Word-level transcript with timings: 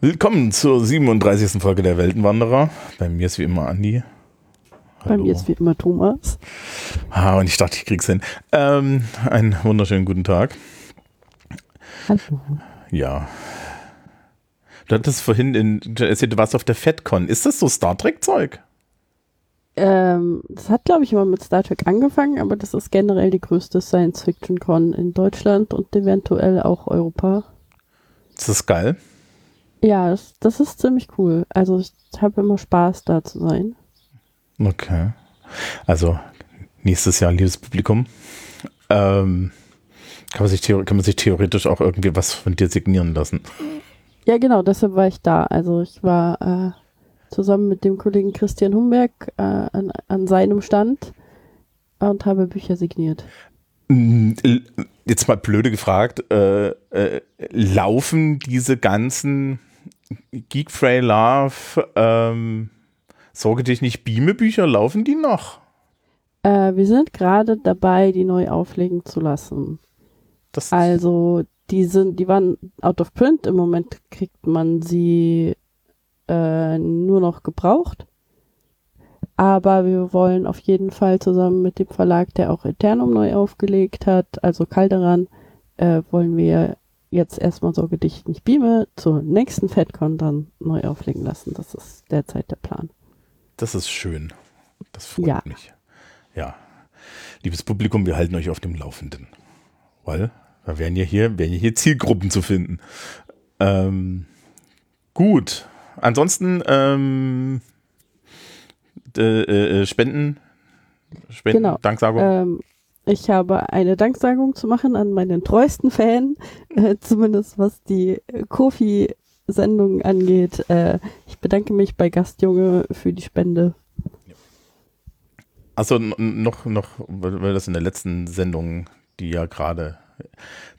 Willkommen 0.00 0.52
zur 0.52 0.84
37. 0.84 1.60
Folge 1.60 1.82
der 1.82 1.98
Weltenwanderer. 1.98 2.70
Bei 2.98 3.08
mir 3.08 3.26
ist 3.26 3.38
wie 3.38 3.42
immer 3.42 3.66
Andi. 3.68 4.02
Hallo. 5.04 5.16
Bei 5.16 5.16
mir 5.18 5.32
ist 5.32 5.48
wie 5.48 5.52
immer 5.52 5.76
Thomas. 5.76 6.38
Ah, 7.10 7.38
und 7.38 7.46
ich 7.46 7.56
dachte, 7.56 7.76
ich 7.76 7.84
krieg's 7.84 8.06
hin. 8.06 8.20
Ähm, 8.52 9.04
einen 9.28 9.56
wunderschönen 9.62 10.04
guten 10.04 10.24
Tag. 10.24 10.56
Hallo. 12.08 12.40
Ja. 12.90 13.28
Du 14.88 14.94
hattest 14.94 15.20
vorhin 15.20 15.54
in, 15.54 15.80
du 15.80 16.38
warst 16.38 16.54
auf 16.54 16.64
der 16.64 16.74
FedCon. 16.74 17.28
Ist 17.28 17.46
das 17.46 17.58
so 17.58 17.68
Star 17.68 17.96
Trek-Zeug? 17.96 18.60
Ähm, 19.76 20.42
das 20.48 20.70
hat, 20.70 20.84
glaube 20.84 21.04
ich, 21.04 21.12
immer 21.12 21.24
mit 21.24 21.42
Star 21.42 21.62
Trek 21.62 21.86
angefangen, 21.86 22.40
aber 22.40 22.56
das 22.56 22.74
ist 22.74 22.90
generell 22.90 23.30
die 23.30 23.40
größte 23.40 23.80
Science-Fiction-Con 23.80 24.92
in 24.92 25.14
Deutschland 25.14 25.72
und 25.72 25.94
eventuell 25.94 26.60
auch 26.60 26.88
Europa. 26.88 27.44
Das 28.34 28.48
ist 28.48 28.66
geil. 28.66 28.96
Ja, 29.80 30.10
das, 30.10 30.34
das 30.40 30.58
ist 30.58 30.80
ziemlich 30.80 31.06
cool. 31.16 31.46
Also 31.50 31.78
ich 31.78 31.92
habe 32.20 32.40
immer 32.40 32.58
Spaß, 32.58 33.04
da 33.04 33.22
zu 33.22 33.38
sein. 33.38 33.76
Okay. 34.58 35.10
Also 35.86 36.18
nächstes 36.82 37.20
Jahr, 37.20 37.32
liebes 37.32 37.56
Publikum, 37.56 38.06
ähm, 38.90 39.52
kann, 40.32 40.40
man 40.40 40.48
sich 40.48 40.62
kann 40.62 40.84
man 40.96 41.02
sich 41.02 41.16
theoretisch 41.16 41.66
auch 41.66 41.80
irgendwie 41.80 42.14
was 42.14 42.32
von 42.32 42.56
dir 42.56 42.68
signieren 42.68 43.14
lassen. 43.14 43.40
Ja, 44.26 44.38
genau, 44.38 44.62
deshalb 44.62 44.94
war 44.94 45.06
ich 45.06 45.22
da. 45.22 45.44
Also 45.44 45.80
ich 45.80 46.02
war 46.02 46.74
äh, 46.74 47.34
zusammen 47.34 47.68
mit 47.68 47.84
dem 47.84 47.98
Kollegen 47.98 48.32
Christian 48.32 48.74
Humberg 48.74 49.32
äh, 49.36 49.42
an, 49.42 49.90
an 50.08 50.26
seinem 50.26 50.60
Stand 50.60 51.12
und 51.98 52.26
habe 52.26 52.46
Bücher 52.46 52.76
signiert. 52.76 53.24
Jetzt 55.06 55.28
mal 55.28 55.36
blöde 55.36 55.70
gefragt, 55.70 56.30
äh, 56.30 56.68
äh, 56.90 57.20
laufen 57.50 58.38
diese 58.38 58.76
ganzen 58.76 59.60
Geek 60.30 60.70
Frey 60.70 61.00
Love, 61.00 61.88
ähm, 61.96 62.70
Sorge 63.38 63.62
dich 63.62 63.82
nicht, 63.82 64.02
Beame-Bücher, 64.02 64.66
laufen 64.66 65.04
die 65.04 65.14
noch? 65.14 65.60
Äh, 66.42 66.74
wir 66.74 66.88
sind 66.88 67.12
gerade 67.12 67.56
dabei, 67.56 68.10
die 68.10 68.24
neu 68.24 68.48
auflegen 68.48 69.04
zu 69.04 69.20
lassen. 69.20 69.78
Das 70.50 70.72
also, 70.72 71.44
die 71.70 71.84
sind, 71.84 72.18
die 72.18 72.26
waren 72.26 72.58
out 72.82 73.00
of 73.00 73.14
print. 73.14 73.46
Im 73.46 73.54
Moment 73.54 74.00
kriegt 74.10 74.44
man 74.44 74.82
sie 74.82 75.54
äh, 76.26 76.78
nur 76.78 77.20
noch 77.20 77.44
gebraucht. 77.44 78.08
Aber 79.36 79.86
wir 79.86 80.12
wollen 80.12 80.44
auf 80.44 80.58
jeden 80.58 80.90
Fall 80.90 81.20
zusammen 81.20 81.62
mit 81.62 81.78
dem 81.78 81.86
Verlag, 81.86 82.34
der 82.34 82.52
auch 82.52 82.64
Eternum 82.64 83.14
neu 83.14 83.36
aufgelegt 83.36 84.08
hat, 84.08 84.42
also 84.42 84.66
Calderan, 84.66 85.28
äh, 85.76 86.02
wollen 86.10 86.36
wir 86.36 86.76
jetzt 87.10 87.38
erstmal 87.38 87.72
so 87.72 87.86
Gedicht 87.86 88.26
nicht 88.26 88.42
beame, 88.42 88.88
zur 88.96 89.22
nächsten 89.22 89.68
FedCon 89.68 90.18
dann 90.18 90.48
neu 90.58 90.80
auflegen 90.80 91.22
lassen. 91.22 91.54
Das 91.54 91.72
ist 91.74 92.10
derzeit 92.10 92.50
der 92.50 92.56
Plan. 92.56 92.90
Das 93.58 93.74
ist 93.74 93.90
schön. 93.90 94.32
Das 94.92 95.04
freut 95.04 95.26
ja. 95.26 95.42
mich. 95.44 95.72
Ja. 96.34 96.54
Liebes 97.42 97.64
Publikum, 97.64 98.06
wir 98.06 98.16
halten 98.16 98.34
euch 98.36 98.50
auf 98.50 98.60
dem 98.60 98.74
Laufenden. 98.74 99.26
Weil 100.04 100.30
da 100.64 100.78
wären 100.78 100.94
ja 100.94 101.04
hier, 101.04 101.38
wären 101.38 101.52
ja 101.52 101.58
hier 101.58 101.74
Zielgruppen 101.74 102.30
zu 102.30 102.40
finden. 102.40 102.78
Ähm, 103.58 104.26
gut. 105.12 105.68
Ansonsten 105.96 106.62
ähm, 106.66 107.60
äh, 109.16 109.80
äh, 109.80 109.86
Spenden, 109.86 110.38
Spenden, 111.28 111.64
genau. 111.64 111.78
Danksagung. 111.82 112.20
Ähm, 112.22 112.60
ich 113.06 113.28
habe 113.28 113.72
eine 113.72 113.96
Danksagung 113.96 114.54
zu 114.54 114.68
machen 114.68 114.94
an 114.94 115.10
meinen 115.10 115.42
treuesten 115.42 115.90
Fan, 115.90 116.36
äh, 116.76 116.94
zumindest 117.00 117.58
was 117.58 117.82
die 117.82 118.22
Kofi-Sendung 119.48 120.02
angeht. 120.02 120.68
Äh, 120.68 120.98
ich 121.26 121.38
bedanke 121.38 121.72
mich 121.72 121.96
bei 121.96 122.10
Gastjunge 122.10 122.86
für 122.92 123.12
die 123.12 123.22
Spende. 123.22 123.74
Also 125.74 125.98
noch, 125.98 126.64
noch, 126.64 126.88
weil 127.06 127.54
das 127.54 127.68
in 127.68 127.72
der 127.72 127.82
letzten 127.82 128.26
Sendung, 128.26 128.90
die 129.20 129.30
ja 129.30 129.46
gerade 129.46 129.98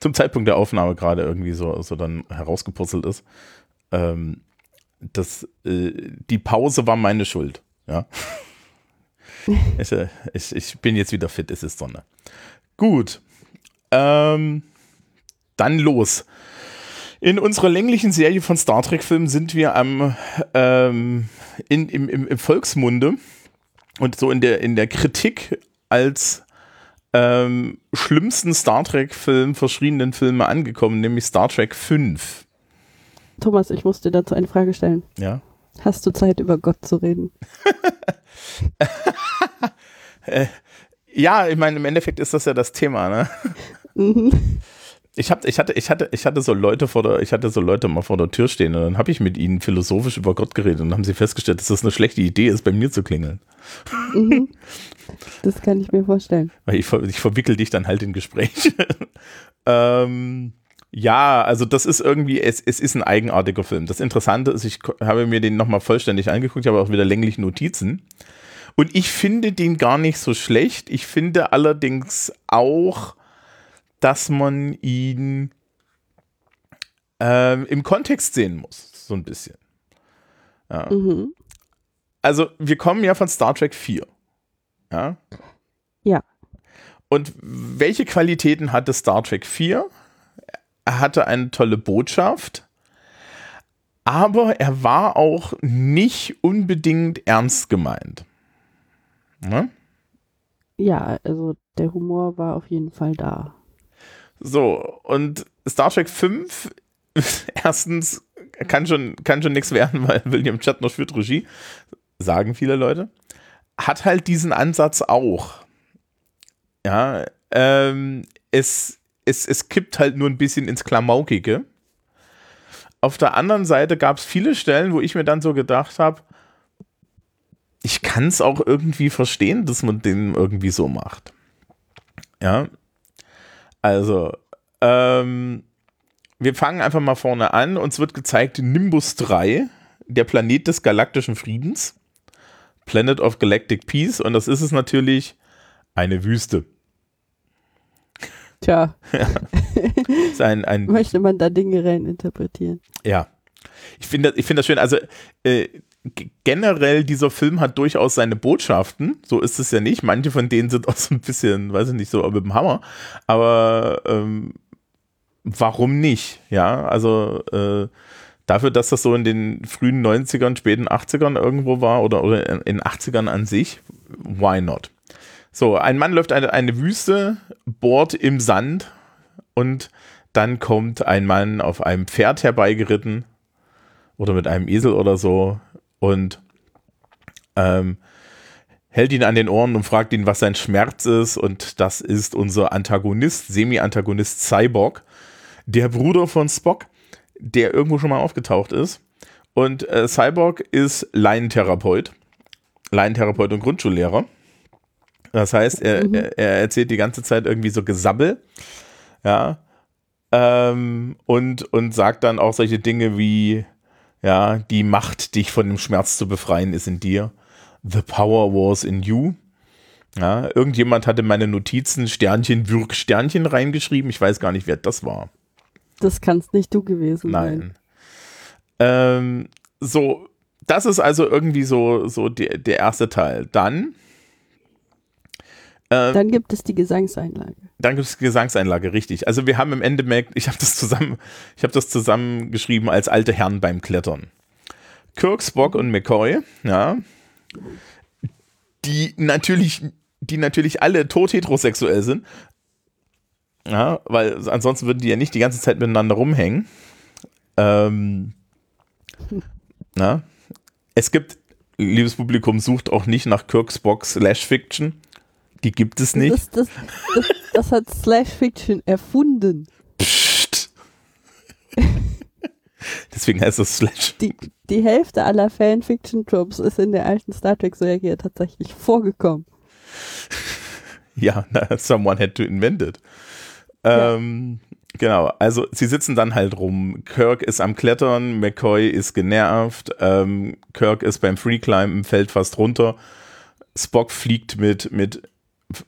zum 0.02 0.14
Zeitpunkt 0.14 0.48
der 0.48 0.58
Aufnahme 0.58 0.96
gerade 0.96 1.22
irgendwie 1.22 1.54
so, 1.54 1.82
so 1.82 1.96
dann 1.96 2.26
herausgepurzelt 2.30 3.06
ist, 3.06 3.24
ähm, 3.94 4.42
das, 5.00 5.48
äh, 5.64 5.94
die 6.30 6.38
Pause 6.38 6.86
war 6.86 6.98
meine 6.98 7.24
Schuld. 7.24 7.62
Ja. 7.88 8.08
ich, 9.78 9.92
äh, 9.94 10.10
ich, 10.34 10.54
ich, 10.54 10.80
bin 10.80 10.98
jetzt 10.98 11.14
wieder 11.14 11.30
fit, 11.30 11.50
es 11.50 11.64
ist 11.64 11.80
Sonne. 11.80 12.04
Gut. 12.76 13.22
Ähm, 13.92 14.64
dann 15.56 15.80
los. 15.80 16.26
In 17.22 17.38
unserer 17.38 17.70
länglichen 17.70 18.12
Serie 18.14 18.42
von 18.42 18.56
Star 18.56 18.82
Trek-Filmen 18.82 19.28
sind 19.28 19.54
wir 19.54 19.76
am 19.76 20.16
ähm, 20.54 21.28
in, 21.68 21.90
im, 21.90 22.08
im, 22.08 22.28
im, 22.28 22.38
Volksmunde 22.38 23.16
und 24.00 24.16
so 24.16 24.32
in 24.32 24.40
der, 24.40 24.62
in 24.62 24.78
der 24.78 24.88
Kritik 24.88 25.60
als 25.90 26.44
ähm, 27.12 27.80
schlimmsten 27.92 28.54
Star 28.54 28.86
Trek-Film 28.86 29.54
verschriebenen 29.54 30.14
Filme 30.14 30.48
angekommen, 30.48 31.02
nämlich 31.02 31.26
Star 31.26 31.50
Trek 31.50 31.76
5. 31.76 32.46
Thomas, 33.42 33.70
ich 33.70 33.84
muss 33.84 34.00
dir 34.00 34.12
dazu 34.12 34.36
eine 34.36 34.48
Frage 34.48 34.74
stellen. 34.74 35.04
Ja. 35.18 35.42
Hast 35.82 36.06
du 36.06 36.12
Zeit, 36.12 36.40
über 36.40 36.58
Gott 36.58 36.86
zu 36.86 36.98
reden? 36.98 37.32
äh, 40.26 40.46
ja, 41.14 41.48
ich 41.48 41.58
meine, 41.58 41.78
im 41.78 41.86
Endeffekt 41.86 42.20
ist 42.20 42.34
das 42.34 42.46
ja 42.46 42.54
das 42.54 42.72
Thema, 42.72 43.10
ne? 43.10 43.30
Mhm. 43.96 44.62
Ich, 45.20 45.32
hab, 45.32 45.44
ich, 45.44 45.60
hatte, 45.60 45.74
ich, 45.74 45.90
hatte, 45.90 46.08
ich 46.14 46.26
hatte 46.26 46.42
so 46.42 46.54
Leute 46.54 46.88
vor 46.88 47.04
der, 47.04 47.20
ich 47.20 47.34
hatte 47.34 47.50
so 47.50 47.60
Leute 47.60 47.90
mal 47.90 48.04
vor 48.04 48.16
der 48.16 48.32
Tür 48.32 48.48
stehen 48.48 48.74
und 48.74 48.82
dann 48.82 48.98
habe 48.98 49.12
ich 49.12 49.20
mit 49.20 49.38
ihnen 49.38 49.60
philosophisch 49.60 50.16
über 50.16 50.34
Gott 50.34 50.56
geredet 50.56 50.80
und 50.80 50.88
dann 50.88 51.00
haben 51.00 51.04
sie 51.04 51.14
festgestellt, 51.14 51.60
dass 51.60 51.68
das 51.68 51.84
eine 51.84 51.92
schlechte 51.92 52.22
Idee 52.22 52.48
ist, 52.48 52.64
bei 52.64 52.72
mir 52.72 52.90
zu 52.90 53.04
klingeln. 53.04 53.42
Mhm. 54.14 54.48
Das 55.42 55.62
kann 55.62 55.82
ich 55.82 55.92
mir 55.92 56.06
vorstellen. 56.06 56.52
Weil 56.64 56.76
ich, 56.76 56.94
ich 56.94 57.20
verwickel 57.20 57.58
dich 57.58 57.70
dann 57.70 57.86
halt 57.86 58.02
in 58.02 58.14
Gespräche. 58.14 58.74
ähm, 59.66 60.54
ja, 60.92 61.42
also 61.42 61.66
das 61.66 61.86
ist 61.86 62.00
irgendwie, 62.00 62.40
es, 62.40 62.62
es 62.62 62.80
ist 62.80 62.96
ein 62.96 63.04
eigenartiger 63.04 63.66
Film. 63.66 63.88
Das 63.88 64.00
Interessante 64.00 64.52
ist, 64.52 64.64
ich 64.64 64.80
habe 65.02 65.28
mir 65.28 65.42
den 65.42 65.58
nochmal 65.58 65.82
vollständig 65.82 66.32
angeguckt, 66.32 66.66
ich 66.66 66.70
habe 66.70 66.80
auch 66.80 66.90
wieder 66.90 67.04
längliche 67.04 67.42
Notizen. 67.42 68.04
Und 68.76 68.96
ich 68.96 69.12
finde 69.12 69.52
den 69.52 69.78
gar 69.78 69.98
nicht 69.98 70.18
so 70.18 70.34
schlecht. 70.34 70.90
Ich 70.90 71.06
finde 71.06 71.52
allerdings 71.52 72.32
auch, 72.48 73.16
dass 74.00 74.30
man 74.30 74.74
ihn 74.82 75.52
ähm, 77.20 77.66
im 77.66 77.84
Kontext 77.84 78.34
sehen 78.34 78.58
muss, 78.58 79.08
so 79.08 79.14
ein 79.14 79.24
bisschen. 79.24 79.58
Ja. 80.70 80.92
Mhm. 80.92 81.34
Also, 82.22 82.50
wir 82.60 82.78
kommen 82.78 83.04
ja 83.04 83.16
von 83.16 83.28
Star 83.28 83.54
Trek 83.56 83.74
4. 83.74 84.06
Ja. 84.92 85.18
Ja. 86.04 86.24
Und 87.10 87.34
welche 87.42 88.06
Qualitäten 88.06 88.72
hatte 88.72 88.94
Star 88.94 89.24
Trek 89.24 89.46
4? 89.46 89.90
er 90.90 91.00
hatte 91.00 91.28
eine 91.28 91.52
tolle 91.52 91.78
Botschaft, 91.78 92.68
aber 94.06 94.60
er 94.60 94.82
war 94.82 95.18
auch 95.18 95.54
nicht 95.62 96.44
unbedingt 96.44 97.28
ernst 97.28 97.70
gemeint. 97.70 98.26
Ne? 99.40 99.70
Ja, 100.78 101.20
also 101.24 101.56
der 101.78 101.94
Humor 101.94 102.40
war 102.40 102.56
auf 102.56 102.66
jeden 102.72 102.90
Fall 102.90 103.12
da. 103.12 103.54
So, 104.40 105.00
und 105.04 105.46
Star 105.68 105.90
Trek 105.90 106.10
5, 106.10 106.70
erstens 107.64 108.24
kann 108.68 108.88
schon, 108.88 109.16
kann 109.24 109.42
schon 109.42 109.54
nichts 109.54 109.72
werden, 109.72 110.08
weil 110.08 110.22
William 110.26 110.62
Shatner 110.62 110.90
führt 110.90 111.16
Regie, 111.16 111.48
sagen 112.20 112.56
viele 112.56 112.76
Leute. 112.76 113.10
Hat 113.78 114.06
halt 114.06 114.28
diesen 114.28 114.52
Ansatz 114.52 115.02
auch. 115.02 115.66
Ja, 116.86 117.26
ähm, 117.52 118.24
es 118.52 119.00
es, 119.30 119.46
es 119.48 119.70
kippt 119.70 120.00
halt 120.00 120.18
nur 120.18 120.30
ein 120.30 120.38
bisschen 120.38 120.68
ins 120.68 120.84
Klamaukige. 120.84 121.66
Auf 123.00 123.18
der 123.18 123.36
anderen 123.36 123.66
Seite 123.66 123.96
gab 123.96 124.18
es 124.18 124.26
viele 124.26 124.56
Stellen, 124.56 124.92
wo 124.92 125.00
ich 125.00 125.16
mir 125.16 125.24
dann 125.24 125.42
so 125.42 125.54
gedacht 125.54 126.00
habe, 126.00 126.22
ich 127.82 128.02
kann 128.02 128.28
es 128.28 128.42
auch 128.42 128.66
irgendwie 128.66 129.10
verstehen, 129.10 129.66
dass 129.66 129.84
man 129.84 130.02
den 130.02 130.34
irgendwie 130.34 130.72
so 130.72 130.88
macht. 130.88 131.32
Ja. 132.42 132.68
Also, 133.82 134.34
ähm, 134.82 135.64
wir 136.40 136.56
fangen 136.56 136.82
einfach 136.82 137.00
mal 137.00 137.16
vorne 137.16 137.54
an. 137.54 137.78
Uns 137.78 138.00
wird 138.00 138.14
gezeigt 138.14 138.60
Nimbus 138.60 139.16
3, 139.16 139.68
der 140.08 140.24
Planet 140.24 140.68
des 140.68 140.82
galaktischen 140.82 141.36
Friedens. 141.36 141.96
Planet 142.86 143.20
of 143.20 143.38
Galactic 143.38 143.86
Peace 143.86 144.20
und 144.20 144.34
das 144.34 144.48
ist 144.48 144.62
es 144.62 144.72
natürlich 144.72 145.36
eine 145.94 146.24
Wüste. 146.24 146.66
Tja. 148.62 148.96
Ja. 150.40 150.46
ein, 150.46 150.66
ein 150.66 150.88
Möchte 150.88 151.20
man 151.20 151.38
da 151.38 151.50
Dinge 151.50 151.86
rein 151.86 152.06
interpretieren? 152.06 152.82
Ja. 153.06 153.28
Ich 153.98 154.08
finde 154.08 154.34
ich 154.36 154.46
find 154.46 154.60
das 154.60 154.66
schön. 154.66 154.78
Also 154.78 154.98
äh, 155.44 155.70
generell, 156.44 157.04
dieser 157.04 157.30
Film 157.30 157.60
hat 157.60 157.78
durchaus 157.78 158.16
seine 158.16 158.36
Botschaften. 158.36 159.18
So 159.26 159.42
ist 159.42 159.60
es 159.60 159.72
ja 159.72 159.80
nicht. 159.80 160.04
Manche 160.04 160.32
von 160.32 160.50
denen 160.50 160.70
sind 160.70 160.88
auch 160.88 160.96
so 160.96 161.16
ein 161.16 161.20
bisschen, 161.20 161.74
weiß 161.74 161.90
ich 161.90 161.96
nicht, 161.96 162.10
so 162.10 162.24
mit 162.30 162.44
dem 162.44 162.54
Hammer. 162.54 162.82
Aber 163.28 164.02
ähm, 164.06 164.54
warum 165.44 166.00
nicht? 166.00 166.42
Ja, 166.50 166.88
also 166.88 167.44
äh, 167.52 167.88
dafür, 168.46 168.72
dass 168.72 168.90
das 168.90 169.02
so 169.02 169.14
in 169.16 169.24
den 169.24 169.66
frühen 169.66 170.06
90ern, 170.06 170.58
späten 170.58 170.88
80ern 170.88 171.38
irgendwo 171.38 171.82
war 171.82 172.02
oder, 172.04 172.24
oder 172.24 172.50
in 172.50 172.78
den 172.78 172.82
80ern 172.82 173.28
an 173.28 173.46
sich, 173.46 173.82
why 174.08 174.62
not? 174.62 174.92
So, 175.52 175.78
ein 175.78 175.98
Mann 175.98 176.14
läuft 176.14 176.32
eine, 176.32 176.54
eine 176.54 176.78
Wüste, 176.78 177.38
bohrt 177.66 178.14
im 178.14 178.40
Sand 178.40 178.92
und 179.56 179.90
dann 180.32 180.60
kommt 180.60 181.06
ein 181.06 181.26
Mann 181.26 181.60
auf 181.60 181.84
einem 181.84 182.06
Pferd 182.06 182.44
herbeigeritten 182.44 183.26
oder 184.18 184.34
mit 184.34 184.48
einem 184.48 184.68
Esel 184.68 184.94
oder 184.94 185.18
so 185.18 185.60
und 186.00 186.42
ähm, 187.56 187.98
hält 188.90 189.14
ihn 189.14 189.24
an 189.24 189.36
den 189.36 189.50
Ohren 189.50 189.76
und 189.76 189.84
fragt 189.84 190.14
ihn, 190.14 190.26
was 190.26 190.40
sein 190.40 190.56
Schmerz 190.56 191.06
ist. 191.06 191.38
Und 191.38 191.80
das 191.80 192.02
ist 192.02 192.36
unser 192.36 192.74
Antagonist, 192.74 193.48
Semi-Antagonist 193.48 194.42
Cyborg, 194.42 195.04
der 195.66 195.90
Bruder 195.90 196.28
von 196.28 196.50
Spock, 196.50 196.88
der 197.40 197.74
irgendwo 197.74 198.00
schon 198.00 198.10
mal 198.10 198.20
aufgetaucht 198.20 198.72
ist. 198.72 199.02
Und 199.54 199.88
äh, 199.90 200.08
Cyborg 200.08 200.62
ist 200.72 201.08
Laientherapeut, 201.14 202.14
Laientherapeut 202.92 203.54
und 203.54 203.60
Grundschullehrer. 203.60 204.26
Das 205.32 205.54
heißt, 205.54 205.82
er, 205.82 206.08
mhm. 206.08 206.14
er, 206.16 206.38
er 206.38 206.60
erzählt 206.62 206.90
die 206.92 206.98
ganze 206.98 207.22
Zeit 207.24 207.46
irgendwie 207.46 207.70
so 207.70 207.84
Gesabbel. 207.84 208.42
Ja. 209.24 209.60
Ähm, 210.32 211.18
und, 211.26 211.72
und 211.74 211.94
sagt 211.94 212.24
dann 212.24 212.40
auch 212.40 212.54
solche 212.54 212.80
Dinge 212.80 213.18
wie, 213.18 213.66
ja, 214.22 214.58
die 214.58 214.84
Macht, 214.84 215.36
dich 215.36 215.52
von 215.52 215.68
dem 215.68 215.78
Schmerz 215.78 216.18
zu 216.18 216.28
befreien, 216.28 216.74
ist 216.74 216.88
in 216.88 217.00
dir. 217.00 217.32
The 217.84 218.02
power 218.02 218.54
was 218.54 218.84
in 218.84 219.02
you. 219.02 219.34
Ja, 220.18 220.50
irgendjemand 220.56 221.08
hatte 221.08 221.24
meine 221.24 221.48
Notizen 221.48 222.08
Sternchen, 222.08 222.68
Würg, 222.68 222.94
Sternchen 222.94 223.46
reingeschrieben. 223.46 224.10
Ich 224.10 224.20
weiß 224.20 224.40
gar 224.40 224.52
nicht, 224.52 224.68
wer 224.68 224.78
das 224.78 225.04
war. 225.04 225.30
Das 226.00 226.22
kannst 226.22 226.54
nicht 226.54 226.74
du 226.74 226.84
gewesen 226.84 227.32
Nein. 227.32 227.60
sein. 227.60 227.74
Ähm, 228.80 229.50
so, 229.80 230.28
das 230.66 230.86
ist 230.86 231.00
also 231.00 231.30
irgendwie 231.30 231.64
so, 231.64 232.08
so 232.08 232.30
der, 232.30 232.58
der 232.58 232.80
erste 232.80 233.10
Teil. 233.10 233.48
Dann 233.52 233.96
ähm, 235.92 236.14
dann 236.14 236.30
gibt 236.30 236.54
es 236.54 236.64
die 236.64 236.76
Gesangseinlage. 236.76 237.56
Dann 237.80 237.96
gibt 237.96 238.08
es 238.08 238.18
die 238.18 238.26
Gesangseinlage, 238.26 238.94
richtig. 238.94 239.28
Also 239.28 239.48
wir 239.48 239.58
haben 239.58 239.74
im 239.74 239.82
Endeffekt, 239.82 240.32
ich 240.36 240.48
habe 240.48 240.58
das 240.60 240.76
zusammen, 240.76 241.18
ich 241.58 241.64
habe 241.64 241.74
das 241.74 241.90
zusammengeschrieben 241.90 242.90
als 242.90 243.08
alte 243.08 243.34
Herren 243.34 243.60
beim 243.60 243.82
Klettern. 243.82 244.28
Kirk, 245.16 245.42
Spock 245.42 245.76
und 245.76 245.90
McCoy, 245.92 246.40
ja, 246.64 246.98
die 248.86 249.14
natürlich, 249.18 249.84
die 250.22 250.38
natürlich 250.38 250.82
alle 250.82 251.08
tot 251.08 251.34
heterosexuell 251.34 252.04
sind, 252.04 252.26
ja, 253.68 254.00
weil 254.06 254.48
ansonsten 254.50 254.86
würden 254.86 255.00
die 255.00 255.10
ja 255.10 255.16
nicht 255.16 255.34
die 255.34 255.40
ganze 255.40 255.60
Zeit 255.60 255.80
miteinander 255.80 256.16
rumhängen. 256.16 256.68
Ähm, 257.58 258.34
na, 259.96 260.24
es 260.96 261.12
gibt, 261.12 261.38
liebes 261.78 262.16
Publikum, 262.16 262.60
sucht 262.60 262.92
auch 262.92 263.06
nicht 263.06 263.26
nach 263.26 263.48
Kirk, 263.48 263.72
Spock 263.72 264.06
slash 264.06 264.46
Fiction. 264.46 265.02
Die 265.64 265.72
gibt 265.72 266.00
es 266.00 266.16
nicht. 266.16 266.34
Das, 266.34 266.50
das, 266.50 266.68
das, 267.16 267.26
das 267.54 267.72
hat 267.72 267.90
Slash 267.90 268.30
Fiction 268.30 268.82
erfunden. 268.86 269.68
Psst. 269.98 270.72
Deswegen 273.14 273.42
heißt 273.42 273.60
es 273.60 273.78
Slash. 273.78 274.18
Die, 274.18 274.36
die 274.70 274.84
Hälfte 274.84 275.24
aller 275.24 275.50
Fanfiction-Tropes 275.50 276.60
ist 276.60 276.80
in 276.80 276.92
der 276.92 277.06
alten 277.06 277.34
Star 277.34 277.58
Trek-Serie 277.58 278.18
tatsächlich 278.18 278.74
vorgekommen. 278.74 279.46
Ja, 281.22 281.46
someone 281.78 282.18
had 282.18 282.36
to 282.36 282.44
invent 282.44 282.82
it. 282.82 283.00
Ja. 283.86 284.16
Ähm, 284.16 284.62
genau, 284.98 285.28
also 285.40 285.68
sie 285.74 285.86
sitzen 285.86 286.16
dann 286.16 286.34
halt 286.34 286.58
rum. 286.58 287.04
Kirk 287.04 287.44
ist 287.44 287.60
am 287.60 287.76
Klettern, 287.76 288.40
McCoy 288.40 288.88
ist 288.88 289.14
genervt, 289.14 289.92
ähm, 290.00 290.56
Kirk 290.72 291.04
ist 291.04 291.20
beim 291.20 291.36
Freeclimben, 291.36 292.06
fällt 292.06 292.32
fast 292.32 292.58
runter. 292.58 292.96
Spock 293.76 294.12
fliegt 294.12 294.58
mit, 294.62 294.94
mit 294.94 295.24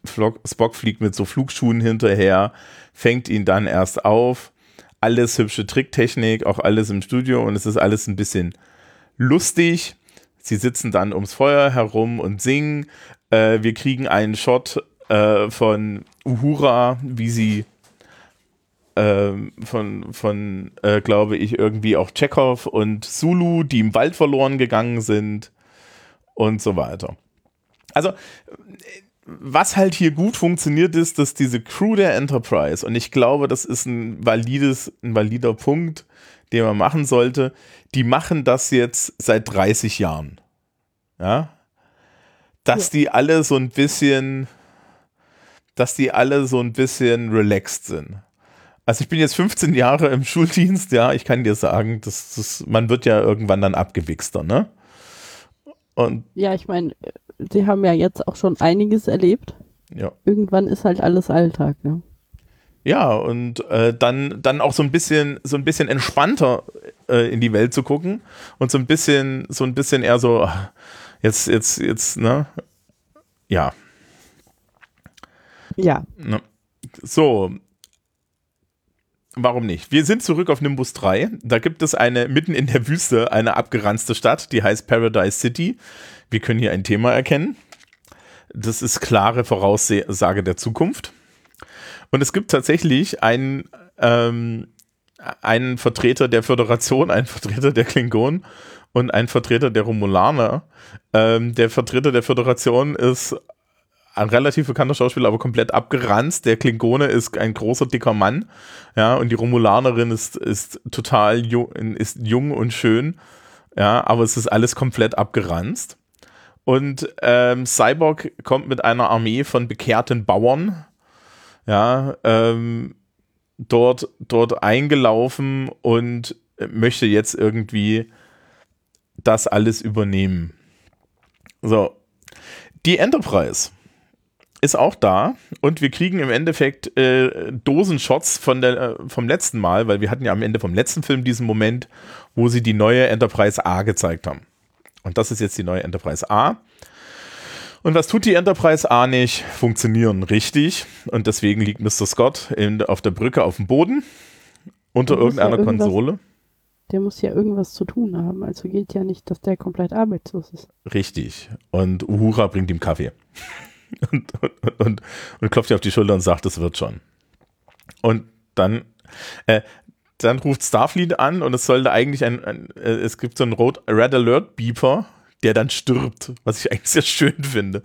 Spock 0.06 0.76
fliegt 0.76 1.02
mit 1.02 1.16
so 1.16 1.26
Flugschuhen 1.26 1.82
hinterher, 1.82 2.54
fängt 2.94 3.30
ihn 3.30 3.46
dann 3.46 3.68
erst 3.68 4.06
auf. 4.06 4.52
Alles 5.00 5.38
hübsche 5.38 5.66
Tricktechnik, 5.66 6.46
auch 6.46 6.60
alles 6.60 6.90
im 6.90 7.02
Studio 7.02 7.44
und 7.44 7.56
es 7.56 7.66
ist 7.66 7.78
alles 7.78 8.08
ein 8.08 8.16
bisschen 8.16 8.54
lustig. 9.18 9.96
Sie 10.38 10.56
sitzen 10.56 10.92
dann 10.92 11.14
ums 11.14 11.34
Feuer 11.34 11.72
herum 11.72 12.20
und 12.20 12.42
singen. 12.42 12.88
Äh, 13.30 13.60
wir 13.62 13.74
kriegen 13.74 14.08
einen 14.08 14.36
Shot 14.36 14.84
äh, 15.10 15.50
von 15.50 16.06
Uhura, 16.26 17.00
wie 17.02 17.30
sie 17.30 17.66
äh, 18.96 19.32
von, 19.64 20.14
von 20.14 20.72
äh, 20.84 21.02
glaube 21.02 21.38
ich, 21.38 21.58
irgendwie 21.58 21.98
auch 21.98 22.12
Chekhov 22.12 22.66
und 22.66 23.06
Zulu, 23.06 23.64
die 23.64 23.80
im 23.80 23.96
Wald 23.96 24.16
verloren 24.16 24.58
gegangen 24.58 25.02
sind 25.02 25.52
und 26.34 26.62
so 26.62 26.76
weiter. 26.76 27.16
Also 27.94 28.14
was 29.40 29.78
halt 29.78 29.96
hier 29.96 30.12
gut 30.12 30.36
funktioniert, 30.38 30.96
ist, 30.96 31.20
dass 31.20 31.34
diese 31.34 31.62
Crew 31.62 31.96
der 31.96 32.16
Enterprise, 32.16 32.86
und 32.86 32.96
ich 32.96 33.12
glaube, 33.12 33.48
das 33.48 33.66
ist 33.66 33.86
ein 33.86 34.26
valides, 34.26 34.92
ein 35.04 35.16
valider 35.16 35.54
Punkt, 35.54 36.06
den 36.52 36.66
man 36.66 36.78
machen 36.78 37.06
sollte, 37.06 37.54
die 37.94 38.04
machen 38.04 38.44
das 38.44 38.72
jetzt 38.72 39.14
seit 39.18 39.52
30 39.52 40.00
Jahren. 40.00 40.42
Ja. 41.20 41.50
Dass 42.64 42.88
ja. 42.88 43.00
die 43.00 43.10
alle 43.10 43.44
so 43.44 43.56
ein 43.56 43.70
bisschen, 43.70 44.48
dass 45.76 45.96
die 45.96 46.12
alle 46.12 46.46
so 46.48 46.60
ein 46.60 46.74
bisschen 46.74 47.32
relaxed 47.32 47.86
sind. 47.86 48.18
Also 48.86 49.04
ich 49.04 49.10
bin 49.10 49.20
jetzt 49.20 49.36
15 49.36 49.74
Jahre 49.74 50.08
im 50.08 50.24
Schuldienst, 50.24 50.92
ja, 50.92 51.14
ich 51.14 51.24
kann 51.24 51.44
dir 51.44 51.56
sagen, 51.56 52.02
das, 52.02 52.36
das, 52.36 52.66
man 52.68 52.90
wird 52.90 53.06
ja 53.06 53.22
irgendwann 53.22 53.62
dann 53.62 53.76
abgewichster, 53.76 54.44
ne? 54.44 54.70
Und 55.94 56.26
ja, 56.34 56.54
ich 56.54 56.68
meine, 56.68 56.96
sie 57.52 57.66
haben 57.66 57.84
ja 57.86 57.94
jetzt 57.94 58.28
auch 58.28 58.36
schon 58.36 58.60
einiges 58.60 59.08
erlebt. 59.08 59.54
Ja. 59.94 60.12
Irgendwann 60.26 60.68
ist 60.68 60.86
halt 60.86 61.02
alles 61.02 61.30
Alltag, 61.30 61.78
ne? 61.84 62.02
Ja, 62.84 63.14
und 63.14 63.60
äh, 63.70 63.94
dann, 63.94 64.42
dann 64.42 64.60
auch 64.60 64.74
so 64.74 64.82
ein 64.82 64.92
bisschen, 64.92 65.40
so 65.44 65.56
ein 65.56 65.64
bisschen 65.64 65.88
entspannter 65.88 66.64
äh, 67.08 67.32
in 67.32 67.40
die 67.40 67.54
Welt 67.54 67.74
zu 67.74 67.84
gucken 67.84 68.22
und 68.58 68.72
so 68.72 68.78
ein 68.80 68.88
bisschen, 68.88 69.46
so 69.50 69.64
ein 69.64 69.76
bisschen 69.76 70.02
eher 70.02 70.18
so, 70.18 70.50
jetzt, 71.22 71.48
jetzt, 71.48 71.78
jetzt, 71.80 72.18
ne? 72.18 72.48
Ja. 73.48 73.74
Ja. 75.76 76.04
Ne? 76.18 76.42
So. 77.04 77.52
Warum 79.36 79.66
nicht? 79.66 79.92
Wir 79.92 80.04
sind 80.04 80.24
zurück 80.24 80.50
auf 80.50 80.60
Nimbus 80.60 80.94
3. 80.94 81.30
Da 81.42 81.60
gibt 81.60 81.84
es 81.84 81.96
eine, 81.96 82.28
mitten 82.28 82.54
in 82.54 82.66
der 82.66 82.88
Wüste, 82.88 83.32
eine 83.32 83.56
abgeranzte 83.56 84.14
Stadt, 84.14 84.52
die 84.52 84.62
heißt 84.62 84.88
Paradise 84.88 85.40
City 85.40 85.78
wir 86.32 86.40
können 86.40 86.60
hier 86.60 86.72
ein 86.72 86.84
Thema 86.84 87.12
erkennen. 87.14 87.56
Das 88.54 88.82
ist 88.82 89.00
klare 89.00 89.44
Voraussage 89.44 90.44
der 90.44 90.58
Zukunft. 90.58 91.14
Und 92.10 92.22
es 92.22 92.34
gibt 92.34 92.52
tatsächlich 92.52 93.24
einen, 93.24 93.70
ähm, 93.98 94.68
einen 95.42 95.78
Vertreter 95.78 96.28
der 96.28 96.44
Föderation, 96.44 97.12
einen 97.12 97.28
Vertreter 97.28 97.72
der 97.72 97.86
Klingonen 97.86 98.46
und 98.92 99.14
einen 99.14 99.28
Vertreter 99.28 99.70
der 99.70 99.84
Romulaner. 99.84 100.64
Ähm, 101.14 101.56
der 101.56 101.70
Vertreter 101.70 102.12
der 102.12 102.24
Föderation 102.24 102.96
ist 102.96 103.36
ein 104.14 104.30
relativ 104.30 104.68
bekannter 104.68 104.94
Schauspieler, 104.94 105.30
aber 105.30 105.40
komplett 105.40 105.74
abgeranzt. 105.74 106.46
Der 106.46 106.58
Klingone 106.58 107.06
ist 107.06 107.38
ein 107.38 107.54
großer, 107.54 107.86
dicker 107.86 108.14
Mann. 108.14 108.50
Ja, 108.96 109.16
und 109.16 109.30
die 109.30 109.36
Romulanerin 109.36 110.12
ist, 110.12 110.36
ist 110.36 110.82
total 110.92 111.46
jung, 111.46 111.72
ist 111.72 112.20
jung 112.22 112.52
und 112.52 112.74
schön. 112.74 113.20
Ja, 113.78 114.06
aber 114.06 114.24
es 114.24 114.36
ist 114.36 114.48
alles 114.48 114.76
komplett 114.76 115.18
abgeranzt. 115.18 115.98
Und 116.72 117.14
ähm, 117.22 117.66
Cyborg 117.66 118.32
kommt 118.46 118.70
mit 118.70 118.82
einer 118.86 119.10
Armee 119.10 119.44
von 119.44 119.68
bekehrten 119.68 120.24
Bauern, 120.24 120.86
ja, 121.68 122.16
ähm, 122.24 122.96
dort, 123.58 124.08
dort 124.20 124.64
eingelaufen 124.64 125.70
und 125.82 126.34
möchte 126.70 127.08
jetzt 127.08 127.36
irgendwie 127.36 128.10
das 129.18 129.48
alles 129.48 129.82
übernehmen. 129.82 130.54
So. 131.62 131.98
Die 132.86 133.00
Enterprise 133.00 133.72
ist 134.62 134.78
auch 134.78 134.96
da 134.96 135.36
und 135.60 135.82
wir 135.82 135.92
kriegen 135.92 136.20
im 136.20 136.32
Endeffekt 136.32 136.98
äh, 136.98 137.52
Dosenshots 137.52 138.38
von 138.38 138.62
der, 138.62 138.78
äh, 138.78 138.96
vom 139.10 139.28
letzten 139.28 139.60
Mal, 139.60 139.90
weil 139.90 140.00
wir 140.00 140.10
hatten 140.10 140.24
ja 140.24 140.32
am 140.32 140.42
Ende 140.42 140.62
vom 140.62 140.74
letzten 140.74 141.04
Film 141.04 141.26
diesen 141.26 141.46
Moment, 141.46 141.90
wo 142.34 142.48
sie 142.48 142.64
die 142.64 142.74
neue 142.74 143.08
Enterprise 143.08 143.66
A 143.66 143.84
gezeigt 143.84 144.26
haben. 144.26 144.48
Und 145.04 145.18
das 145.18 145.32
ist 145.32 145.40
jetzt 145.40 145.58
die 145.58 145.64
neue 145.64 145.84
Enterprise 145.84 146.30
A. 146.30 146.58
Und 147.84 147.96
was 147.96 148.08
tut 148.08 148.26
die 148.26 148.36
Enterprise 148.36 148.90
A 148.90 149.08
nicht? 149.08 149.44
Funktionieren 149.44 150.24
richtig. 150.24 150.86
Und 151.08 151.26
deswegen 151.28 151.62
liegt 151.62 151.80
Mr. 151.80 152.06
Scott 152.06 152.52
in, 152.52 152.82
auf 152.84 153.02
der 153.02 153.12
Brücke 153.12 153.44
auf 153.44 153.56
dem 153.56 153.68
Boden 153.68 154.04
unter 154.94 155.18
irgendeiner 155.18 155.58
ja 155.58 155.64
Konsole. 155.64 156.20
Der 156.92 157.00
muss 157.00 157.22
ja 157.22 157.32
irgendwas 157.32 157.74
zu 157.74 157.86
tun 157.86 158.18
haben. 158.18 158.44
Also 158.44 158.68
geht 158.68 158.94
ja 158.94 159.04
nicht, 159.04 159.32
dass 159.32 159.42
der 159.42 159.58
komplett 159.58 159.94
arbeitslos 159.94 160.52
ist. 160.52 160.68
Richtig. 160.94 161.50
Und 161.72 162.08
Uhura 162.08 162.48
bringt 162.48 162.70
ihm 162.70 162.80
Kaffee. 162.80 163.12
und, 164.12 164.32
und, 164.42 164.80
und, 164.80 165.02
und 165.40 165.50
klopft 165.50 165.72
ihr 165.72 165.76
auf 165.76 165.82
die 165.82 165.92
Schulter 165.92 166.14
und 166.14 166.22
sagt, 166.22 166.46
es 166.46 166.60
wird 166.60 166.78
schon. 166.78 167.02
Und 168.02 168.26
dann, 168.56 168.84
äh, 169.48 169.62
dann 170.24 170.40
ruft 170.40 170.64
Starfleet 170.64 171.20
an 171.20 171.42
und 171.42 171.54
es 171.54 171.66
sollte 171.66 171.92
eigentlich 171.92 172.24
ein, 172.26 172.44
ein 172.44 172.70
äh, 172.76 172.90
es 172.92 173.18
gibt 173.18 173.38
so 173.38 173.44
einen 173.44 173.54
Red 173.54 174.14
Alert 174.14 174.56
Beeper, 174.56 175.06
der 175.44 175.54
dann 175.54 175.70
stirbt, 175.70 176.34
was 176.44 176.60
ich 176.60 176.72
eigentlich 176.72 176.90
sehr 176.90 177.02
schön 177.02 177.44
finde. 177.44 177.84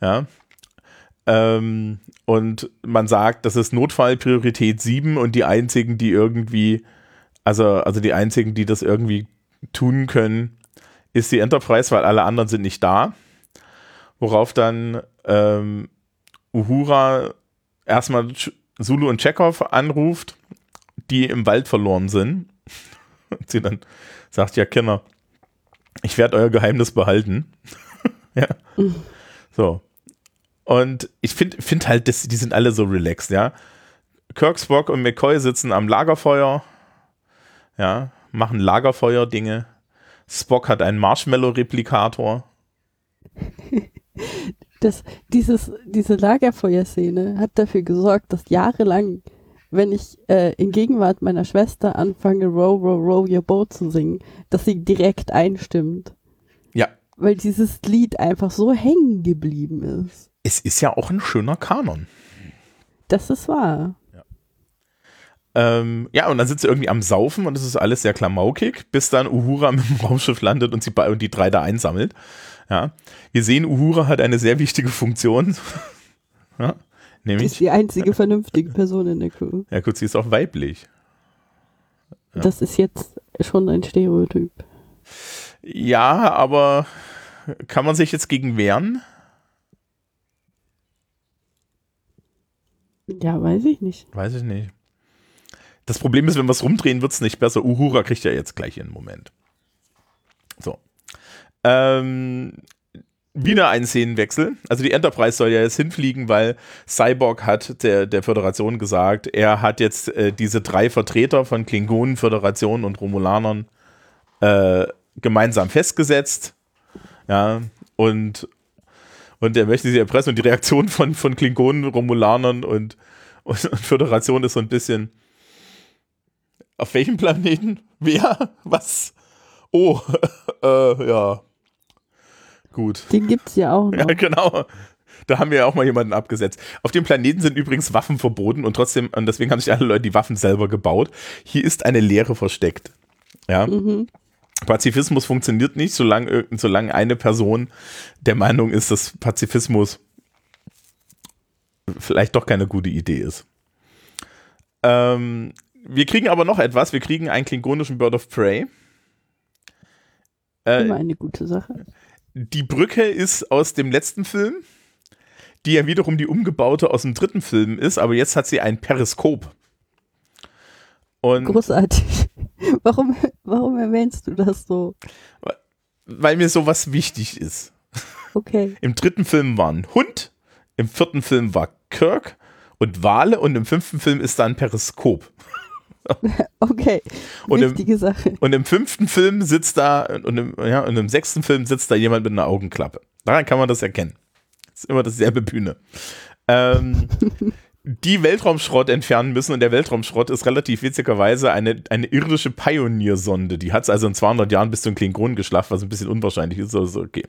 Ja. 0.00 0.26
Ähm, 1.26 2.00
und 2.24 2.70
man 2.84 3.06
sagt, 3.06 3.46
das 3.46 3.56
ist 3.56 3.72
Notfallpriorität 3.72 4.80
7 4.80 5.16
und 5.16 5.34
die 5.34 5.44
einzigen, 5.44 5.98
die 5.98 6.10
irgendwie, 6.10 6.84
also, 7.44 7.78
also 7.78 8.00
die 8.00 8.12
einzigen, 8.12 8.54
die 8.54 8.66
das 8.66 8.82
irgendwie 8.82 9.26
tun 9.72 10.06
können, 10.06 10.58
ist 11.12 11.30
die 11.30 11.38
Enterprise, 11.38 11.90
weil 11.90 12.04
alle 12.04 12.22
anderen 12.22 12.48
sind 12.48 12.62
nicht 12.62 12.82
da. 12.82 13.14
Worauf 14.18 14.52
dann 14.52 15.02
ähm, 15.24 15.88
Uhura 16.52 17.34
erstmal 17.86 18.28
Zulu 18.80 19.08
und 19.08 19.20
Chekhov 19.20 19.62
anruft, 19.72 20.36
die 21.12 21.26
im 21.26 21.46
Wald 21.46 21.68
verloren 21.68 22.08
sind. 22.08 22.48
Und 23.30 23.50
sie 23.50 23.60
dann 23.60 23.80
sagt, 24.30 24.56
ja, 24.56 24.64
Kinder, 24.64 25.02
ich 26.02 26.16
werde 26.16 26.36
euer 26.38 26.50
Geheimnis 26.50 26.90
behalten. 26.90 27.52
ja. 28.34 28.48
Mhm. 28.76 28.94
So. 29.54 29.82
Und 30.64 31.10
ich 31.20 31.34
finde 31.34 31.60
find 31.60 31.86
halt, 31.86 32.08
das, 32.08 32.22
die 32.22 32.36
sind 32.36 32.54
alle 32.54 32.72
so 32.72 32.84
relaxed, 32.84 33.30
ja. 33.30 33.52
Kirk, 34.34 34.58
Spock 34.58 34.88
und 34.88 35.02
McCoy 35.02 35.38
sitzen 35.38 35.72
am 35.72 35.88
Lagerfeuer, 35.88 36.62
ja, 37.76 38.10
machen 38.30 38.58
Lagerfeuer-Dinge. 38.58 39.66
Spock 40.26 40.70
hat 40.70 40.80
einen 40.80 40.98
Marshmallow-Replikator. 40.98 42.44
Das, 44.80 45.04
dieses, 45.28 45.70
diese 45.86 46.16
Lagerfeuerszene 46.16 47.38
hat 47.38 47.52
dafür 47.54 47.82
gesorgt, 47.82 48.32
dass 48.32 48.48
jahrelang, 48.48 49.22
wenn 49.72 49.90
ich 49.90 50.18
äh, 50.28 50.52
in 50.54 50.70
Gegenwart 50.70 51.22
meiner 51.22 51.44
Schwester 51.44 51.96
anfange, 51.96 52.46
Row, 52.46 52.80
Row, 52.80 53.00
Row 53.00 53.28
Your 53.28 53.42
Boat 53.42 53.72
zu 53.72 53.90
singen, 53.90 54.18
dass 54.50 54.66
sie 54.66 54.84
direkt 54.84 55.32
einstimmt. 55.32 56.14
Ja. 56.74 56.88
Weil 57.16 57.36
dieses 57.36 57.80
Lied 57.86 58.20
einfach 58.20 58.50
so 58.50 58.72
hängen 58.72 59.22
geblieben 59.22 59.82
ist. 59.82 60.30
Es 60.42 60.60
ist 60.60 60.80
ja 60.82 60.94
auch 60.94 61.10
ein 61.10 61.20
schöner 61.20 61.56
Kanon. 61.56 62.06
Das 63.08 63.30
ist 63.30 63.48
wahr. 63.48 63.94
Ja. 64.12 64.24
Ähm, 65.54 66.08
ja, 66.12 66.28
und 66.28 66.36
dann 66.36 66.46
sind 66.46 66.60
sie 66.60 66.68
irgendwie 66.68 66.90
am 66.90 67.00
Saufen 67.00 67.46
und 67.46 67.56
es 67.56 67.64
ist 67.64 67.76
alles 67.76 68.02
sehr 68.02 68.12
klamaukig, 68.12 68.90
bis 68.92 69.08
dann 69.08 69.26
Uhura 69.26 69.72
mit 69.72 69.88
dem 69.88 69.96
Raumschiff 69.96 70.42
landet 70.42 70.74
und, 70.74 70.84
sie, 70.84 70.90
und 70.90 71.22
die 71.22 71.30
drei 71.30 71.48
da 71.48 71.62
einsammelt. 71.62 72.14
Ja. 72.68 72.92
Wir 73.32 73.42
sehen, 73.42 73.64
Uhura 73.64 74.06
hat 74.06 74.20
eine 74.20 74.38
sehr 74.38 74.58
wichtige 74.58 74.88
Funktion. 74.88 75.56
ja. 76.58 76.74
Nämlich, 77.24 77.46
das 77.46 77.52
ist 77.52 77.60
die 77.60 77.70
einzige 77.70 78.14
vernünftige 78.14 78.70
Person 78.70 79.06
in 79.06 79.20
der 79.20 79.30
Crew. 79.30 79.64
Ja, 79.70 79.80
gut, 79.80 79.96
sie 79.96 80.04
ist 80.04 80.16
auch 80.16 80.30
weiblich. 80.30 80.86
Ja. 82.34 82.42
Das 82.42 82.62
ist 82.62 82.76
jetzt 82.78 83.20
schon 83.40 83.68
ein 83.68 83.82
Stereotyp. 83.82 84.52
Ja, 85.62 86.32
aber 86.32 86.86
kann 87.66 87.84
man 87.84 87.94
sich 87.94 88.12
jetzt 88.12 88.28
gegen 88.28 88.56
wehren? 88.56 89.02
Ja, 93.06 93.40
weiß 93.42 93.64
ich 93.64 93.80
nicht. 93.80 94.06
Weiß 94.14 94.34
ich 94.34 94.42
nicht. 94.42 94.70
Das 95.86 95.98
Problem 95.98 96.28
ist, 96.28 96.36
wenn 96.36 96.46
wir 96.46 96.52
es 96.52 96.62
rumdrehen, 96.62 97.02
wird 97.02 97.12
es 97.12 97.20
nicht 97.20 97.38
besser. 97.38 97.64
Uhura 97.64 98.02
kriegt 98.02 98.24
ja 98.24 98.30
jetzt 98.30 98.54
gleich 98.54 98.76
ihren 98.76 98.92
Moment. 98.92 99.32
So. 100.58 100.78
Ähm, 101.64 102.54
wieder 103.34 103.68
ein 103.68 103.86
Szenenwechsel. 103.86 104.56
Also 104.68 104.82
die 104.82 104.92
Enterprise 104.92 105.36
soll 105.36 105.50
ja 105.50 105.62
jetzt 105.62 105.76
hinfliegen, 105.76 106.28
weil 106.28 106.56
Cyborg 106.86 107.44
hat 107.46 107.82
der, 107.82 108.06
der 108.06 108.22
Föderation 108.22 108.78
gesagt, 108.78 109.26
er 109.26 109.62
hat 109.62 109.80
jetzt 109.80 110.08
äh, 110.08 110.32
diese 110.32 110.60
drei 110.60 110.90
Vertreter 110.90 111.44
von 111.44 111.64
Klingonen, 111.64 112.16
Föderation 112.16 112.84
und 112.84 113.00
Romulanern 113.00 113.66
äh, 114.40 114.86
gemeinsam 115.16 115.70
festgesetzt. 115.70 116.54
Ja, 117.28 117.62
und 117.96 118.48
und 119.42 119.56
er 119.56 119.66
möchte 119.66 119.90
sie 119.90 119.98
erpressen 119.98 120.30
und 120.30 120.36
die 120.36 120.48
Reaktion 120.48 120.88
von, 120.88 121.14
von 121.14 121.34
Klingonen, 121.34 121.84
Romulanern 121.86 122.62
und, 122.62 122.96
und, 123.42 123.64
und 123.64 123.80
Föderation 123.80 124.44
ist 124.44 124.52
so 124.52 124.60
ein 124.60 124.68
bisschen 124.68 125.10
auf 126.76 126.94
welchem 126.94 127.16
Planeten? 127.16 127.80
Wer? 127.98 128.54
Was? 128.62 129.14
Oh, 129.72 130.00
äh, 130.62 131.08
ja. 131.08 131.42
Gut. 132.72 133.04
Den 133.12 133.26
gibt 133.26 133.48
es 133.48 133.56
ja 133.56 133.72
auch 133.72 133.90
noch. 133.90 133.98
Ja, 133.98 134.14
genau. 134.14 134.64
Da 135.26 135.38
haben 135.38 135.50
wir 135.50 135.58
ja 135.58 135.66
auch 135.66 135.74
mal 135.74 135.84
jemanden 135.84 136.12
abgesetzt. 136.12 136.58
Auf 136.82 136.90
dem 136.90 137.04
Planeten 137.04 137.40
sind 137.40 137.56
übrigens 137.56 137.92
Waffen 137.92 138.18
verboten 138.18 138.64
und 138.64 138.74
trotzdem, 138.74 139.10
und 139.14 139.26
deswegen 139.26 139.50
haben 139.50 139.60
sich 139.60 139.72
alle 139.72 139.84
Leute 139.84 140.00
die 140.00 140.14
Waffen 140.14 140.36
selber 140.36 140.68
gebaut. 140.68 141.10
Hier 141.44 141.64
ist 141.64 141.84
eine 141.86 142.00
Leere 142.00 142.34
versteckt. 142.34 142.90
Ja. 143.48 143.66
Mhm. 143.66 144.08
Pazifismus 144.66 145.24
funktioniert 145.24 145.76
nicht, 145.76 145.94
solange, 145.94 146.46
solange 146.52 146.94
eine 146.94 147.16
Person 147.16 147.70
der 148.20 148.34
Meinung 148.34 148.70
ist, 148.70 148.90
dass 148.90 149.16
Pazifismus 149.18 150.00
vielleicht 151.98 152.36
doch 152.36 152.46
keine 152.46 152.66
gute 152.66 152.90
Idee 152.90 153.18
ist. 153.18 153.44
Ähm, 154.82 155.52
wir 155.84 156.06
kriegen 156.06 156.28
aber 156.28 156.44
noch 156.44 156.58
etwas. 156.58 156.92
Wir 156.92 157.00
kriegen 157.00 157.28
einen 157.28 157.44
klingonischen 157.44 157.98
Bird 157.98 158.14
of 158.14 158.28
Prey. 158.28 158.66
Äh, 160.64 160.82
Immer 160.82 160.96
eine 160.96 161.16
gute 161.16 161.46
Sache. 161.46 161.86
Die 162.34 162.62
Brücke 162.62 163.02
ist 163.02 163.50
aus 163.50 163.74
dem 163.74 163.90
letzten 163.90 164.24
Film, 164.24 164.54
die 165.66 165.74
ja 165.74 165.86
wiederum 165.86 166.16
die 166.16 166.26
umgebaute 166.26 166.90
aus 166.90 167.02
dem 167.02 167.14
dritten 167.14 167.42
Film 167.42 167.78
ist, 167.78 167.98
aber 167.98 168.14
jetzt 168.14 168.36
hat 168.36 168.46
sie 168.46 168.60
ein 168.60 168.80
Periskop. 168.80 169.54
Und 171.20 171.44
Großartig. 171.44 172.30
Warum, 172.82 173.16
warum 173.44 173.78
erwähnst 173.78 174.26
du 174.26 174.34
das 174.34 174.66
so? 174.66 174.94
Weil 176.06 176.36
mir 176.36 176.48
sowas 176.48 176.92
wichtig 176.92 177.40
ist. 177.40 177.72
Okay. 178.34 178.76
Im 178.80 178.94
dritten 178.94 179.24
Film 179.24 179.58
war 179.58 179.72
ein 179.72 179.86
Hund, 179.94 180.32
im 180.76 180.88
vierten 180.88 181.22
Film 181.22 181.54
war 181.54 181.70
Kirk 181.90 182.36
und 182.78 183.02
Wale 183.02 183.38
und 183.40 183.56
im 183.56 183.66
fünften 183.66 184.00
Film 184.00 184.20
ist 184.20 184.38
da 184.38 184.46
ein 184.46 184.56
Periskop. 184.56 185.30
Okay, 186.60 187.02
und 187.48 187.60
wichtige 187.60 187.92
im, 187.92 187.98
Sache. 187.98 188.34
Und 188.40 188.54
im 188.54 188.64
fünften 188.64 189.08
Film 189.08 189.42
sitzt 189.42 189.76
da, 189.76 190.04
und 190.04 190.38
im, 190.38 190.54
ja, 190.58 190.80
und 190.80 190.96
im 190.96 191.08
sechsten 191.08 191.42
Film 191.42 191.66
sitzt 191.66 191.90
da 191.90 191.94
jemand 191.94 192.24
mit 192.24 192.32
einer 192.32 192.46
Augenklappe. 192.46 193.00
Daran 193.24 193.44
kann 193.44 193.58
man 193.58 193.68
das 193.68 193.82
erkennen. 193.82 194.14
Das 194.66 194.84
ist 194.84 194.90
immer 194.90 195.02
dasselbe 195.02 195.42
Bühne. 195.42 195.76
Ähm, 196.48 197.08
die 197.84 198.22
Weltraumschrott 198.22 198.88
entfernen 198.88 199.32
müssen 199.32 199.52
und 199.52 199.60
der 199.60 199.72
Weltraumschrott 199.72 200.30
ist 200.30 200.46
relativ 200.46 200.82
witzigerweise 200.82 201.52
eine, 201.52 201.82
eine 201.90 202.06
irdische 202.06 202.50
Pioneer-Sonde. 202.50 203.58
Die 203.58 203.72
hat 203.72 203.84
es 203.84 203.90
also 203.90 204.06
in 204.06 204.14
200 204.14 204.50
Jahren 204.52 204.70
bis 204.70 204.82
zu 204.82 204.90
den 204.90 204.94
Klingonen 204.94 205.36
geschlafen, 205.36 205.70
was 205.70 205.82
ein 205.82 205.88
bisschen 205.88 206.08
unwahrscheinlich 206.08 206.60
ist. 206.60 206.74
Also 206.74 207.00
okay. 207.00 207.24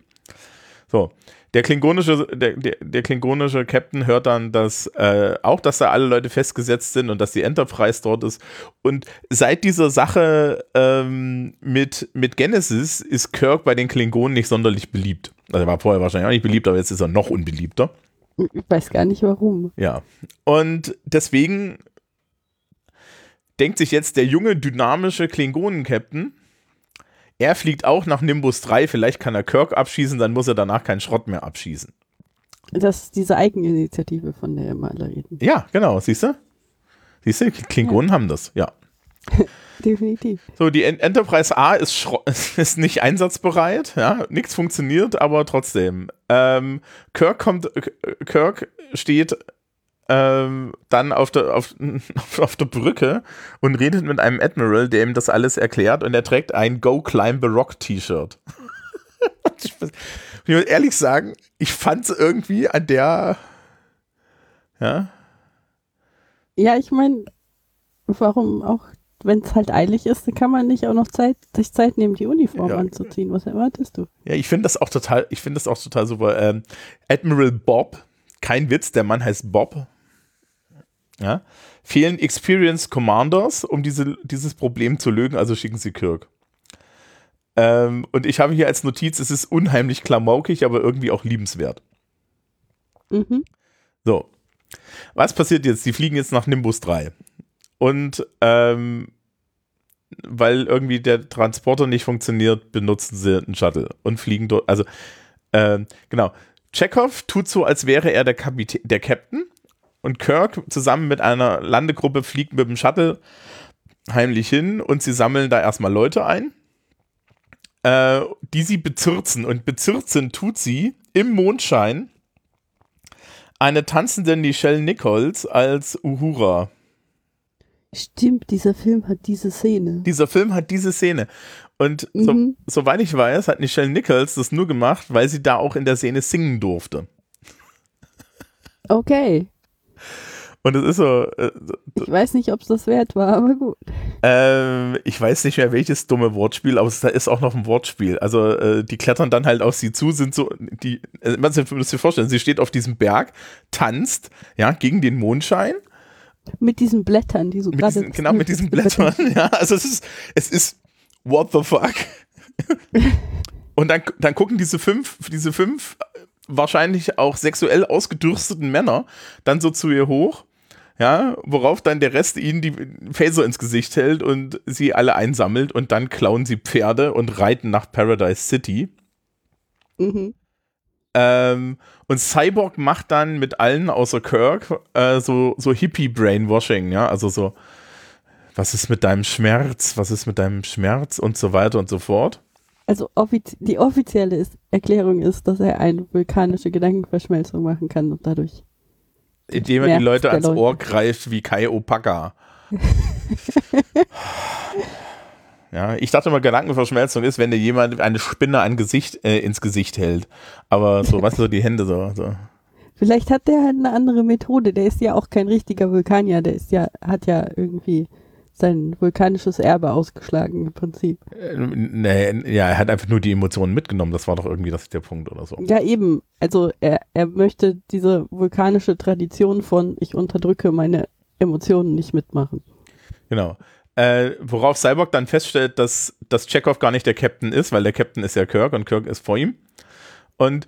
So, 0.88 1.12
der 1.54 1.62
klingonische, 1.62 2.28
der, 2.34 2.54
der, 2.54 2.78
der 2.82 3.04
klingonische 3.04 3.66
Captain 3.66 4.08
hört 4.08 4.26
dann, 4.26 4.52
dass 4.52 4.88
äh, 4.96 5.36
auch, 5.44 5.60
dass 5.60 5.78
da 5.78 5.92
alle 5.92 6.06
Leute 6.06 6.30
festgesetzt 6.30 6.94
sind 6.94 7.10
und 7.10 7.22
dass 7.22 7.32
die 7.32 7.44
Enterprise 7.44 8.02
dort 8.02 8.24
ist. 8.24 8.42
Und 8.82 9.06
seit 9.30 9.64
dieser 9.64 9.92
Sache 9.92 10.66
ähm, 10.74 11.54
mit, 11.62 12.10
mit 12.14 12.38
Genesis 12.38 13.02
ist 13.02 13.32
Kirk 13.34 13.64
bei 13.64 13.76
den 13.76 13.88
Klingonen 13.88 14.34
nicht 14.34 14.48
sonderlich 14.48 14.92
beliebt. 14.92 15.34
Also 15.52 15.66
er 15.66 15.68
war 15.68 15.80
vorher 15.80 16.02
wahrscheinlich 16.02 16.28
auch 16.28 16.32
nicht 16.32 16.44
beliebt, 16.44 16.68
aber 16.68 16.78
jetzt 16.78 16.92
ist 16.92 17.02
er 17.02 17.08
noch 17.08 17.30
unbeliebter. 17.30 17.92
Ich 18.38 18.64
weiß 18.68 18.90
gar 18.90 19.06
nicht 19.06 19.22
warum. 19.22 19.72
Ja. 19.78 20.02
Und 20.44 20.96
deswegen 21.06 21.78
denkt 23.60 23.78
sich 23.78 23.92
jetzt 23.92 24.18
der 24.18 24.26
junge, 24.26 24.56
dynamische 24.56 25.28
Klingonen-Captain, 25.28 26.34
er 27.44 27.56
fliegt 27.56 27.86
auch 27.86 28.06
nach 28.06 28.22
Nimbus 28.22 28.62
3, 28.62 28.88
vielleicht 28.88 29.20
kann 29.20 29.36
er 29.36 29.44
Kirk 29.44 29.76
abschießen, 29.76 30.18
dann 30.18 30.32
muss 30.34 30.48
er 30.48 30.56
danach 30.56 30.84
keinen 30.84 31.02
Schrott 31.02 31.28
mehr 31.28 31.44
abschießen. 31.44 31.94
Das 32.72 33.04
ist 33.04 33.16
diese 33.16 33.36
Eigeninitiative, 33.38 34.34
von 34.34 34.56
der 34.56 34.74
wir 34.74 34.90
alle 34.90 35.08
reden. 35.10 35.38
Ja, 35.42 35.68
genau, 35.72 36.00
siehst 36.00 36.24
du? 36.24 36.36
Siehst 37.24 37.42
du, 37.42 37.52
Klingonen 37.52 38.10
ja. 38.10 38.14
haben 38.14 38.28
das, 38.28 38.52
ja. 38.56 38.72
Definitiv. 39.86 40.42
So, 40.58 40.70
die 40.70 40.84
Enterprise 40.84 41.56
A 41.58 41.74
ist, 41.74 42.08
ist 42.58 42.78
nicht 42.78 43.04
einsatzbereit, 43.04 43.94
ja, 43.96 44.26
nichts 44.30 44.56
funktioniert, 44.56 45.22
aber 45.22 45.46
trotzdem. 45.46 46.10
Ähm, 46.30 46.82
Kirk 47.14 47.40
kommt, 47.40 47.70
Kirk 48.26 48.70
steht 48.94 49.38
ähm, 50.14 50.74
dann 50.90 51.12
auf 51.12 51.32
der, 51.32 51.56
auf, 51.56 51.74
auf 52.38 52.56
der 52.56 52.66
Brücke 52.66 53.24
und 53.62 53.76
redet 53.76 54.04
mit 54.04 54.20
einem 54.20 54.40
Admiral, 54.40 54.88
der 54.88 55.04
ihm 55.04 55.16
das 55.16 55.28
alles 55.28 55.58
erklärt 55.58 56.04
und 56.04 56.14
er 56.14 56.24
trägt 56.24 56.54
ein 56.54 56.82
Go 56.82 57.02
Climb 57.02 57.42
the 57.42 57.48
Rock 57.48 57.80
T-Shirt. 57.80 58.38
ich 59.64 59.74
muss 59.80 60.64
ehrlich 60.66 60.96
sagen, 60.96 61.34
ich 61.58 61.74
fand 61.74 62.08
es 62.08 62.16
irgendwie 62.16 62.70
an 62.70 62.86
der, 62.86 63.38
ja. 64.80 65.10
Ja, 66.56 66.78
ich 66.78 66.92
meine, 66.92 67.26
warum 68.06 68.62
auch, 68.62 68.86
wenn 69.24 69.42
es 69.42 69.56
halt 69.56 69.72
eilig 69.72 70.06
ist, 70.06 70.28
dann 70.28 70.36
kann 70.36 70.52
man 70.52 70.68
nicht 70.68 70.86
auch 70.86 70.94
noch 70.94 71.08
Zeit, 71.08 71.38
sich 71.56 71.74
Zeit 71.74 71.98
nehmen, 71.98 72.14
die 72.14 72.28
Uniform 72.28 72.70
ja. 72.70 72.78
anzuziehen. 72.78 73.32
Was 73.32 73.48
erwartest 73.48 73.98
du? 73.98 74.06
Ja, 74.26 74.36
ich 74.36 74.48
finde 74.48 74.64
das 74.64 74.80
auch 74.80 74.90
total, 74.90 75.26
ich 75.32 75.42
finde 75.42 75.56
das 75.56 75.68
auch 75.68 75.82
total 75.82 76.06
super. 76.06 76.40
Ähm, 76.40 76.62
Admiral 77.08 77.52
Bob, 77.52 78.06
kein 78.42 78.70
Witz, 78.70 78.92
der 78.92 79.04
Mann 79.04 79.26
heißt 79.26 79.52
Bob. 79.52 79.88
Ja. 81.24 81.42
Fehlen 81.84 82.20
Experienced 82.20 82.92
Commanders, 82.92 83.64
um 83.64 83.84
diese, 83.84 84.18
dieses 84.24 84.54
Problem 84.54 85.00
zu 85.00 85.12
lösen, 85.12 85.36
also 85.36 85.56
schicken 85.56 85.78
sie 85.78 85.92
Kirk. 85.92 86.28
Ähm, 87.56 88.06
und 88.12 88.26
ich 88.26 88.40
habe 88.40 88.54
hier 88.54 88.68
als 88.68 88.84
Notiz, 88.84 89.20
es 89.20 89.32
ist 89.32 89.46
unheimlich 89.46 90.04
klamaukig, 90.04 90.66
aber 90.66 90.82
irgendwie 90.82 91.12
auch 91.12 91.24
liebenswert. 91.24 91.82
Mhm. 93.10 93.44
So. 94.04 94.30
Was 95.14 95.34
passiert 95.34 95.66
jetzt? 95.66 95.86
Die 95.86 95.94
fliegen 95.94 96.16
jetzt 96.16 96.32
nach 96.32 96.48
Nimbus 96.48 96.80
3. 96.80 97.12
Und 97.78 98.26
ähm, 98.42 99.10
weil 100.24 100.64
irgendwie 100.64 101.00
der 101.00 101.30
Transporter 101.30 101.88
nicht 101.88 102.04
funktioniert, 102.04 102.72
benutzen 102.72 103.16
sie 103.16 103.44
einen 103.44 103.56
Shuttle 103.56 103.90
und 104.04 104.20
fliegen 104.20 104.48
dort. 104.48 104.68
Also, 104.70 104.84
äh, 105.52 105.80
genau. 106.10 106.34
Chekhov 106.72 107.24
tut 107.24 107.48
so, 107.48 107.66
als 107.66 107.86
wäre 107.86 108.12
er 108.12 108.24
der, 108.24 108.34
Kapitän, 108.34 108.82
der 108.84 109.00
Captain 109.00 109.46
und 110.04 110.20
Kirk 110.20 110.62
zusammen 110.70 111.08
mit 111.08 111.20
einer 111.20 111.62
Landegruppe 111.62 112.22
fliegt 112.22 112.54
mit 112.54 112.70
dem 112.70 112.78
Shuttle 112.78 113.20
heimlich 114.12 114.50
hin 114.50 114.80
und 114.82 115.02
sie 115.02 115.14
sammeln 115.14 115.50
da 115.50 115.60
erstmal 115.60 115.92
Leute 115.92 116.26
ein 116.26 116.54
äh, 117.84 118.22
die 118.54 118.64
sie 118.64 118.78
bezirzen. 118.78 119.46
Und 119.46 119.66
bezirzen 119.66 120.32
tut 120.32 120.58
sie 120.58 120.96
im 121.14 121.32
Mondschein 121.32 122.10
eine 123.60 123.86
tanzende 123.86 124.36
Nichelle 124.36 124.82
Nichols 124.82 125.46
als 125.46 126.00
Uhura. 126.04 126.72
Stimmt, 127.96 128.50
dieser 128.50 128.74
Film 128.74 129.08
hat 129.08 129.20
diese 129.28 129.52
Szene. 129.52 130.02
Dieser 130.02 130.26
Film 130.26 130.54
hat 130.54 130.72
diese 130.72 130.92
Szene. 130.92 131.28
Und 131.78 132.10
mhm. 132.14 132.56
so, 132.66 132.82
soweit 132.82 133.02
ich 133.02 133.14
weiß, 133.14 133.48
hat 133.48 133.60
Nichelle 133.60 133.90
Nichols 133.90 134.36
das 134.36 134.52
nur 134.52 134.68
gemacht, 134.68 135.14
weil 135.14 135.30
sie 135.30 135.44
da 135.44 135.58
auch 135.58 135.76
in 135.76 135.86
der 135.86 135.96
Szene 135.96 136.22
singen 136.22 136.60
durfte. 136.60 137.08
Okay. 138.90 139.48
Und 140.66 140.78
es 140.78 140.84
ist 140.86 140.96
so. 140.96 141.30
Äh, 141.38 141.52
ich 141.96 142.10
weiß 142.10 142.34
nicht, 142.36 142.52
ob 142.54 142.62
es 142.62 142.68
das 142.68 142.88
wert 142.88 143.18
war, 143.18 143.36
aber 143.36 143.54
gut. 143.56 143.78
Ähm, 144.22 144.98
ich 145.04 145.20
weiß 145.20 145.44
nicht 145.44 145.58
mehr, 145.58 145.74
welches 145.74 146.08
dumme 146.08 146.34
Wortspiel, 146.36 146.78
aber 146.78 146.90
da 147.02 147.10
ist 147.10 147.28
auch 147.28 147.42
noch 147.42 147.54
ein 147.54 147.66
Wortspiel. 147.66 148.18
Also, 148.20 148.52
äh, 148.52 148.84
die 148.86 148.98
klettern 148.98 149.30
dann 149.30 149.46
halt 149.46 149.62
auf 149.62 149.76
sie 149.76 149.92
zu, 149.92 150.12
sind 150.12 150.34
so, 150.34 150.50
die, 150.60 151.02
äh, 151.20 151.36
man 151.38 151.52
muss 151.72 151.90
sich 151.90 152.00
vorstellen, 152.00 152.30
sie 152.30 152.40
steht 152.40 152.62
auf 152.62 152.72
diesem 152.72 152.96
Berg, 152.96 153.34
tanzt, 153.72 154.30
ja, 154.56 154.72
gegen 154.72 155.02
den 155.02 155.18
Mondschein. 155.18 155.74
Mit 156.60 156.80
diesen 156.80 157.04
Blättern, 157.04 157.52
die 157.52 157.60
so 157.60 157.72
gerade. 157.72 158.10
Genau, 158.12 158.32
mit 158.32 158.48
diesen 158.48 158.70
Blättern, 158.70 159.14
ja. 159.36 159.48
Also, 159.48 159.76
es 159.76 159.84
ist, 159.84 160.06
es 160.34 160.50
ist, 160.50 160.80
what 161.26 161.52
the 161.52 161.62
fuck? 161.62 161.94
Und 163.76 163.90
dann, 163.90 164.04
dann 164.20 164.34
gucken 164.34 164.58
diese 164.58 164.80
fünf, 164.80 165.18
diese 165.30 165.52
fünf 165.52 165.98
wahrscheinlich 166.48 167.18
auch 167.18 167.38
sexuell 167.38 167.86
ausgedürsteten 167.86 168.70
Männer 168.72 169.06
dann 169.44 169.62
so 169.62 169.70
zu 169.70 169.90
ihr 169.90 170.08
hoch 170.08 170.46
ja, 171.00 171.36
worauf 171.44 171.82
dann 171.82 172.00
der 172.00 172.14
Rest 172.14 172.38
ihnen 172.38 172.62
die 172.62 172.74
Phaser 173.12 173.46
ins 173.46 173.58
Gesicht 173.58 173.96
hält 173.96 174.22
und 174.22 174.62
sie 174.66 174.94
alle 174.94 175.16
einsammelt 175.16 175.72
und 175.72 175.92
dann 175.92 176.10
klauen 176.10 176.46
sie 176.46 176.58
Pferde 176.58 177.14
und 177.14 177.40
reiten 177.40 177.70
nach 177.72 177.92
Paradise 177.92 178.44
City. 178.44 178.90
Mhm. 179.98 180.36
Ähm, 181.16 181.78
und 182.08 182.18
Cyborg 182.20 182.78
macht 182.78 183.12
dann 183.12 183.40
mit 183.40 183.60
allen 183.60 183.90
außer 183.90 184.22
Kirk 184.22 184.82
äh, 184.94 185.20
so, 185.20 185.56
so 185.58 185.74
Hippie-Brainwashing, 185.74 186.92
ja, 186.92 187.08
also 187.08 187.30
so, 187.30 187.56
was 188.56 188.74
ist 188.74 188.90
mit 188.90 189.04
deinem 189.04 189.24
Schmerz, 189.24 189.98
was 189.98 190.12
ist 190.12 190.26
mit 190.26 190.38
deinem 190.38 190.64
Schmerz 190.64 191.18
und 191.18 191.38
so 191.38 191.54
weiter 191.54 191.80
und 191.80 191.90
so 191.90 191.98
fort. 191.98 192.43
Also 192.86 193.10
offiz 193.16 193.56
die 193.60 193.80
offizielle 193.80 194.36
ist, 194.36 194.58
Erklärung 194.72 195.22
ist, 195.22 195.48
dass 195.48 195.60
er 195.60 195.80
eine 195.80 196.06
vulkanische 196.12 196.70
Gedankenverschmelzung 196.70 197.64
machen 197.64 197.88
kann 197.88 198.12
und 198.12 198.28
dadurch 198.28 198.64
indem 199.48 199.84
er 199.84 199.98
die 199.98 200.04
Leute 200.04 200.32
ans 200.32 200.46
Leute. 200.46 200.60
Ohr 200.60 200.78
greift 200.78 201.32
wie 201.32 201.42
Kai 201.42 201.70
Opaka. 201.70 202.34
ja, 205.72 205.96
ich 205.96 206.12
dachte 206.12 206.30
mal, 206.30 206.42
Gedankenverschmelzung 206.42 207.24
ist, 207.24 207.38
wenn 207.38 207.52
dir 207.52 207.58
jemand 207.58 208.02
eine 208.02 208.20
Spinne 208.20 208.60
ein 208.62 208.78
Gesicht, 208.78 209.24
äh, 209.24 209.40
ins 209.40 209.62
Gesicht 209.62 209.98
hält. 209.98 210.28
Aber 210.70 211.04
so, 211.04 211.22
was 211.22 211.36
so 211.36 211.48
die 211.48 211.64
Hände 211.64 211.86
so, 211.86 212.12
so. 212.16 212.34
Vielleicht 212.96 213.32
hat 213.32 213.48
der 213.48 213.64
halt 213.64 213.76
eine 213.78 213.92
andere 213.92 214.24
Methode. 214.24 214.74
Der 214.74 214.86
ist 214.86 215.02
ja 215.02 215.14
auch 215.14 215.30
kein 215.30 215.48
richtiger 215.48 215.92
Vulkanier. 215.92 216.42
Der 216.42 216.54
ist 216.54 216.72
ja, 216.72 216.88
hat 217.02 217.26
ja 217.28 217.46
irgendwie 217.56 218.08
sein 218.54 218.96
vulkanisches 219.00 219.60
Erbe 219.60 219.92
ausgeschlagen 219.92 220.68
im 220.68 220.74
Prinzip. 220.74 221.20
Äh, 221.32 221.58
nee, 221.58 222.54
ja, 222.54 222.70
er 222.70 222.78
hat 222.78 222.90
einfach 222.90 223.08
nur 223.08 223.20
die 223.20 223.32
Emotionen 223.32 223.74
mitgenommen. 223.74 224.12
Das 224.12 224.28
war 224.28 224.36
doch 224.36 224.46
irgendwie 224.46 224.70
das 224.70 224.90
der 224.90 225.00
Punkt 225.00 225.32
oder 225.32 225.46
so. 225.46 225.58
Ja, 225.60 225.82
eben. 225.82 226.22
Also 226.40 226.72
er, 226.80 227.02
er 227.14 227.26
möchte 227.26 227.82
diese 227.92 228.28
vulkanische 228.30 228.98
Tradition 228.98 229.64
von 229.64 229.96
ich 230.00 230.14
unterdrücke 230.14 230.72
meine 230.72 231.08
Emotionen 231.40 231.96
nicht 231.96 232.14
mitmachen. 232.14 232.64
Genau. 233.30 233.58
Äh, 233.96 234.32
worauf 234.40 234.78
Cyborg 234.78 235.12
dann 235.12 235.28
feststellt, 235.28 235.78
dass, 235.78 236.18
dass 236.30 236.48
Chekhov 236.48 236.80
gar 236.80 236.92
nicht 236.92 237.06
der 237.06 237.14
Captain 237.14 237.52
ist, 237.52 237.72
weil 237.72 237.84
der 237.84 237.94
Captain 237.94 238.24
ist 238.24 238.36
ja 238.36 238.46
Kirk 238.46 238.74
und 238.74 238.86
Kirk 238.86 239.08
ist 239.08 239.26
vor 239.26 239.38
ihm. 239.38 239.56
Und 240.38 240.66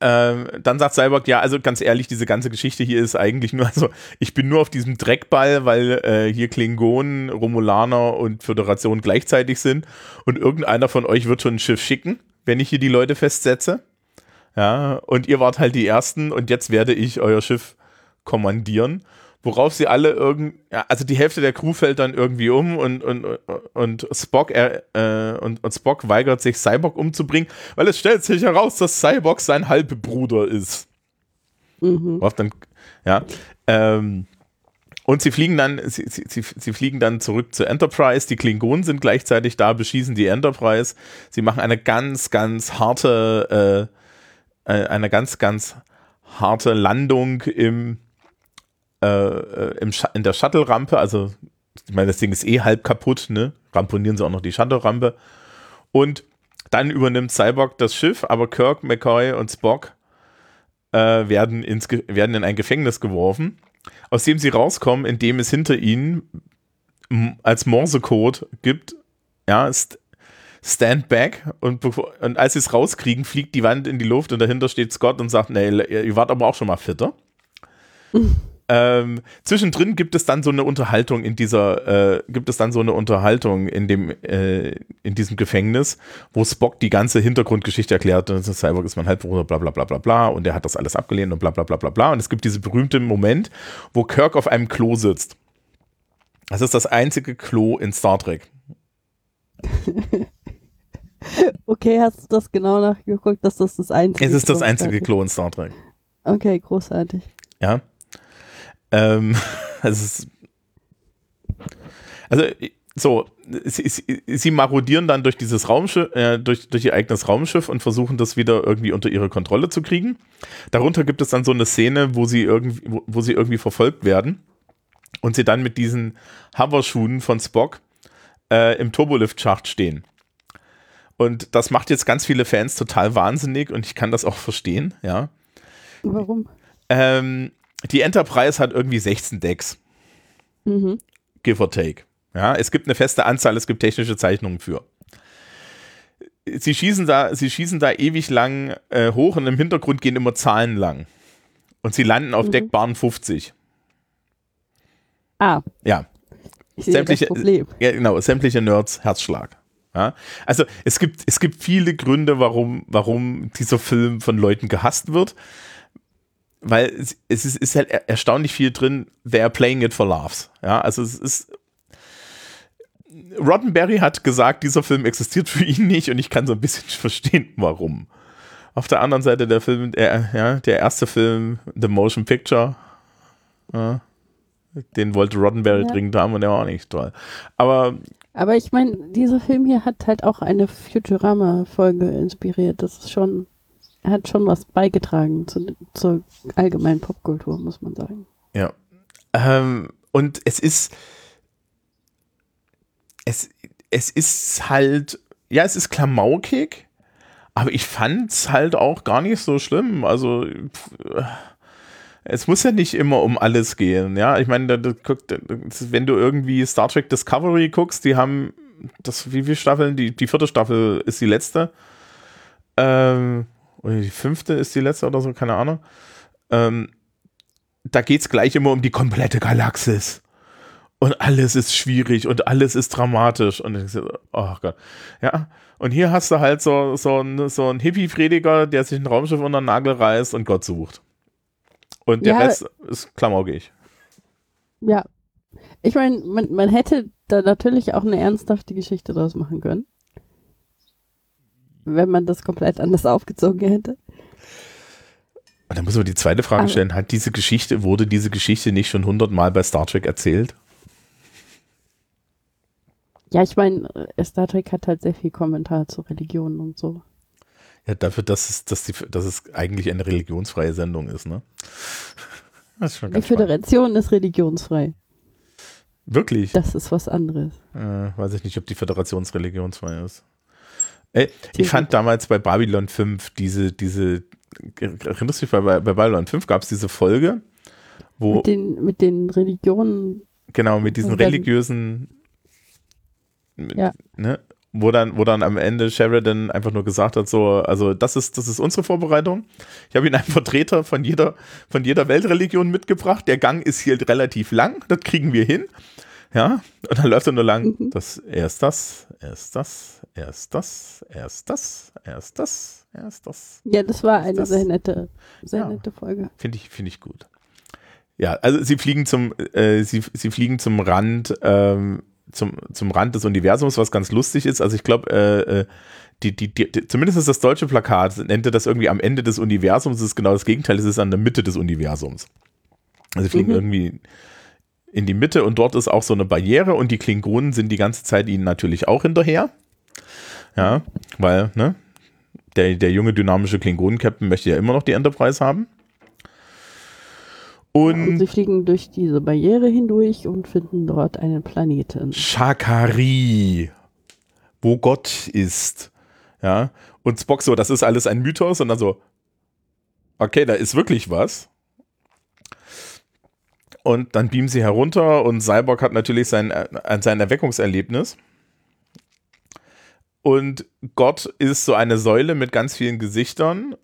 ähm, 0.00 0.48
dann 0.62 0.78
sagt 0.78 0.94
Cyborg, 0.94 1.26
ja, 1.26 1.40
also 1.40 1.58
ganz 1.58 1.80
ehrlich, 1.80 2.06
diese 2.06 2.24
ganze 2.24 2.50
Geschichte 2.50 2.84
hier 2.84 3.02
ist 3.02 3.16
eigentlich 3.16 3.52
nur, 3.52 3.66
also 3.74 3.88
ich 4.18 4.34
bin 4.34 4.48
nur 4.48 4.60
auf 4.60 4.70
diesem 4.70 4.96
Dreckball, 4.96 5.64
weil 5.64 6.00
äh, 6.04 6.32
hier 6.32 6.48
Klingonen, 6.48 7.30
Romulaner 7.30 8.16
und 8.16 8.42
Föderation 8.42 9.00
gleichzeitig 9.00 9.60
sind 9.60 9.86
und 10.24 10.38
irgendeiner 10.38 10.88
von 10.88 11.04
euch 11.04 11.26
wird 11.26 11.42
schon 11.42 11.56
ein 11.56 11.58
Schiff 11.58 11.82
schicken, 11.82 12.20
wenn 12.44 12.60
ich 12.60 12.68
hier 12.68 12.78
die 12.78 12.88
Leute 12.88 13.14
festsetze. 13.14 13.82
Ja, 14.56 14.94
und 14.94 15.28
ihr 15.28 15.38
wart 15.38 15.58
halt 15.58 15.74
die 15.74 15.86
Ersten 15.86 16.32
und 16.32 16.50
jetzt 16.50 16.70
werde 16.70 16.92
ich 16.92 17.20
euer 17.20 17.42
Schiff 17.42 17.76
kommandieren 18.24 19.02
worauf 19.48 19.72
sie 19.72 19.86
alle 19.86 20.10
irgend, 20.10 20.56
ja, 20.70 20.84
also 20.88 21.04
die 21.04 21.16
Hälfte 21.16 21.40
der 21.40 21.54
Crew 21.54 21.72
fällt 21.72 22.00
dann 22.00 22.12
irgendwie 22.12 22.50
um 22.50 22.76
und, 22.76 23.02
und, 23.02 23.24
und 23.72 24.06
Spock 24.12 24.50
äh, 24.50 24.82
und, 25.40 25.64
und 25.64 25.74
Spock 25.74 26.06
weigert 26.06 26.42
sich, 26.42 26.58
Cyborg 26.58 26.98
umzubringen, 26.98 27.48
weil 27.74 27.88
es 27.88 27.98
stellt 27.98 28.24
sich 28.24 28.42
heraus, 28.42 28.76
dass 28.76 29.00
Cyborg 29.00 29.40
sein 29.40 29.70
Halbbruder 29.70 30.46
ist. 30.46 30.86
Mhm. 31.80 32.20
Worauf 32.20 32.34
dann, 32.34 32.50
ja, 33.06 33.24
ähm, 33.66 34.26
und 35.04 35.22
sie 35.22 35.30
fliegen 35.30 35.56
dann, 35.56 35.80
sie, 35.86 36.04
sie, 36.06 36.42
sie 36.42 36.72
fliegen 36.74 37.00
dann 37.00 37.22
zurück 37.22 37.54
zur 37.54 37.68
Enterprise. 37.68 38.28
Die 38.28 38.36
Klingonen 38.36 38.82
sind 38.82 39.00
gleichzeitig 39.00 39.56
da, 39.56 39.72
beschießen 39.72 40.14
die 40.14 40.26
Enterprise. 40.26 40.94
Sie 41.30 41.40
machen 41.40 41.60
eine 41.60 41.78
ganz, 41.78 42.28
ganz 42.28 42.74
harte, 42.74 43.88
äh, 44.68 44.70
äh 44.70 44.86
eine 44.88 45.08
ganz, 45.08 45.38
ganz 45.38 45.76
harte 46.38 46.74
Landung 46.74 47.40
im 47.40 47.96
äh, 49.02 49.06
äh, 49.06 49.78
im 49.78 49.92
in 50.14 50.22
der 50.22 50.32
Shuttle-Rampe, 50.32 50.98
also 50.98 51.32
ich 51.86 51.94
meine, 51.94 52.08
das 52.08 52.18
Ding 52.18 52.32
ist 52.32 52.46
eh 52.46 52.60
halb 52.60 52.84
kaputt, 52.84 53.26
ne? 53.28 53.52
Ramponieren 53.72 54.16
sie 54.16 54.24
auch 54.24 54.30
noch 54.30 54.40
die 54.40 54.52
Shuttle-Rampe. 54.52 55.14
Und 55.92 56.24
dann 56.70 56.90
übernimmt 56.90 57.30
Cyborg 57.30 57.78
das 57.78 57.94
Schiff, 57.94 58.24
aber 58.24 58.48
Kirk, 58.50 58.82
McCoy 58.82 59.32
und 59.32 59.50
Spock 59.50 59.92
äh, 60.92 61.28
werden, 61.28 61.62
ins, 61.62 61.88
werden 61.90 62.34
in 62.34 62.44
ein 62.44 62.56
Gefängnis 62.56 63.00
geworfen, 63.00 63.58
aus 64.10 64.24
dem 64.24 64.38
sie 64.38 64.48
rauskommen, 64.48 65.06
indem 65.06 65.38
es 65.38 65.50
hinter 65.50 65.76
ihnen 65.76 66.28
als 67.42 67.66
Morsecode 67.66 68.46
gibt, 68.62 68.96
ja, 69.48 69.72
st 69.72 69.98
Stand 70.60 71.08
back 71.08 71.44
und, 71.60 71.84
und 71.84 72.36
als 72.36 72.54
sie 72.54 72.58
es 72.58 72.72
rauskriegen, 72.72 73.24
fliegt 73.24 73.54
die 73.54 73.62
Wand 73.62 73.86
in 73.86 74.00
die 74.00 74.04
Luft 74.04 74.32
und 74.32 74.40
dahinter 74.40 74.68
steht 74.68 74.92
Scott 74.92 75.20
und 75.20 75.28
sagt, 75.28 75.50
nee, 75.50 75.68
ihr 75.68 76.16
wart 76.16 76.32
aber 76.32 76.48
auch 76.48 76.54
schon 76.56 76.66
mal 76.66 76.76
fitter. 76.76 77.14
Ähm, 78.70 79.22
zwischendrin 79.44 79.96
gibt 79.96 80.14
es 80.14 80.26
dann 80.26 80.42
so 80.42 80.50
eine 80.50 80.62
Unterhaltung 80.62 81.24
in 81.24 81.36
dieser, 81.36 82.18
äh, 82.18 82.22
gibt 82.28 82.50
es 82.50 82.58
dann 82.58 82.70
so 82.70 82.80
eine 82.80 82.92
Unterhaltung 82.92 83.66
in 83.66 83.88
dem, 83.88 84.10
äh, 84.22 84.74
in 85.02 85.14
diesem 85.14 85.38
Gefängnis, 85.38 85.96
wo 86.34 86.44
Spock 86.44 86.78
die 86.78 86.90
ganze 86.90 87.18
Hintergrundgeschichte 87.20 87.94
erklärt, 87.94 88.28
das 88.28 88.44
Cyborg 88.46 88.84
ist 88.84 88.96
mein 88.96 89.06
Halbbruder, 89.06 89.44
bla 89.44 89.56
bla 89.56 89.70
bla 89.70 89.84
bla 89.84 89.96
bla, 89.96 90.26
und 90.26 90.46
er 90.46 90.52
hat 90.52 90.66
das 90.66 90.76
alles 90.76 90.96
abgelehnt 90.96 91.32
und 91.32 91.38
bla 91.38 91.50
bla 91.50 91.64
bla 91.64 91.76
bla 91.76 91.88
bla. 91.88 92.12
Und 92.12 92.18
es 92.18 92.28
gibt 92.28 92.44
diesen 92.44 92.60
berühmten 92.60 93.04
Moment, 93.06 93.50
wo 93.94 94.04
Kirk 94.04 94.36
auf 94.36 94.48
einem 94.48 94.68
Klo 94.68 94.96
sitzt. 94.96 95.38
Das 96.48 96.60
ist 96.60 96.74
das 96.74 96.84
einzige 96.84 97.34
Klo 97.34 97.78
in 97.78 97.92
Star 97.92 98.18
Trek. 98.18 98.50
okay, 101.66 102.00
hast 102.00 102.22
du 102.22 102.26
das 102.28 102.52
genau 102.52 102.80
nachgeguckt, 102.80 103.42
dass 103.42 103.56
das 103.56 103.76
das 103.76 103.90
einzige 103.90 104.26
Es 104.26 104.34
ist 104.34 104.50
das 104.50 104.60
einzige 104.60 105.00
Klo 105.00 105.22
in 105.22 105.28
Star 105.28 105.50
Trek. 105.50 105.72
Okay, 106.24 106.58
großartig. 106.58 107.22
Ja. 107.60 107.80
Ähm, 108.90 109.36
also, 109.82 110.26
also 112.28 112.44
so, 112.94 113.26
sie, 113.64 113.88
sie, 113.88 114.22
sie, 114.26 114.50
marodieren 114.50 115.06
dann 115.06 115.22
durch 115.22 115.36
dieses 115.36 115.68
Raumschiff, 115.68 116.14
äh, 116.14 116.38
durch, 116.38 116.68
durch 116.68 116.84
ihr 116.84 116.94
eigenes 116.94 117.28
Raumschiff 117.28 117.68
und 117.68 117.82
versuchen 117.82 118.16
das 118.16 118.36
wieder 118.36 118.66
irgendwie 118.66 118.92
unter 118.92 119.08
ihre 119.08 119.28
Kontrolle 119.28 119.68
zu 119.68 119.82
kriegen. 119.82 120.18
Darunter 120.70 121.04
gibt 121.04 121.20
es 121.20 121.28
dann 121.28 121.44
so 121.44 121.52
eine 121.52 121.66
Szene, 121.66 122.14
wo 122.14 122.24
sie 122.24 122.42
irgendwie, 122.42 122.82
wo, 122.86 123.02
wo 123.06 123.20
sie 123.20 123.32
irgendwie 123.32 123.58
verfolgt 123.58 124.04
werden 124.04 124.42
und 125.20 125.36
sie 125.36 125.44
dann 125.44 125.62
mit 125.62 125.78
diesen 125.78 126.16
Hoverschuhen 126.56 127.20
von 127.20 127.40
Spock 127.40 127.80
äh, 128.52 128.78
im 128.78 128.92
Turbolift-Schacht 128.92 129.68
stehen. 129.68 130.04
Und 131.16 131.54
das 131.54 131.70
macht 131.70 131.90
jetzt 131.90 132.06
ganz 132.06 132.24
viele 132.24 132.44
Fans 132.44 132.76
total 132.76 133.14
wahnsinnig 133.14 133.70
und 133.70 133.86
ich 133.86 133.94
kann 133.94 134.12
das 134.12 134.24
auch 134.24 134.36
verstehen, 134.36 134.94
ja. 135.02 135.28
Warum? 136.02 136.48
Ähm, 136.88 137.50
die 137.90 138.00
Enterprise 138.00 138.58
hat 138.62 138.72
irgendwie 138.72 138.98
16 138.98 139.40
Decks. 139.40 139.78
Mhm. 140.64 140.98
Give 141.42 141.62
or 141.62 141.70
take. 141.70 142.04
Ja, 142.34 142.54
es 142.54 142.70
gibt 142.70 142.86
eine 142.86 142.94
feste 142.94 143.24
Anzahl, 143.26 143.56
es 143.56 143.66
gibt 143.66 143.80
technische 143.80 144.16
Zeichnungen 144.16 144.58
für. 144.58 144.84
Sie 146.46 146.74
schießen 146.74 147.06
da, 147.06 147.34
sie 147.34 147.50
schießen 147.50 147.78
da 147.78 147.92
ewig 147.92 148.30
lang 148.30 148.74
äh, 148.88 149.12
hoch 149.12 149.36
und 149.36 149.46
im 149.46 149.56
Hintergrund 149.56 150.00
gehen 150.00 150.16
immer 150.16 150.34
Zahlen 150.34 150.76
lang. 150.76 151.06
Und 151.82 151.94
sie 151.94 152.02
landen 152.02 152.34
auf 152.34 152.46
mhm. 152.46 152.52
Deckbahn 152.52 152.94
50. 152.94 153.54
Ah. 155.38 155.62
Ja. 155.84 156.06
Ich 156.76 156.86
sämtliche. 156.86 157.28
Ja, 157.80 157.92
genau, 157.92 158.20
sämtliche 158.20 158.60
Nerds 158.60 159.02
Herzschlag. 159.04 159.56
Ja, 159.94 160.14
also 160.46 160.64
es 160.84 160.98
gibt, 160.98 161.22
es 161.26 161.40
gibt 161.40 161.62
viele 161.62 161.94
Gründe, 161.94 162.38
warum, 162.38 162.84
warum 162.86 163.50
dieser 163.58 163.78
Film 163.78 164.20
von 164.20 164.38
Leuten 164.38 164.68
gehasst 164.68 165.12
wird. 165.12 165.34
Weil 166.60 166.86
es, 166.86 167.16
es 167.28 167.44
ist, 167.44 167.56
ist, 167.56 167.76
halt 167.76 167.90
erstaunlich 167.90 168.52
viel 168.52 168.72
drin, 168.72 169.06
they're 169.26 169.48
playing 169.48 169.82
it 169.82 169.94
for 169.94 170.06
laughs. 170.06 170.50
Ja, 170.62 170.80
also 170.80 171.02
es 171.02 171.14
ist. 171.14 171.52
Roddenberry 173.38 173.98
hat 173.98 174.22
gesagt, 174.22 174.62
dieser 174.64 174.82
Film 174.82 175.04
existiert 175.04 175.48
für 175.48 175.64
ihn 175.64 175.86
nicht 175.86 176.10
und 176.10 176.18
ich 176.18 176.30
kann 176.30 176.46
so 176.46 176.52
ein 176.52 176.60
bisschen 176.60 176.84
verstehen, 176.88 177.48
warum. 177.56 178.06
Auf 178.74 178.88
der 178.88 179.00
anderen 179.00 179.22
Seite 179.22 179.48
der 179.48 179.60
Film, 179.60 179.92
der, 179.92 180.30
ja, 180.32 180.60
der 180.60 180.78
erste 180.78 181.06
Film, 181.06 181.58
The 181.74 181.88
Motion 181.88 182.24
Picture, 182.24 182.76
ja, 183.72 184.00
den 184.96 185.14
wollte 185.14 185.38
Roddenberry 185.38 185.82
ja. 185.82 185.88
dringend 185.88 186.14
haben 186.16 186.34
und 186.34 186.42
der 186.42 186.50
war 186.50 186.60
auch 186.60 186.66
nicht 186.66 186.90
toll. 186.90 187.12
Aber 187.56 187.94
aber 188.38 188.54
ich 188.54 188.70
meine, 188.70 188.96
dieser 189.10 189.40
Film 189.40 189.66
hier 189.66 189.84
hat 189.84 190.06
halt 190.06 190.22
auch 190.22 190.40
eine 190.42 190.68
Futurama-Folge 190.68 192.06
inspiriert. 192.06 192.82
Das 192.82 192.98
ist 192.98 193.10
schon, 193.10 193.48
hat 194.04 194.28
schon 194.28 194.46
was 194.46 194.64
beigetragen 194.64 195.46
zu, 195.48 195.76
zur 195.94 196.22
allgemeinen 196.54 197.00
Popkultur, 197.00 197.58
muss 197.58 197.82
man 197.82 197.94
sagen. 197.94 198.26
Ja. 198.54 198.72
Ähm, 199.32 199.90
und 200.12 200.40
es 200.44 200.58
ist, 200.58 200.96
es, 203.24 203.50
es 203.90 204.10
ist 204.10 204.70
halt, 204.70 205.18
ja, 205.50 205.64
es 205.64 205.76
ist 205.76 205.90
klamaukig, 205.90 206.86
aber 207.54 207.72
ich 207.72 207.86
fand 207.86 208.30
es 208.30 208.50
halt 208.50 208.74
auch 208.74 209.04
gar 209.04 209.20
nicht 209.20 209.40
so 209.40 209.58
schlimm. 209.58 210.04
Also, 210.04 210.46
es 212.24 212.46
muss 212.46 212.62
ja 212.62 212.72
nicht 212.72 212.94
immer 212.94 213.22
um 213.22 213.36
alles 213.38 213.76
gehen, 213.76 214.16
ja. 214.16 214.38
Ich 214.38 214.48
meine, 214.48 214.68
wenn 214.68 216.06
du 216.06 216.14
irgendwie 216.14 216.64
Star 216.64 216.88
Trek 216.88 217.08
Discovery 217.10 217.68
guckst, 217.68 218.04
die 218.04 218.16
haben 218.16 218.54
das, 219.02 219.32
wie 219.32 219.42
viele 219.42 219.56
Staffeln? 219.56 219.96
Die, 219.96 220.14
die 220.14 220.26
vierte 220.26 220.46
Staffel 220.46 221.02
ist 221.04 221.20
die 221.20 221.26
letzte. 221.26 221.72
Ähm, 222.76 223.46
oder 223.82 224.00
die 224.00 224.10
fünfte 224.10 224.54
ist 224.54 224.74
die 224.74 224.80
letzte 224.80 225.06
oder 225.06 225.20
so, 225.20 225.32
keine 225.32 225.54
Ahnung. 225.54 225.80
Ähm, 226.50 226.90
da 227.84 228.02
geht 228.02 228.20
es 228.20 228.28
gleich 228.28 228.54
immer 228.54 228.72
um 228.72 228.82
die 228.82 228.90
komplette 228.90 229.38
Galaxis. 229.38 230.22
Und 231.00 231.20
alles 231.20 231.54
ist 231.54 231.76
schwierig 231.76 232.26
und 232.26 232.48
alles 232.48 232.74
ist 232.74 232.88
dramatisch. 232.88 233.60
Und 233.60 233.76
ich 233.76 233.92
so, 233.92 234.08
oh 234.32 234.54
Gott. 234.60 234.74
Ja. 235.22 235.48
Und 235.78 235.92
hier 235.92 236.10
hast 236.10 236.30
du 236.32 236.40
halt 236.40 236.60
so, 236.60 236.96
so 236.96 237.20
einen 237.20 237.48
so 237.48 237.70
ein 237.70 237.78
Hippie-Prediger, 237.78 238.66
der 238.66 238.82
sich 238.82 238.98
ein 238.98 239.06
Raumschiff 239.06 239.40
unter 239.40 239.60
den 239.60 239.66
Nagel 239.66 239.92
reißt 239.92 240.34
und 240.34 240.44
Gott 240.44 240.64
sucht. 240.64 241.00
Und 242.04 242.26
der 242.26 242.34
ja, 242.34 242.40
Rest 242.40 242.66
ist 242.88 243.14
klamaukig. 243.14 243.72
Ja. 244.80 245.04
Ich 245.82 245.94
meine, 245.94 246.18
man, 246.18 246.52
man 246.52 246.68
hätte 246.68 247.10
da 247.28 247.42
natürlich 247.42 247.94
auch 247.94 248.04
eine 248.04 248.18
ernsthafte 248.18 248.74
Geschichte 248.74 249.12
draus 249.12 249.36
machen 249.36 249.60
können. 249.60 249.86
Wenn 251.94 252.10
man 252.10 252.26
das 252.26 252.42
komplett 252.42 252.80
anders 252.80 253.06
aufgezogen 253.06 253.68
hätte. 253.68 253.96
Und 255.68 255.76
dann 255.76 255.84
muss 255.84 255.96
man 255.96 256.04
die 256.04 256.14
zweite 256.14 256.42
Frage 256.42 256.62
Aber 256.62 256.70
stellen: 256.70 256.94
Hat 256.94 257.12
diese 257.12 257.30
Geschichte, 257.30 257.82
wurde 257.82 258.06
diese 258.06 258.30
Geschichte 258.30 258.72
nicht 258.72 258.88
schon 258.88 259.04
hundertmal 259.04 259.50
bei 259.50 259.62
Star 259.62 259.86
Trek 259.86 260.06
erzählt? 260.06 260.54
Ja, 263.30 263.42
ich 263.42 263.56
meine, 263.56 263.88
äh, 264.16 264.24
Star 264.24 264.46
Trek 264.46 264.72
hat 264.72 264.86
halt 264.86 265.02
sehr 265.02 265.14
viel 265.14 265.30
Kommentar 265.30 265.86
zu 265.88 266.00
Religionen 266.00 266.60
und 266.60 266.78
so. 266.78 267.02
Ja, 267.86 267.94
dafür, 267.94 268.22
dass 268.22 268.50
es, 268.50 268.64
dass, 268.64 268.84
die, 268.84 268.92
dass 269.10 269.24
es 269.24 269.54
eigentlich 269.54 269.90
eine 269.90 270.06
religionsfreie 270.06 270.72
Sendung 270.72 271.08
ist, 271.08 271.26
ne? 271.26 271.42
Ist 272.80 273.02
die 273.02 273.22
Föderation 273.22 273.86
spannend. 273.86 273.96
ist 273.96 274.12
religionsfrei. 274.12 274.94
Wirklich? 276.06 276.52
Das 276.52 276.76
ist 276.76 276.92
was 276.92 277.08
anderes. 277.08 277.52
Äh, 277.74 278.16
weiß 278.16 278.34
ich 278.34 278.44
nicht, 278.44 278.56
ob 278.56 278.66
die 278.66 278.76
Föderation 278.76 279.24
religionsfrei 279.24 280.00
ist. 280.04 280.24
Ey, 281.12 281.30
ich 281.56 281.68
fand 281.68 281.92
damals 281.92 282.26
bei 282.26 282.38
Babylon 282.38 282.88
5 282.88 283.30
diese, 283.30 283.72
diese, 283.72 284.24
erinnerst 284.80 285.42
du 285.42 285.46
dich, 285.46 285.50
bei, 285.50 285.60
bei 285.60 285.80
Babylon 285.80 286.26
5 286.26 286.46
gab 286.46 286.62
es 286.62 286.68
diese 286.68 286.88
Folge, 286.88 287.42
wo. 288.18 288.36
Mit 288.36 288.46
den, 288.46 288.84
mit 288.84 289.00
den 289.00 289.30
Religionen. 289.30 290.22
Genau, 290.52 290.80
mit 290.80 290.96
diesen 290.96 291.14
religiösen. 291.14 292.22
Mit, 293.56 293.76
ja. 293.76 293.92
Ne, 294.16 294.38
wo 294.72 294.90
dann, 294.90 295.16
wo 295.16 295.24
dann 295.24 295.42
am 295.42 295.56
Ende 295.56 295.90
Sheridan 295.90 296.50
einfach 296.50 296.70
nur 296.70 296.84
gesagt 296.84 297.16
hat, 297.16 297.28
so, 297.28 297.62
also 297.62 297.94
das 297.94 298.16
ist, 298.16 298.36
das 298.36 298.48
ist 298.48 298.60
unsere 298.60 298.82
Vorbereitung. 298.82 299.46
Ich 299.88 299.96
habe 299.96 300.06
Ihnen 300.06 300.16
einen 300.16 300.24
Vertreter 300.24 300.84
von 300.84 301.04
jeder, 301.04 301.34
von 301.70 301.84
jeder 301.84 302.08
Weltreligion 302.08 302.70
mitgebracht. 302.70 303.26
Der 303.28 303.38
Gang 303.38 303.66
ist 303.66 303.80
hier 303.80 303.98
relativ 304.08 304.52
lang, 304.52 304.84
das 304.88 305.00
kriegen 305.00 305.32
wir 305.32 305.44
hin. 305.44 305.66
Ja, 306.34 306.60
und 306.88 306.98
dann 306.98 307.06
läuft 307.06 307.26
er 307.26 307.32
nur 307.32 307.44
lang, 307.44 307.76
mhm. 307.78 307.90
das, 307.90 308.18
erst 308.18 308.62
das, 308.62 309.06
erst 309.20 309.56
das, 309.56 309.97
erst 310.18 310.54
das, 310.54 311.04
erst 311.08 311.50
das, 311.50 311.92
erst 312.04 312.38
das, 312.38 312.86
erst 312.92 313.26
das. 313.26 313.60
Ja, 313.64 313.82
das 313.82 314.02
war 314.02 314.20
eine 314.20 314.34
das. 314.34 314.48
sehr 314.50 314.64
nette, 314.64 315.08
sehr 315.42 315.60
ja, 315.60 315.68
nette 315.68 315.92
Folge. 315.92 316.30
Finde 316.36 316.56
ich, 316.56 316.68
finde 316.68 316.88
ich 316.88 317.00
gut. 317.00 317.26
Ja, 318.16 318.34
also 318.34 318.62
sie 318.62 318.76
fliegen 318.76 319.06
zum, 319.06 319.32
äh, 319.52 319.82
sie, 319.84 320.02
sie 320.12 320.30
fliegen 320.30 320.58
zum 320.58 320.80
Rand 320.80 321.34
ähm, 321.42 322.02
zum, 322.32 322.52
zum 322.72 322.90
Rand 322.90 323.14
des 323.14 323.24
Universums, 323.24 323.78
was 323.78 323.90
ganz 323.90 324.12
lustig 324.12 324.46
ist. 324.46 324.60
Also 324.60 324.76
ich 324.76 324.82
glaube, 324.82 325.10
äh, 325.10 325.60
äh, 325.60 325.66
die, 326.22 326.34
die, 326.34 326.52
die, 326.52 326.86
zumindest 326.86 327.18
ist 327.18 327.28
das 327.28 327.40
deutsche 327.40 327.66
Plakat, 327.66 328.16
nennt 328.18 328.44
er 328.44 328.52
das 328.52 328.66
irgendwie 328.66 328.88
am 328.88 329.00
Ende 329.00 329.22
des 329.22 329.38
Universums, 329.38 329.98
das 329.98 330.06
ist 330.06 330.16
genau 330.16 330.32
das 330.32 330.44
Gegenteil, 330.44 330.78
es 330.78 330.84
ist 330.84 330.98
an 330.98 331.10
der 331.10 331.18
Mitte 331.18 331.42
des 331.42 331.56
Universums. 331.56 332.26
Also 333.14 333.24
sie 333.24 333.30
fliegen 333.30 333.50
mhm. 333.50 333.54
irgendwie 333.54 334.00
in 334.92 335.06
die 335.06 335.14
Mitte 335.14 335.44
und 335.44 335.58
dort 335.58 335.74
ist 335.74 335.88
auch 335.88 336.02
so 336.02 336.14
eine 336.14 336.24
Barriere 336.24 336.74
und 336.74 336.90
die 336.90 336.98
Klingonen 336.98 337.52
sind 337.52 337.70
die 337.70 337.76
ganze 337.76 338.04
Zeit 338.04 338.28
ihnen 338.28 338.44
natürlich 338.44 338.88
auch 338.88 339.02
hinterher. 339.02 339.50
Ja, 340.56 340.82
weil, 341.18 341.50
ne, 341.54 341.74
der, 342.56 342.74
der 342.74 342.90
junge 342.90 343.12
dynamische 343.12 343.58
Klingonen-Captain 343.58 344.28
möchte 344.28 344.50
ja 344.50 344.56
immer 344.56 344.72
noch 344.72 344.82
die 344.82 344.92
Enterprise 344.92 345.44
haben. 345.44 345.68
Und, 347.72 348.08
und, 348.08 348.18
sie 348.18 348.26
fliegen 348.26 348.64
durch 348.64 348.90
diese 348.90 349.20
Barriere 349.20 349.68
hindurch 349.68 350.26
und 350.26 350.48
finden 350.48 350.86
dort 350.86 351.18
einen 351.18 351.42
Planeten. 351.42 352.12
Shakari, 352.12 353.70
wo 354.60 354.78
Gott 354.78 355.28
ist. 355.28 355.92
Ja. 356.42 356.70
Und 357.02 357.20
Spock 357.20 357.42
so, 357.42 357.54
das 357.54 357.70
ist 357.70 357.82
alles 357.82 358.06
ein 358.06 358.20
Mythos. 358.20 358.60
Und 358.60 358.68
dann 358.68 358.78
so, 358.78 359.00
okay, 360.18 360.44
da 360.44 360.54
ist 360.54 360.74
wirklich 360.74 361.10
was. 361.10 361.48
Und 363.84 364.16
dann 364.16 364.28
beamen 364.28 364.48
sie 364.48 364.62
herunter 364.62 365.24
und 365.24 365.40
Cyborg 365.40 365.80
hat 365.80 365.92
natürlich 365.92 366.28
sein, 366.28 366.52
sein 367.00 367.20
Erweckungserlebnis. 367.20 368.16
Und 370.22 370.66
Gott 370.94 371.26
ist 371.38 371.64
so 371.64 371.74
eine 371.74 371.98
Säule 371.98 372.34
mit 372.34 372.52
ganz 372.52 372.76
vielen 372.76 372.98
Gesichtern 372.98 373.76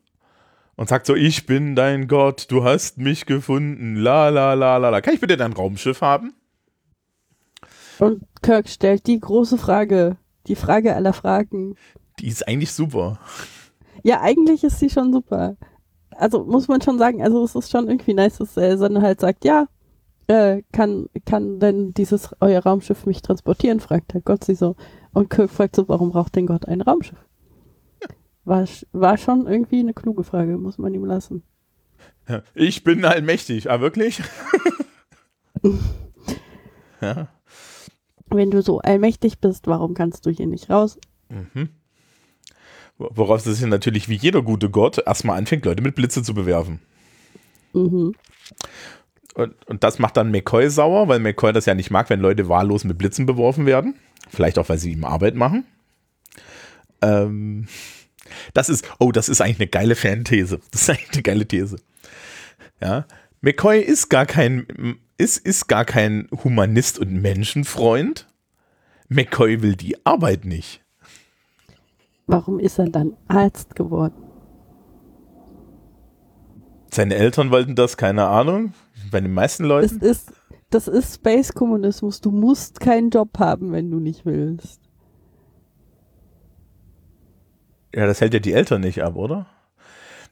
und 0.77 0.89
sagt 0.89 1.07
so, 1.07 1.15
ich 1.15 1.47
bin 1.47 1.77
dein 1.77 2.09
Gott, 2.09 2.47
du 2.51 2.65
hast 2.65 2.99
mich 2.99 3.27
gefunden, 3.27 3.97
la 3.97 4.29
la 4.29 4.55
la 4.55 4.77
la 4.77 4.91
la. 4.91 5.01
Kann 5.01 5.15
ich 5.15 5.21
bitte 5.21 5.37
dein 5.37 5.53
Raumschiff 5.53 6.01
haben? 6.01 6.35
Und 7.99 8.25
Kirk 8.43 8.69
stellt 8.69 9.07
die 9.07 9.21
große 9.21 9.57
Frage, 9.57 10.17
die 10.47 10.57
Frage 10.57 10.95
aller 10.95 11.13
Fragen. 11.13 11.77
Die 12.19 12.29
ist 12.29 12.47
eigentlich 12.47 12.73
super. 12.73 13.19
Ja, 14.03 14.21
eigentlich 14.21 14.65
ist 14.65 14.81
sie 14.81 14.91
schon 14.91 15.13
super. 15.13 15.57
Also 16.11 16.45
muss 16.45 16.69
man 16.69 16.81
schon 16.81 16.99
sagen, 16.99 17.23
also 17.23 17.45
es 17.45 17.55
ist 17.55 17.71
schon 17.71 17.89
irgendwie 17.89 18.15
nice, 18.15 18.39
dass 18.39 18.57
er 18.57 18.77
dann 18.77 19.03
halt 19.03 19.21
sagt, 19.21 19.45
ja, 19.45 19.67
äh, 20.27 20.63
kann, 20.73 21.09
kann 21.27 21.61
denn 21.61 21.95
dieses 21.95 22.35
euer 22.41 22.63
Raumschiff 22.63 23.07
mich 23.07 23.23
transportieren, 23.23 23.81
fragt 23.81 24.15
halt 24.15 24.25
Gott 24.25 24.45
sie 24.45 24.55
so. 24.55 24.77
Und 25.13 25.31
Kirk 25.31 25.51
fragt 25.51 25.77
so, 25.77 25.89
warum 25.89 26.11
braucht 26.11 26.35
denn 26.37 26.47
Gott 26.47 26.67
ein 26.67 26.81
Raumschiff? 26.81 27.19
War, 28.45 28.67
war 28.93 29.17
schon 29.17 29.47
irgendwie 29.47 29.81
eine 29.81 29.95
kluge 29.95 30.25
Frage, 30.25 30.59
muss 30.59 30.77
man 30.79 30.93
ihm 30.95 31.05
lassen. 31.05 31.43
Ich 32.55 32.85
bin 32.85 33.05
allmächtig. 33.05 33.71
Ah, 33.71 33.81
wirklich? 33.81 34.23
ja. 37.01 37.29
Wenn 38.27 38.51
du 38.51 38.63
so 38.63 38.81
allmächtig 38.81 39.41
bist, 39.41 39.67
warum 39.67 39.95
kannst 39.95 40.27
du 40.27 40.31
hier 40.31 40.47
nicht 40.47 40.71
raus? 40.71 40.99
Mhm. 41.29 41.71
Worauf 42.97 43.41
sich 43.41 43.61
natürlich 43.67 44.09
wie 44.09 44.15
jeder 44.15 44.43
gute 44.43 44.71
Gott 44.71 44.99
erstmal 44.99 45.39
anfängt, 45.39 45.65
Leute 45.65 45.83
mit 45.83 45.95
Blitze 45.95 46.23
zu 46.23 46.33
bewerfen. 46.33 46.81
Mhm. 47.73 48.15
Und, 49.35 49.55
und 49.67 49.85
das 49.85 49.99
macht 49.99 50.17
dann 50.17 50.31
McCoy 50.31 50.71
sauer, 50.71 51.09
weil 51.09 51.19
McCoy 51.19 51.53
das 51.53 51.67
ja 51.67 51.75
nicht 51.75 51.91
mag, 51.91 52.09
wenn 52.09 52.21
Leute 52.21 52.49
wahllos 52.49 52.85
mit 52.85 52.99
Blitzen 52.99 53.27
beworfen 53.27 53.67
werden. 53.67 53.95
Vielleicht 54.29 54.59
auch, 54.59 54.69
weil 54.69 54.79
sie 54.79 54.93
ihm 54.93 55.05
Arbeit 55.05 55.35
machen. 55.35 55.65
Ähm, 57.03 57.67
das 58.55 58.69
ist, 58.69 58.87
oh, 58.99 59.13
das 59.13 59.29
ist 59.29 59.41
eigentlich 59.41 59.61
eine 59.61 59.69
geile 59.69 59.97
Fanthese. 59.97 60.61
Das 60.71 60.83
ist 60.83 60.91
eigentlich 60.91 61.13
eine 61.13 61.23
geile 61.23 61.47
These. 61.47 61.77
Ja. 62.81 63.07
McCoy 63.41 63.81
ist 63.81 64.09
gar 64.09 64.25
kein, 64.25 64.99
ist, 65.19 65.39
ist 65.39 65.69
gar 65.69 65.85
kein 65.85 66.29
Humanist 66.45 66.99
und 66.99 67.21
Menschenfreund. 67.21 68.27
McCoy 69.09 69.63
will 69.63 69.77
die 69.77 70.05
Arbeit 70.07 70.45
nicht. 70.45 70.81
Warum 72.27 72.59
ist 72.59 72.79
er 72.79 72.89
dann 72.89 73.17
Arzt 73.29 73.75
geworden? 73.75 74.15
Seine 76.91 77.17
Eltern 77.17 77.51
wollten 77.51 77.75
das, 77.75 77.97
keine 77.97 78.27
Ahnung. 78.29 78.73
Bei 79.15 79.21
den 79.21 79.33
meisten 79.33 79.63
Leuten. 79.63 80.01
Das 80.01 80.11
ist, 80.11 80.33
das 80.71 80.89
ist 80.89 81.15
Space-Kommunismus. 81.15 82.21
Du 82.21 82.33
musst 82.33 82.81
keinen 82.81 83.11
Job 83.11 83.39
haben, 83.39 83.71
wenn 83.71 83.89
du 83.89 84.01
nicht 84.01 84.27
willst. 84.27 84.81
Ja, 87.95 88.09
das 88.09 88.21
hält 88.21 88.35
ja 88.35 88.41
die 88.41 88.53
Eltern 88.53 88.81
nicht 88.81 89.05
ab, 89.05 89.15
oder? 89.15 89.47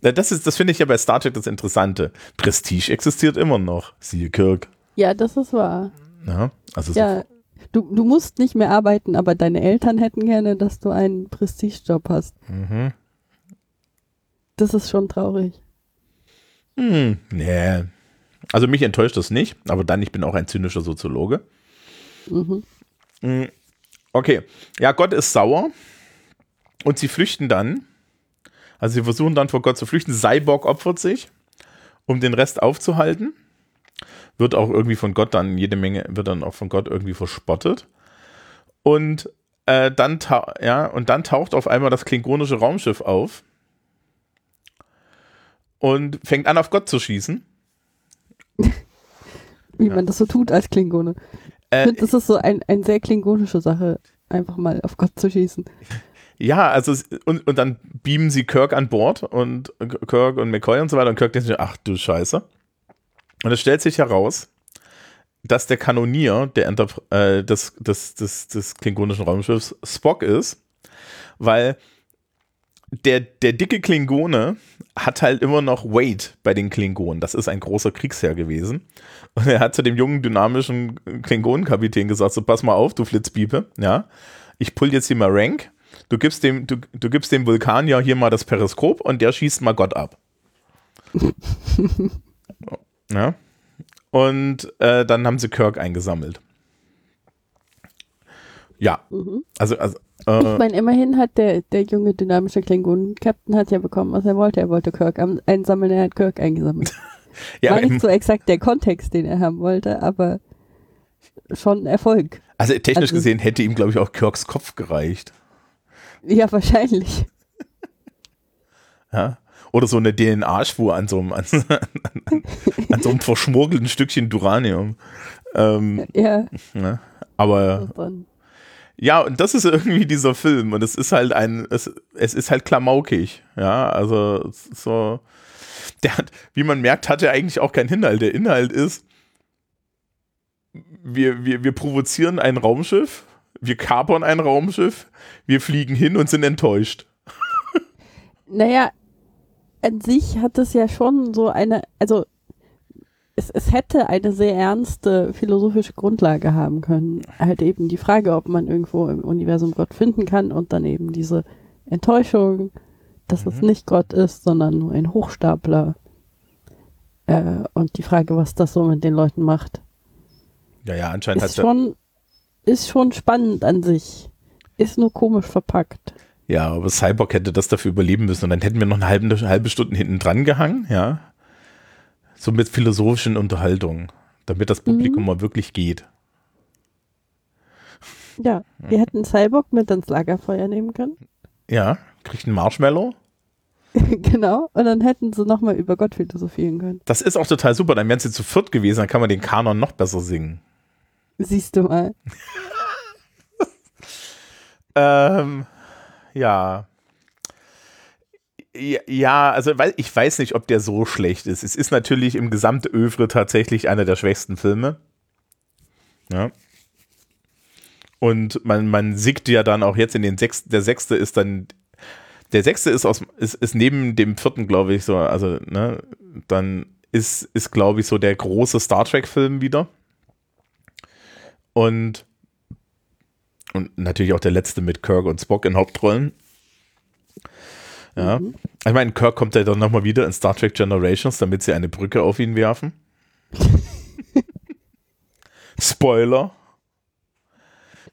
Das, 0.00 0.32
ist, 0.32 0.48
das 0.48 0.56
finde 0.56 0.72
ich 0.72 0.80
ja 0.80 0.86
bei 0.86 0.98
Star 0.98 1.20
Trek 1.20 1.34
das 1.34 1.46
Interessante. 1.46 2.10
Prestige 2.36 2.90
existiert 2.90 3.36
immer 3.36 3.60
noch. 3.60 3.92
Siehe 4.00 4.30
Kirk. 4.30 4.66
Ja, 4.96 5.14
das 5.14 5.36
ist 5.36 5.52
wahr. 5.52 5.92
Ja, 6.26 6.50
also 6.74 6.92
ja, 6.94 7.20
so. 7.20 7.24
du, 7.70 7.94
du 7.94 8.04
musst 8.04 8.40
nicht 8.40 8.56
mehr 8.56 8.70
arbeiten, 8.70 9.14
aber 9.14 9.36
deine 9.36 9.62
Eltern 9.62 9.98
hätten 9.98 10.26
gerne, 10.26 10.56
dass 10.56 10.80
du 10.80 10.90
einen 10.90 11.30
Prestigejob 11.30 12.08
hast. 12.08 12.34
Mhm. 12.48 12.92
Das 14.56 14.74
ist 14.74 14.90
schon 14.90 15.08
traurig. 15.08 15.52
Hm, 16.76 17.18
nee. 17.30 17.84
Also 18.52 18.68
mich 18.68 18.82
enttäuscht 18.82 19.16
das 19.16 19.30
nicht, 19.30 19.56
aber 19.68 19.82
dann, 19.82 20.02
ich 20.02 20.12
bin 20.12 20.22
auch 20.22 20.34
ein 20.34 20.46
zynischer 20.46 20.82
Soziologe. 20.82 21.40
Mhm. 22.28 22.62
Hm, 23.20 23.48
okay. 24.12 24.42
Ja, 24.78 24.92
Gott 24.92 25.12
ist 25.12 25.32
sauer. 25.32 25.70
Und 26.84 26.98
sie 26.98 27.08
flüchten 27.08 27.48
dann. 27.48 27.86
Also 28.78 28.94
sie 28.94 29.04
versuchen 29.04 29.34
dann 29.34 29.48
vor 29.48 29.62
Gott 29.62 29.78
zu 29.78 29.86
flüchten. 29.86 30.12
Cyborg 30.12 30.66
opfert 30.66 30.98
sich, 30.98 31.28
um 32.06 32.20
den 32.20 32.34
Rest 32.34 32.62
aufzuhalten. 32.62 33.32
Wird 34.38 34.54
auch 34.54 34.70
irgendwie 34.70 34.96
von 34.96 35.14
Gott 35.14 35.34
dann 35.34 35.56
jede 35.56 35.76
Menge, 35.76 36.04
wird 36.08 36.28
dann 36.28 36.42
auch 36.42 36.54
von 36.54 36.68
Gott 36.68 36.88
irgendwie 36.88 37.14
verspottet. 37.14 37.86
Und 38.82 39.30
äh, 39.66 39.92
dann, 39.92 40.18
ja, 40.60 40.86
und 40.86 41.08
dann 41.08 41.22
taucht 41.22 41.54
auf 41.54 41.68
einmal 41.68 41.90
das 41.90 42.04
klingonische 42.04 42.56
Raumschiff 42.56 43.00
auf 43.00 43.44
und 45.78 46.18
fängt 46.24 46.48
an, 46.48 46.58
auf 46.58 46.70
Gott 46.70 46.88
zu 46.88 46.98
schießen. 46.98 47.44
Wie 49.78 49.86
ja. 49.86 49.94
man 49.94 50.06
das 50.06 50.18
so 50.18 50.26
tut 50.26 50.52
als 50.52 50.68
Klingone. 50.68 51.14
Äh, 51.70 51.80
ich 51.80 51.86
finde, 51.86 52.00
das 52.02 52.14
ist 52.14 52.26
so 52.26 52.36
ein, 52.36 52.62
eine 52.66 52.84
sehr 52.84 53.00
klingonische 53.00 53.60
Sache, 53.60 54.00
einfach 54.28 54.56
mal 54.56 54.80
auf 54.82 54.96
Gott 54.96 55.12
zu 55.16 55.30
schießen. 55.30 55.64
Ja, 56.38 56.70
also 56.70 56.92
und, 57.24 57.46
und 57.46 57.56
dann 57.56 57.78
beamen 58.02 58.28
sie 58.30 58.42
Kirk 58.42 58.72
an 58.72 58.88
Bord 58.88 59.22
und 59.22 59.72
Kirk 60.08 60.38
und 60.38 60.50
McCoy 60.50 60.80
und 60.80 60.90
so 60.90 60.96
weiter 60.96 61.10
und 61.10 61.14
Kirk 61.14 61.32
denkt 61.32 61.46
sich, 61.46 61.60
ach 61.60 61.76
du 61.76 61.94
Scheiße. 61.94 62.42
Und 63.44 63.52
es 63.52 63.60
stellt 63.60 63.80
sich 63.80 63.98
heraus, 63.98 64.48
dass 65.44 65.68
der 65.68 65.76
Kanonier 65.76 66.50
der 66.56 66.68
äh, 67.10 67.44
des, 67.44 67.74
des, 67.78 68.14
des, 68.14 68.48
des 68.48 68.74
klingonischen 68.74 69.24
Raumschiffs 69.24 69.76
Spock 69.84 70.24
ist, 70.24 70.60
weil 71.38 71.76
der, 72.90 73.20
der 73.20 73.52
dicke 73.52 73.80
Klingone 73.80 74.56
hat 74.96 75.22
halt 75.22 75.42
immer 75.42 75.62
noch 75.62 75.84
Weight 75.84 76.36
bei 76.42 76.54
den 76.54 76.70
Klingonen. 76.70 77.20
Das 77.20 77.34
ist 77.34 77.48
ein 77.48 77.60
großer 77.60 77.92
Kriegsherr 77.92 78.34
gewesen. 78.34 78.82
Und 79.34 79.46
er 79.46 79.60
hat 79.60 79.74
zu 79.74 79.82
dem 79.82 79.96
jungen, 79.96 80.22
dynamischen 80.22 81.00
Klingonenkapitän 81.22 82.08
gesagt: 82.08 82.34
So, 82.34 82.42
pass 82.42 82.62
mal 82.62 82.74
auf, 82.74 82.94
du 82.94 83.04
Flitzpiepe, 83.04 83.66
ja. 83.78 84.08
Ich 84.58 84.74
pull 84.74 84.92
jetzt 84.92 85.06
hier 85.06 85.16
mal 85.16 85.30
Rank 85.30 85.70
du 86.08 86.18
gibst 86.18 86.42
dem, 86.42 86.66
du, 86.66 86.76
du 86.92 87.10
gibst 87.10 87.32
dem 87.32 87.46
Vulkan 87.46 87.88
ja 87.88 88.00
hier 88.00 88.16
mal 88.16 88.30
das 88.30 88.44
Periskop 88.44 89.00
und 89.00 89.22
der 89.22 89.32
schießt 89.32 89.62
mal 89.62 89.72
Gott 89.72 89.96
ab. 89.96 90.18
ja. 93.10 93.34
Und 94.10 94.72
äh, 94.78 95.06
dann 95.06 95.26
haben 95.26 95.38
sie 95.38 95.48
Kirk 95.48 95.78
eingesammelt. 95.78 96.40
Ja. 98.82 98.98
Mhm. 99.10 99.44
Also, 99.58 99.78
also 99.78 99.96
äh, 100.26 100.38
ich 100.38 100.58
meine, 100.58 100.76
immerhin 100.76 101.16
hat 101.16 101.38
der, 101.38 101.62
der 101.70 101.82
junge 101.82 102.14
dynamische 102.14 102.62
Klingonen-Captain 102.62 103.54
hat 103.54 103.70
ja 103.70 103.78
bekommen, 103.78 104.10
was 104.10 104.26
er 104.26 104.36
wollte. 104.36 104.58
Er 104.58 104.68
wollte 104.68 104.90
Kirk 104.90 105.20
einsammeln, 105.46 105.92
er 105.92 106.02
hat 106.02 106.16
Kirk 106.16 106.40
eingesammelt. 106.40 106.92
ja, 107.62 107.70
War 107.70 107.80
nicht 107.80 108.00
so 108.00 108.08
exakt 108.08 108.48
der 108.48 108.58
Kontext, 108.58 109.14
den 109.14 109.24
er 109.24 109.38
haben 109.38 109.60
wollte, 109.60 110.02
aber 110.02 110.40
schon 111.52 111.86
Erfolg. 111.86 112.42
Also 112.58 112.72
technisch 112.74 113.10
also, 113.10 113.14
gesehen 113.14 113.38
hätte 113.38 113.62
ihm, 113.62 113.76
glaube 113.76 113.92
ich, 113.92 113.98
auch 113.98 114.10
Kirks 114.10 114.48
Kopf 114.48 114.74
gereicht. 114.74 115.32
Ja, 116.24 116.50
wahrscheinlich. 116.50 117.26
ja. 119.12 119.38
Oder 119.70 119.86
so 119.86 119.96
eine 119.96 120.14
DNA-Spur 120.14 120.96
an 120.96 121.06
so 121.06 121.20
einem, 121.20 121.32
an, 121.32 121.44
an, 121.68 122.42
an, 122.90 123.00
so 123.00 123.10
einem 123.10 123.20
verschmuggelten 123.20 123.86
Stückchen 123.86 124.28
Duranium. 124.28 124.96
Ähm, 125.54 126.04
ja. 126.14 126.46
Ne? 126.74 126.98
Aber. 127.36 127.88
Ja, 128.96 129.20
und 129.20 129.40
das 129.40 129.54
ist 129.54 129.64
irgendwie 129.64 130.06
dieser 130.06 130.34
Film. 130.34 130.72
Und 130.72 130.82
es 130.82 130.94
ist 130.94 131.12
halt 131.12 131.32
ein, 131.32 131.66
es, 131.70 131.90
es 132.14 132.34
ist 132.34 132.50
halt 132.50 132.64
klamaukig. 132.64 133.42
Ja, 133.56 133.90
also 133.90 134.50
so. 134.72 135.20
Der 136.02 136.16
hat, 136.16 136.30
wie 136.54 136.64
man 136.64 136.80
merkt, 136.80 137.08
hat 137.08 137.22
er 137.22 137.32
eigentlich 137.32 137.60
auch 137.60 137.72
keinen 137.72 137.88
Inhalt. 137.88 138.22
Der 138.22 138.34
Inhalt 138.34 138.72
ist, 138.72 139.04
wir, 140.72 141.44
wir, 141.44 141.64
wir 141.64 141.72
provozieren 141.72 142.38
ein 142.38 142.56
Raumschiff 142.56 143.24
wir 143.62 143.76
kapern 143.76 144.24
ein 144.24 144.40
Raumschiff, 144.40 145.06
wir 145.46 145.60
fliegen 145.60 145.94
hin 145.94 146.16
und 146.16 146.28
sind 146.28 146.42
enttäuscht. 146.42 147.06
Naja, 148.46 148.90
an 149.80 150.00
sich 150.00 150.38
hat 150.38 150.58
es 150.58 150.74
ja 150.74 150.88
schon 150.88 151.32
so 151.32 151.48
eine, 151.48 151.82
also 151.98 152.26
es, 153.36 153.50
es 153.50 153.72
hätte 153.72 154.08
eine 154.08 154.32
sehr 154.32 154.54
ernste 154.54 155.32
philosophische 155.32 155.94
Grundlage 155.94 156.54
haben 156.54 156.80
können. 156.80 157.22
Halt 157.38 157.62
eben 157.62 157.88
die 157.88 157.96
Frage, 157.96 158.34
ob 158.34 158.48
man 158.48 158.68
irgendwo 158.68 159.08
im 159.08 159.20
Universum 159.20 159.72
Gott 159.72 159.94
finden 159.94 160.26
kann 160.26 160.52
und 160.52 160.72
dann 160.72 160.84
eben 160.84 161.12
diese 161.12 161.44
Enttäuschung, 161.86 162.70
dass 163.28 163.44
mhm. 163.44 163.52
es 163.52 163.62
nicht 163.62 163.86
Gott 163.86 164.12
ist, 164.12 164.44
sondern 164.44 164.78
nur 164.78 164.92
ein 164.92 165.12
Hochstapler. 165.12 165.94
Äh, 167.26 167.64
und 167.72 167.96
die 167.96 168.02
Frage, 168.02 168.36
was 168.36 168.54
das 168.54 168.72
so 168.72 168.84
mit 168.84 169.02
den 169.02 169.14
Leuten 169.14 169.42
macht. 169.42 169.80
Ja, 170.86 170.96
ja, 170.96 171.10
anscheinend 171.10 171.42
ist 171.42 171.58
hat 171.58 171.64
schon 171.64 171.94
ist 172.64 172.88
schon 172.88 173.12
spannend 173.12 173.64
an 173.64 173.82
sich. 173.82 174.30
Ist 174.76 174.98
nur 174.98 175.12
komisch 175.12 175.46
verpackt. 175.46 176.14
Ja, 176.48 176.68
aber 176.70 176.90
Cyborg 176.90 177.34
hätte 177.34 177.52
das 177.52 177.68
dafür 177.68 177.90
überleben 177.90 178.26
müssen 178.26 178.44
und 178.44 178.50
dann 178.50 178.60
hätten 178.60 178.78
wir 178.78 178.86
noch 178.86 178.96
eine 178.96 179.08
halbe, 179.08 179.26
eine 179.34 179.48
halbe 179.48 179.68
Stunde 179.68 179.96
hinten 179.96 180.18
dran 180.18 180.44
gehangen, 180.44 180.86
ja. 180.90 181.31
So 182.42 182.50
mit 182.50 182.68
philosophischen 182.68 183.36
Unterhaltungen, 183.36 184.10
damit 184.46 184.68
das 184.68 184.80
Publikum 184.80 185.22
mhm. 185.22 185.26
mal 185.28 185.40
wirklich 185.40 185.72
geht. 185.72 186.08
Ja, 188.36 188.64
wir 188.78 188.98
hätten 188.98 189.24
Cyborg 189.24 189.72
mit 189.72 189.88
ins 189.92 190.08
Lagerfeuer 190.08 190.66
nehmen 190.66 190.92
können. 190.92 191.16
Ja, 191.70 191.98
kriegt 192.24 192.46
einen 192.46 192.56
Marshmallow. 192.56 193.14
genau, 193.94 194.68
und 194.72 194.84
dann 194.86 195.02
hätten 195.02 195.32
sie 195.32 195.44
nochmal 195.44 195.76
über 195.76 195.96
Gott 195.96 196.16
philosophieren 196.16 196.80
können. 196.80 197.00
Das 197.04 197.22
ist 197.22 197.36
auch 197.36 197.46
total 197.46 197.76
super, 197.76 197.94
dann 197.94 198.08
wären 198.08 198.18
sie 198.18 198.32
zu 198.32 198.42
viert 198.42 198.72
gewesen, 198.72 198.98
dann 198.98 199.08
kann 199.08 199.20
man 199.20 199.30
den 199.30 199.40
Kanon 199.40 199.78
noch 199.78 199.92
besser 199.92 200.18
singen. 200.18 200.60
Siehst 201.38 201.76
du 201.76 201.84
mal. 201.84 202.12
ähm, 204.96 205.64
ja. 206.34 206.88
Ja, 208.74 209.52
also 209.52 209.76
weil 209.76 209.92
ich 209.96 210.14
weiß 210.14 210.38
nicht, 210.38 210.54
ob 210.54 210.66
der 210.66 210.80
so 210.80 211.04
schlecht 211.04 211.46
ist. 211.46 211.62
Es 211.62 211.76
ist 211.76 211.90
natürlich 211.90 212.36
im 212.36 212.50
Gesamtövre 212.50 213.28
tatsächlich 213.28 213.88
einer 213.88 214.06
der 214.06 214.16
schwächsten 214.16 214.56
Filme. 214.56 214.98
Ja. 216.32 216.50
Und 218.18 218.64
man, 218.64 218.88
man 218.88 219.16
sieht 219.16 219.48
ja 219.48 219.62
dann 219.62 219.82
auch 219.82 219.96
jetzt 219.96 220.14
in 220.14 220.22
den 220.22 220.38
sechsten, 220.38 220.70
der 220.70 220.80
sechste 220.80 221.16
ist 221.16 221.36
dann, 221.36 221.66
der 222.52 222.62
sechste 222.62 222.90
ist 222.90 223.04
aus, 223.04 223.20
ist, 223.36 223.54
ist 223.54 223.74
neben 223.74 224.16
dem 224.16 224.36
vierten, 224.36 224.68
glaube 224.68 224.94
ich, 224.94 225.04
so, 225.04 225.18
also, 225.18 225.58
ne, 225.66 226.02
dann 226.48 226.86
ist, 227.10 227.42
ist, 227.52 227.72
glaube 227.72 228.00
ich, 228.00 228.06
so 228.06 228.18
der 228.18 228.34
große 228.34 228.80
Star 228.80 229.04
Trek-Film 229.04 229.60
wieder. 229.60 229.88
Und, 231.74 232.24
und 233.72 233.98
natürlich 233.98 234.32
auch 234.32 234.40
der 234.40 234.50
letzte 234.52 234.80
mit 234.80 235.02
Kirk 235.02 235.26
und 235.26 235.40
Spock 235.40 235.64
in 235.64 235.76
Hauptrollen. 235.76 236.32
Ja. 238.16 238.38
Mhm. 238.38 238.54
Ich 238.84 238.92
meine, 238.92 239.12
Kirk 239.12 239.36
kommt 239.36 239.54
ja 239.54 239.64
dann 239.64 239.78
nochmal 239.78 240.04
wieder 240.04 240.24
in 240.26 240.32
Star 240.32 240.54
Trek 240.54 240.74
Generations, 240.74 241.38
damit 241.38 241.62
sie 241.62 241.72
eine 241.72 241.88
Brücke 241.88 242.22
auf 242.22 242.38
ihn 242.38 242.56
werfen. 242.56 242.92
Spoiler. 245.80 246.52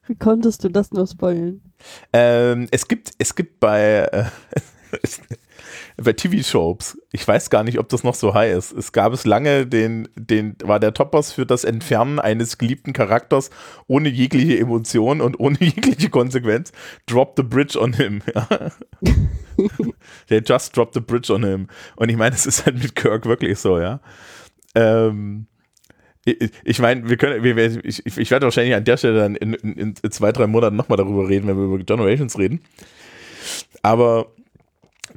Wie 0.08 0.16
konntest 0.16 0.64
du 0.64 0.70
das 0.70 0.92
nur 0.92 1.06
spoilen? 1.06 1.62
Ähm, 2.14 2.68
es 2.72 2.88
gibt, 2.88 3.12
es 3.20 3.36
gibt 3.36 3.60
bei, 3.60 4.08
äh, 4.12 4.26
bei 5.98 6.14
TV-Shows, 6.14 6.98
ich 7.12 7.28
weiß 7.28 7.50
gar 7.50 7.64
nicht, 7.64 7.80
ob 7.80 7.90
das 7.90 8.04
noch 8.04 8.16
so 8.16 8.34
high 8.34 8.56
ist. 8.56 8.72
Es 8.72 8.92
gab 8.92 9.14
es 9.14 9.26
lange, 9.26 9.68
den, 9.68 10.08
den 10.16 10.56
war 10.64 10.80
der 10.80 10.94
Toppers 10.94 11.34
für 11.34 11.46
das 11.46 11.64
Entfernen 11.64 12.20
eines 12.20 12.58
geliebten 12.58 12.94
Charakters 12.94 13.50
ohne 13.88 14.10
jegliche 14.10 14.60
Emotion 14.60 15.22
und 15.22 15.40
ohne 15.40 15.58
jegliche 15.60 16.10
Konsequenz. 16.10 16.72
Drop 17.06 17.34
the 17.38 17.44
bridge 17.44 17.80
on 17.80 17.94
him. 17.94 18.22
Ja. 19.60 19.68
der 20.30 20.42
just 20.42 20.78
dropped 20.78 20.94
the 20.94 21.02
bridge 21.02 21.34
on 21.34 21.44
him. 21.44 21.68
Und 21.98 22.08
ich 22.08 22.16
meine, 22.16 22.34
es 22.34 22.46
ist 22.46 22.66
halt 22.66 22.82
mit 22.82 22.96
Kirk 22.96 23.26
wirklich 23.26 23.60
so, 23.60 23.78
ja. 23.78 24.00
Ähm, 24.74 25.48
ich 26.64 26.80
meine, 26.80 27.10
wir 27.10 27.18
können, 27.18 27.44
wir, 27.44 27.58
ich, 27.86 28.06
ich 28.06 28.32
werde 28.32 28.46
wahrscheinlich 28.46 28.76
an 28.76 28.86
der 28.86 28.98
Stelle 28.98 29.20
dann 29.20 29.36
in, 29.36 29.54
in, 29.54 29.96
in 30.02 30.12
zwei, 30.12 30.32
drei 30.32 30.48
Monaten 30.48 30.76
nochmal 30.76 30.98
darüber 30.98 31.28
reden, 31.28 31.48
wenn 31.48 31.58
wir 31.58 31.66
über 31.66 31.78
Generations 31.80 32.38
reden. 32.38 32.62
Aber 33.82 34.32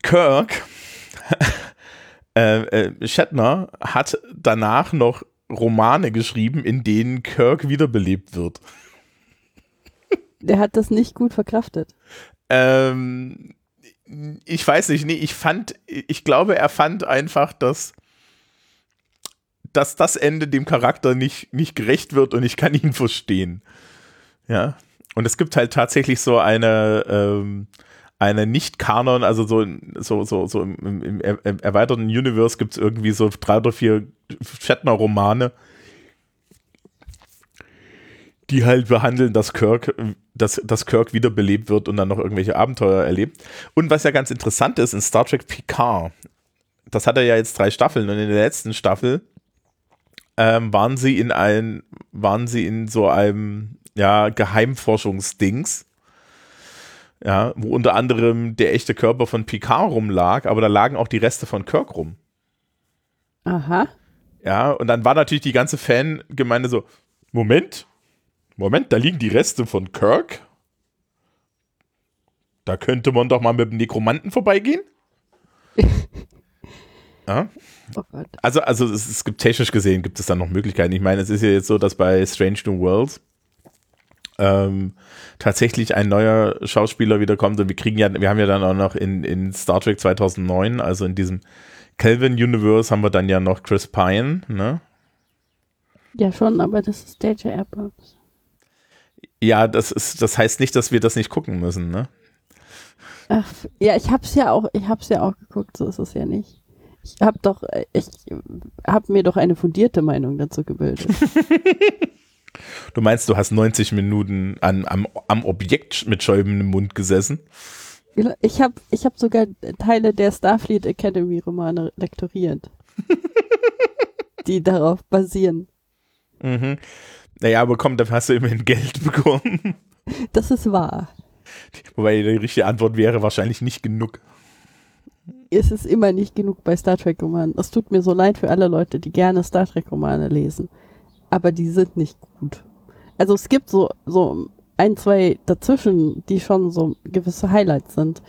Kirk, 0.03 0.63
äh, 2.37 2.63
äh, 2.63 3.09
Shatner 3.09 3.71
hat 3.81 4.19
danach 4.35 4.93
noch 4.93 5.23
Romane 5.51 6.13
geschrieben, 6.13 6.65
in 6.65 6.83
denen 6.83 7.23
Kirk 7.23 7.69
wiederbelebt 7.69 8.35
wird. 8.35 8.61
Der 10.41 10.59
hat 10.59 10.77
das 10.77 10.91
nicht 10.91 11.15
gut 11.15 11.35
verkraftet. 11.35 11.95
Ähm, 12.51 13.55
ich 14.45 14.67
weiß 14.67 14.89
nicht, 14.91 15.07
nee, 15.07 15.15
ich 15.15 15.35
fand, 15.35 15.75
ich 15.87 16.25
glaube, 16.25 16.57
er 16.57 16.69
fand 16.69 17.05
einfach, 17.05 17.53
dass, 17.53 17.93
dass 19.73 19.97
das 19.97 20.17
Ende 20.17 20.49
dem 20.49 20.65
Charakter 20.65 21.15
nicht, 21.15 21.53
nicht 21.53 21.77
gerecht 21.77 22.15
wird 22.15 22.35
und 22.35 22.43
ich 22.43 22.57
kann 22.57 22.75
ihn 22.75 22.93
verstehen. 22.93 23.63
Ja. 24.49 24.77
Und 25.15 25.27
es 25.27 25.37
gibt 25.37 25.57
halt 25.57 25.73
tatsächlich 25.73 26.21
so 26.21 26.39
eine, 26.39 27.05
ähm, 27.09 27.69
eine 28.23 28.47
Nicht-Kanon, 28.47 29.25
also 29.25 29.45
so, 29.45 29.67
so, 29.97 30.23
so, 30.23 30.47
so 30.47 30.63
im, 30.63 31.03
im, 31.03 31.21
erweiterten 31.21 32.05
Universe 32.05 32.57
gibt 32.57 32.75
es 32.75 32.79
irgendwie 32.79 33.11
so 33.11 33.29
drei 33.41 33.57
oder 33.57 33.73
vier 33.73 34.07
Shatner-Romane, 34.61 35.51
die 38.49 38.65
halt 38.65 38.87
behandeln, 38.87 39.33
dass 39.33 39.53
Kirk, 39.53 39.93
dass, 40.35 40.61
dass 40.63 40.87
Kirk 40.87 41.13
wiederbelebt 41.13 41.69
wird 41.69 41.89
und 41.89 41.97
dann 41.97 42.07
noch 42.07 42.19
irgendwelche 42.19 42.55
Abenteuer 42.55 43.03
erlebt. 43.03 43.43
Und 43.75 43.91
was 43.91 44.05
ja 44.05 44.13
ganz 44.13 44.31
interessant 44.31 44.79
ist, 44.79 44.95
in 44.95 45.01
Star 45.01 45.25
Trek 45.25 45.49
Picard, 45.49 46.13
das 46.93 47.09
hat 47.09 47.17
er 47.17 47.25
ja 47.25 47.35
jetzt 47.35 47.59
drei 47.59 47.73
Staffeln 47.73 48.09
und 48.09 48.19
in 48.19 48.29
der 48.29 48.45
letzten 48.45 48.73
Staffel 48.73 49.23
ähm, 50.37 50.73
waren 50.73 50.97
sie 50.97 51.19
in 51.19 51.33
ein, 51.33 51.83
waren 52.13 52.47
sie 52.47 52.69
in 52.69 52.87
so 52.87 53.09
einem 53.09 53.79
ja, 53.97 54.29
Geheimforschungsdings 54.29 55.87
ja, 57.25 57.53
wo 57.57 57.75
unter 57.75 57.95
anderem 57.95 58.57
der 58.57 58.75
echte 58.75 58.95
Körper 58.95 59.27
von 59.27 59.45
Picard 59.45 59.91
rumlag, 59.91 60.47
aber 60.47 60.61
da 60.61 60.67
lagen 60.67 60.97
auch 60.97 61.09
die 61.09 61.19
Reste 61.19 61.47
von 61.47 61.65
Kirk 61.65 61.95
rum. 61.95 62.17
Aha. 63.45 63.89
Ja, 64.45 64.73
und 64.73 64.89
dann 64.89 65.05
war 65.05 65.15
natürlich 65.15 65.43
die 65.43 65.53
ganze 65.53 65.79
Fangemeinde 65.79 66.69
so, 66.69 66.85
Moment, 67.31 67.87
Moment, 68.57 68.93
da 68.93 68.97
liegen 68.97 69.19
die 69.19 69.29
Reste 69.29 69.67
von 69.67 69.93
Kirk. 69.93 70.41
Da 72.65 72.77
könnte 72.77 73.13
man 73.13 73.29
doch 73.29 73.41
mal 73.41 73.53
mit 73.53 73.71
dem 73.71 73.77
Nekromanten 73.77 74.31
vorbeigehen. 74.31 74.83
ja. 77.29 77.49
Oh 77.97 78.03
also, 78.41 78.61
also 78.61 78.87
es, 78.87 79.09
es, 79.09 79.25
gibt 79.25 79.41
technisch 79.41 79.71
gesehen, 79.71 80.03
gibt 80.03 80.19
es 80.19 80.27
dann 80.27 80.39
noch 80.39 80.49
Möglichkeiten. 80.49 80.93
Ich 80.93 81.01
meine, 81.01 81.21
es 81.21 81.31
ist 81.31 81.43
ja 81.43 81.51
jetzt 81.51 81.67
so, 81.67 81.79
dass 81.79 81.95
bei 81.95 82.25
Strange 82.25 82.59
New 82.67 82.81
Worlds 82.81 83.21
ähm, 84.39 84.95
tatsächlich 85.39 85.95
ein 85.95 86.09
neuer 86.09 86.57
Schauspieler 86.63 87.21
wiederkommt 87.21 87.61
und 87.61 87.69
wir 87.69 87.77
kriegen 87.77 87.99
ja, 87.99 88.13
wir 88.13 88.29
haben 88.29 88.39
ja 88.39 88.47
dann 88.47 88.65
auch 88.65 88.75
noch 88.75 88.95
in, 88.95 89.25
in 89.25 89.53
Star 89.53 89.81
Trek 89.81 90.01
2009, 90.01 90.81
also 90.81 91.05
in 91.05 91.15
diesem 91.15 91.41
Kelvin 91.99 92.35
Universe 92.35 92.91
haben 92.91 93.03
wir 93.03 93.11
dann 93.11 93.29
ja 93.29 93.41
noch 93.41 93.63
Chris 93.63 93.87
Pine, 93.87 94.43
ne? 94.49 94.81
Ja 96.15 96.33
schon, 96.33 96.61
aber 96.61 96.83
das 96.83 97.05
ist 97.05 97.23
DJ 97.23 97.51
Abrams. 97.51 98.19
Ja, 99.43 99.67
das 99.67 99.93
ist, 99.93 100.23
das 100.23 100.39
heißt 100.39 100.61
nicht, 100.61 100.75
dass 100.77 100.93
wir 100.93 101.01
das 101.01 101.17
nicht 101.17 101.31
gucken 101.31 101.61
müssen, 101.61 101.91
ne? 101.91 102.09
Ach, 103.29 103.53
ja, 103.81 103.97
ich 103.97 104.11
hab's 104.11 104.35
ja 104.35 104.53
auch, 104.53 104.67
ich 104.73 104.89
hab's 104.89 105.09
ja 105.09 105.23
auch 105.23 105.37
geguckt, 105.37 105.77
so 105.77 105.89
ist 105.89 105.99
es 105.99 106.15
ja 106.15 106.27
nicht. 106.27 106.63
Ich 107.03 107.17
hab 107.21 107.43
doch, 107.43 107.65
ich 107.93 108.07
hab 108.87 109.09
mir 109.09 109.23
doch 109.23 109.37
eine 109.37 109.57
fundierte 109.57 110.03
Meinung 110.03 110.39
dazu 110.39 110.65
gebildet. 110.65 111.09
Du 112.95 113.01
meinst, 113.01 113.29
du 113.29 113.37
hast 113.37 113.51
90 113.53 113.93
Minuten 113.93 114.57
an, 114.61 114.85
am, 114.87 115.07
am 115.29 115.45
Objekt 115.45 116.07
mit 116.07 116.23
schäumendem 116.23 116.69
Mund 116.69 116.95
gesessen? 116.95 117.41
Ich 118.41 118.61
habe 118.61 118.75
ich 118.91 119.07
hab 119.07 119.19
sogar 119.19 119.47
Teile 119.79 120.13
der 120.13 120.33
Starfleet 120.33 120.85
Academy 120.85 121.39
Romane 121.39 121.93
lektoriert, 121.97 122.71
die 124.47 124.63
darauf 124.63 125.03
basieren. 125.05 125.69
Mhm. 126.43 126.77
Naja, 127.41 127.63
aber 127.63 127.77
komm, 127.77 127.97
dafür 127.97 128.17
hast 128.17 128.29
du 128.29 128.35
immerhin 128.35 128.65
Geld 128.65 129.03
bekommen. 129.03 129.77
Das 130.33 130.51
ist 130.51 130.71
wahr. 130.71 131.09
Wobei 131.97 132.21
die 132.21 132.37
richtige 132.37 132.67
Antwort 132.67 132.97
wäre 132.97 133.23
wahrscheinlich 133.23 133.63
nicht 133.63 133.83
genug. 133.83 134.21
Es 135.51 135.71
ist 135.71 135.87
immer 135.87 136.13
nicht 136.13 136.35
genug 136.35 136.65
bei 136.65 136.77
Star 136.77 136.99
Trek 136.99 137.23
Romanen. 137.23 137.55
Es 137.57 137.71
tut 137.71 137.91
mir 137.91 138.03
so 138.03 138.13
leid 138.13 138.39
für 138.39 138.51
alle 138.51 138.69
Leute, 138.69 139.01
die 139.01 139.13
gerne 139.13 139.43
Star 139.43 139.67
Trek 139.67 139.91
Romane 139.91 140.29
lesen 140.29 140.69
aber 141.33 141.51
die 141.51 141.71
sind 141.71 141.97
nicht 141.97 142.19
gut. 142.39 142.63
Also 143.17 143.35
es 143.35 143.49
gibt 143.49 143.71
so, 143.71 143.89
so 144.05 144.51
ein, 144.77 144.99
zwei 144.99 145.39
dazwischen, 145.47 146.23
die 146.29 146.41
schon 146.41 146.71
so 146.71 146.97
gewisse 147.05 147.51
Highlights 147.51 147.95
sind. 147.95 148.23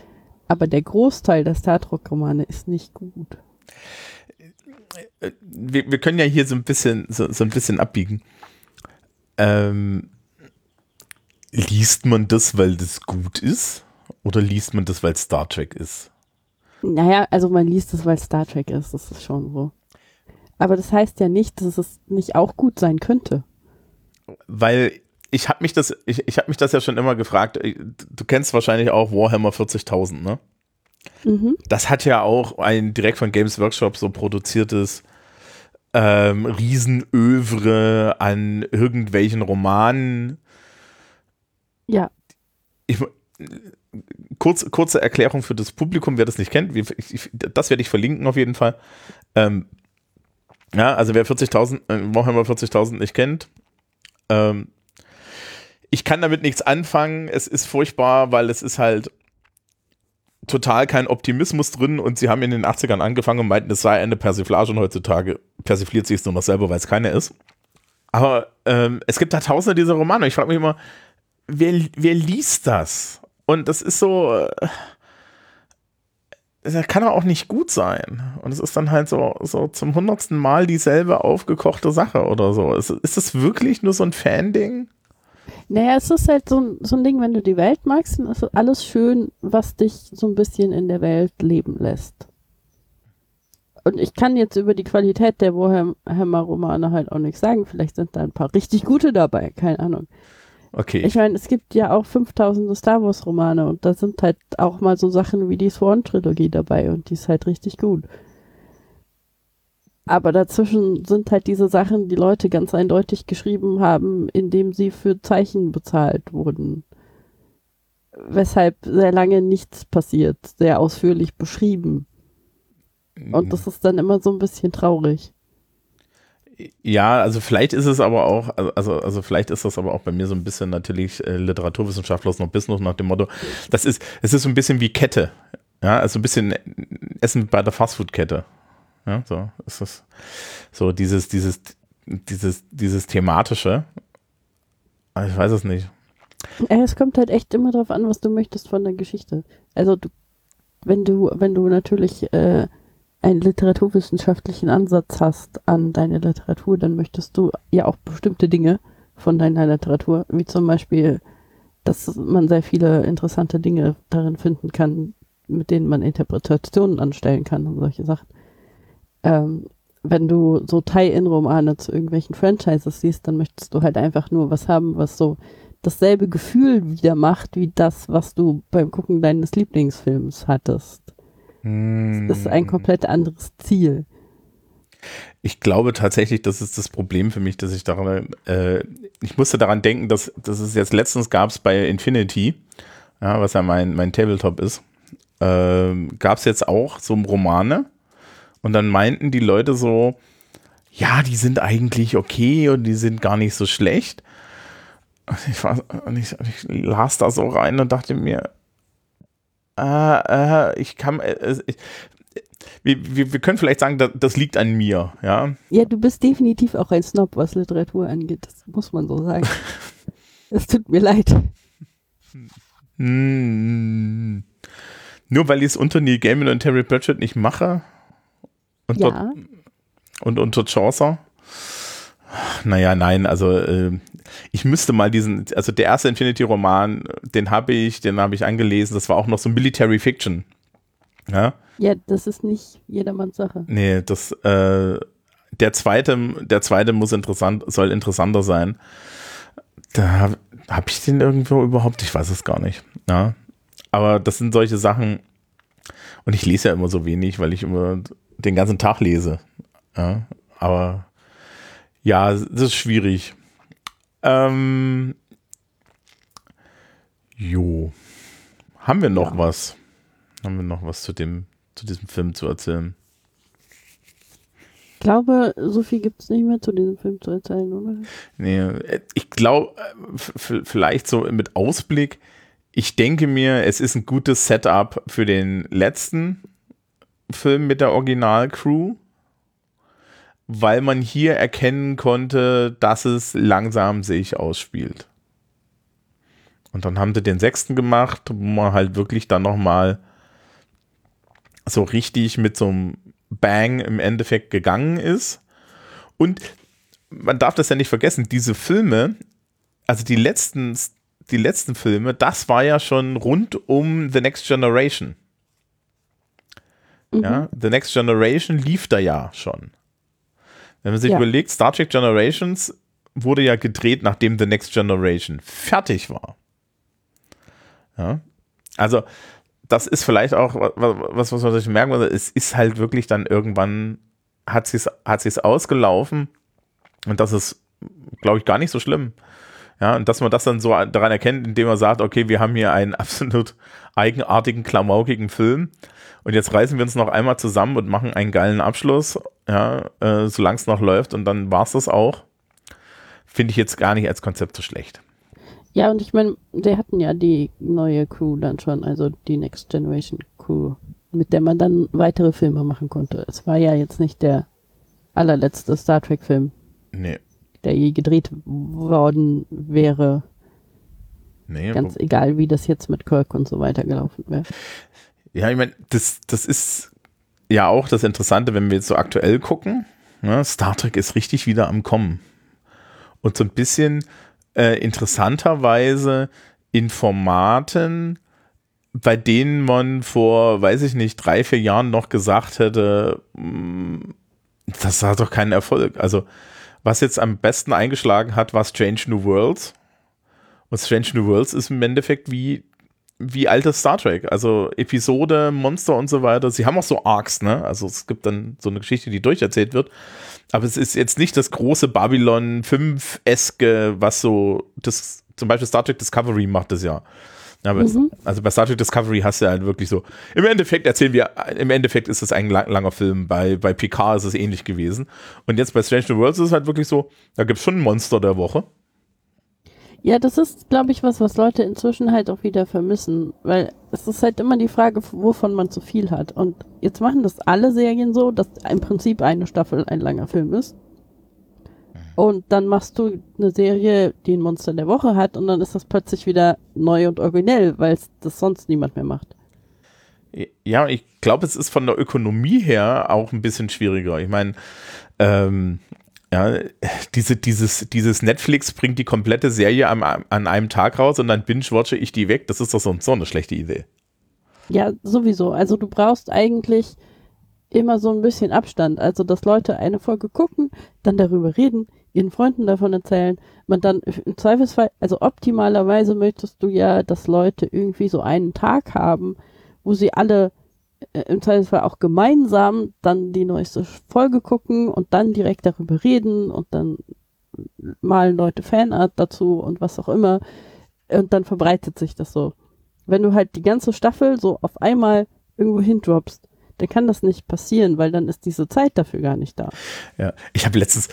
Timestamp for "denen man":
165.70-166.02, 389.16-390.04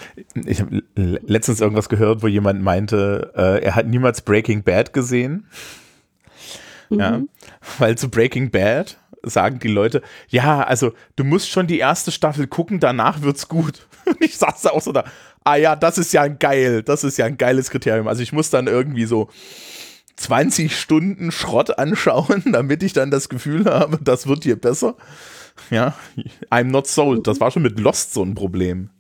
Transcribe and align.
ich 0.46 0.60
habe 0.60 0.82
letztens 0.94 1.60
irgendwas 1.60 1.88
gehört, 1.88 2.22
wo 2.22 2.28
jemand 2.28 2.62
meinte, 2.62 3.32
äh, 3.36 3.62
er 3.62 3.74
hat 3.74 3.86
niemals 3.86 4.22
Breaking 4.22 4.62
Bad 4.62 4.92
gesehen. 4.92 5.46
Mhm. 6.88 6.98
Ja, 6.98 7.20
weil 7.78 7.98
zu 7.98 8.08
Breaking 8.08 8.50
Bad 8.50 8.98
sagen 9.22 9.58
die 9.58 9.68
Leute, 9.68 10.02
ja, 10.28 10.62
also 10.62 10.92
du 11.16 11.24
musst 11.24 11.50
schon 11.50 11.66
die 11.66 11.78
erste 11.78 12.12
Staffel 12.12 12.46
gucken, 12.46 12.80
danach 12.80 13.22
wird's 13.22 13.48
gut. 13.48 13.86
ich 14.20 14.36
saß 14.36 14.62
da 14.62 14.70
auch 14.70 14.82
so 14.82 14.92
da, 14.92 15.04
ah 15.44 15.56
ja, 15.56 15.76
das 15.76 15.98
ist 15.98 16.12
ja 16.12 16.22
ein 16.22 16.38
geil, 16.38 16.82
das 16.82 17.04
ist 17.04 17.18
ja 17.18 17.26
ein 17.26 17.38
geiles 17.38 17.70
Kriterium. 17.70 18.08
Also 18.08 18.22
ich 18.22 18.32
muss 18.32 18.50
dann 18.50 18.66
irgendwie 18.66 19.04
so 19.04 19.28
20 20.16 20.78
Stunden 20.78 21.32
Schrott 21.32 21.78
anschauen, 21.78 22.44
damit 22.52 22.82
ich 22.82 22.92
dann 22.92 23.10
das 23.10 23.28
Gefühl 23.28 23.64
habe, 23.64 23.98
das 24.02 24.26
wird 24.26 24.44
hier 24.44 24.60
besser. 24.60 24.96
Ja, 25.70 25.94
I'm 26.50 26.64
not 26.64 26.86
sold. 26.86 27.26
Das 27.26 27.40
war 27.40 27.50
schon 27.50 27.62
mit 27.62 27.78
Lost 27.78 28.14
so 28.14 28.22
ein 28.22 28.34
Problem. 28.34 28.90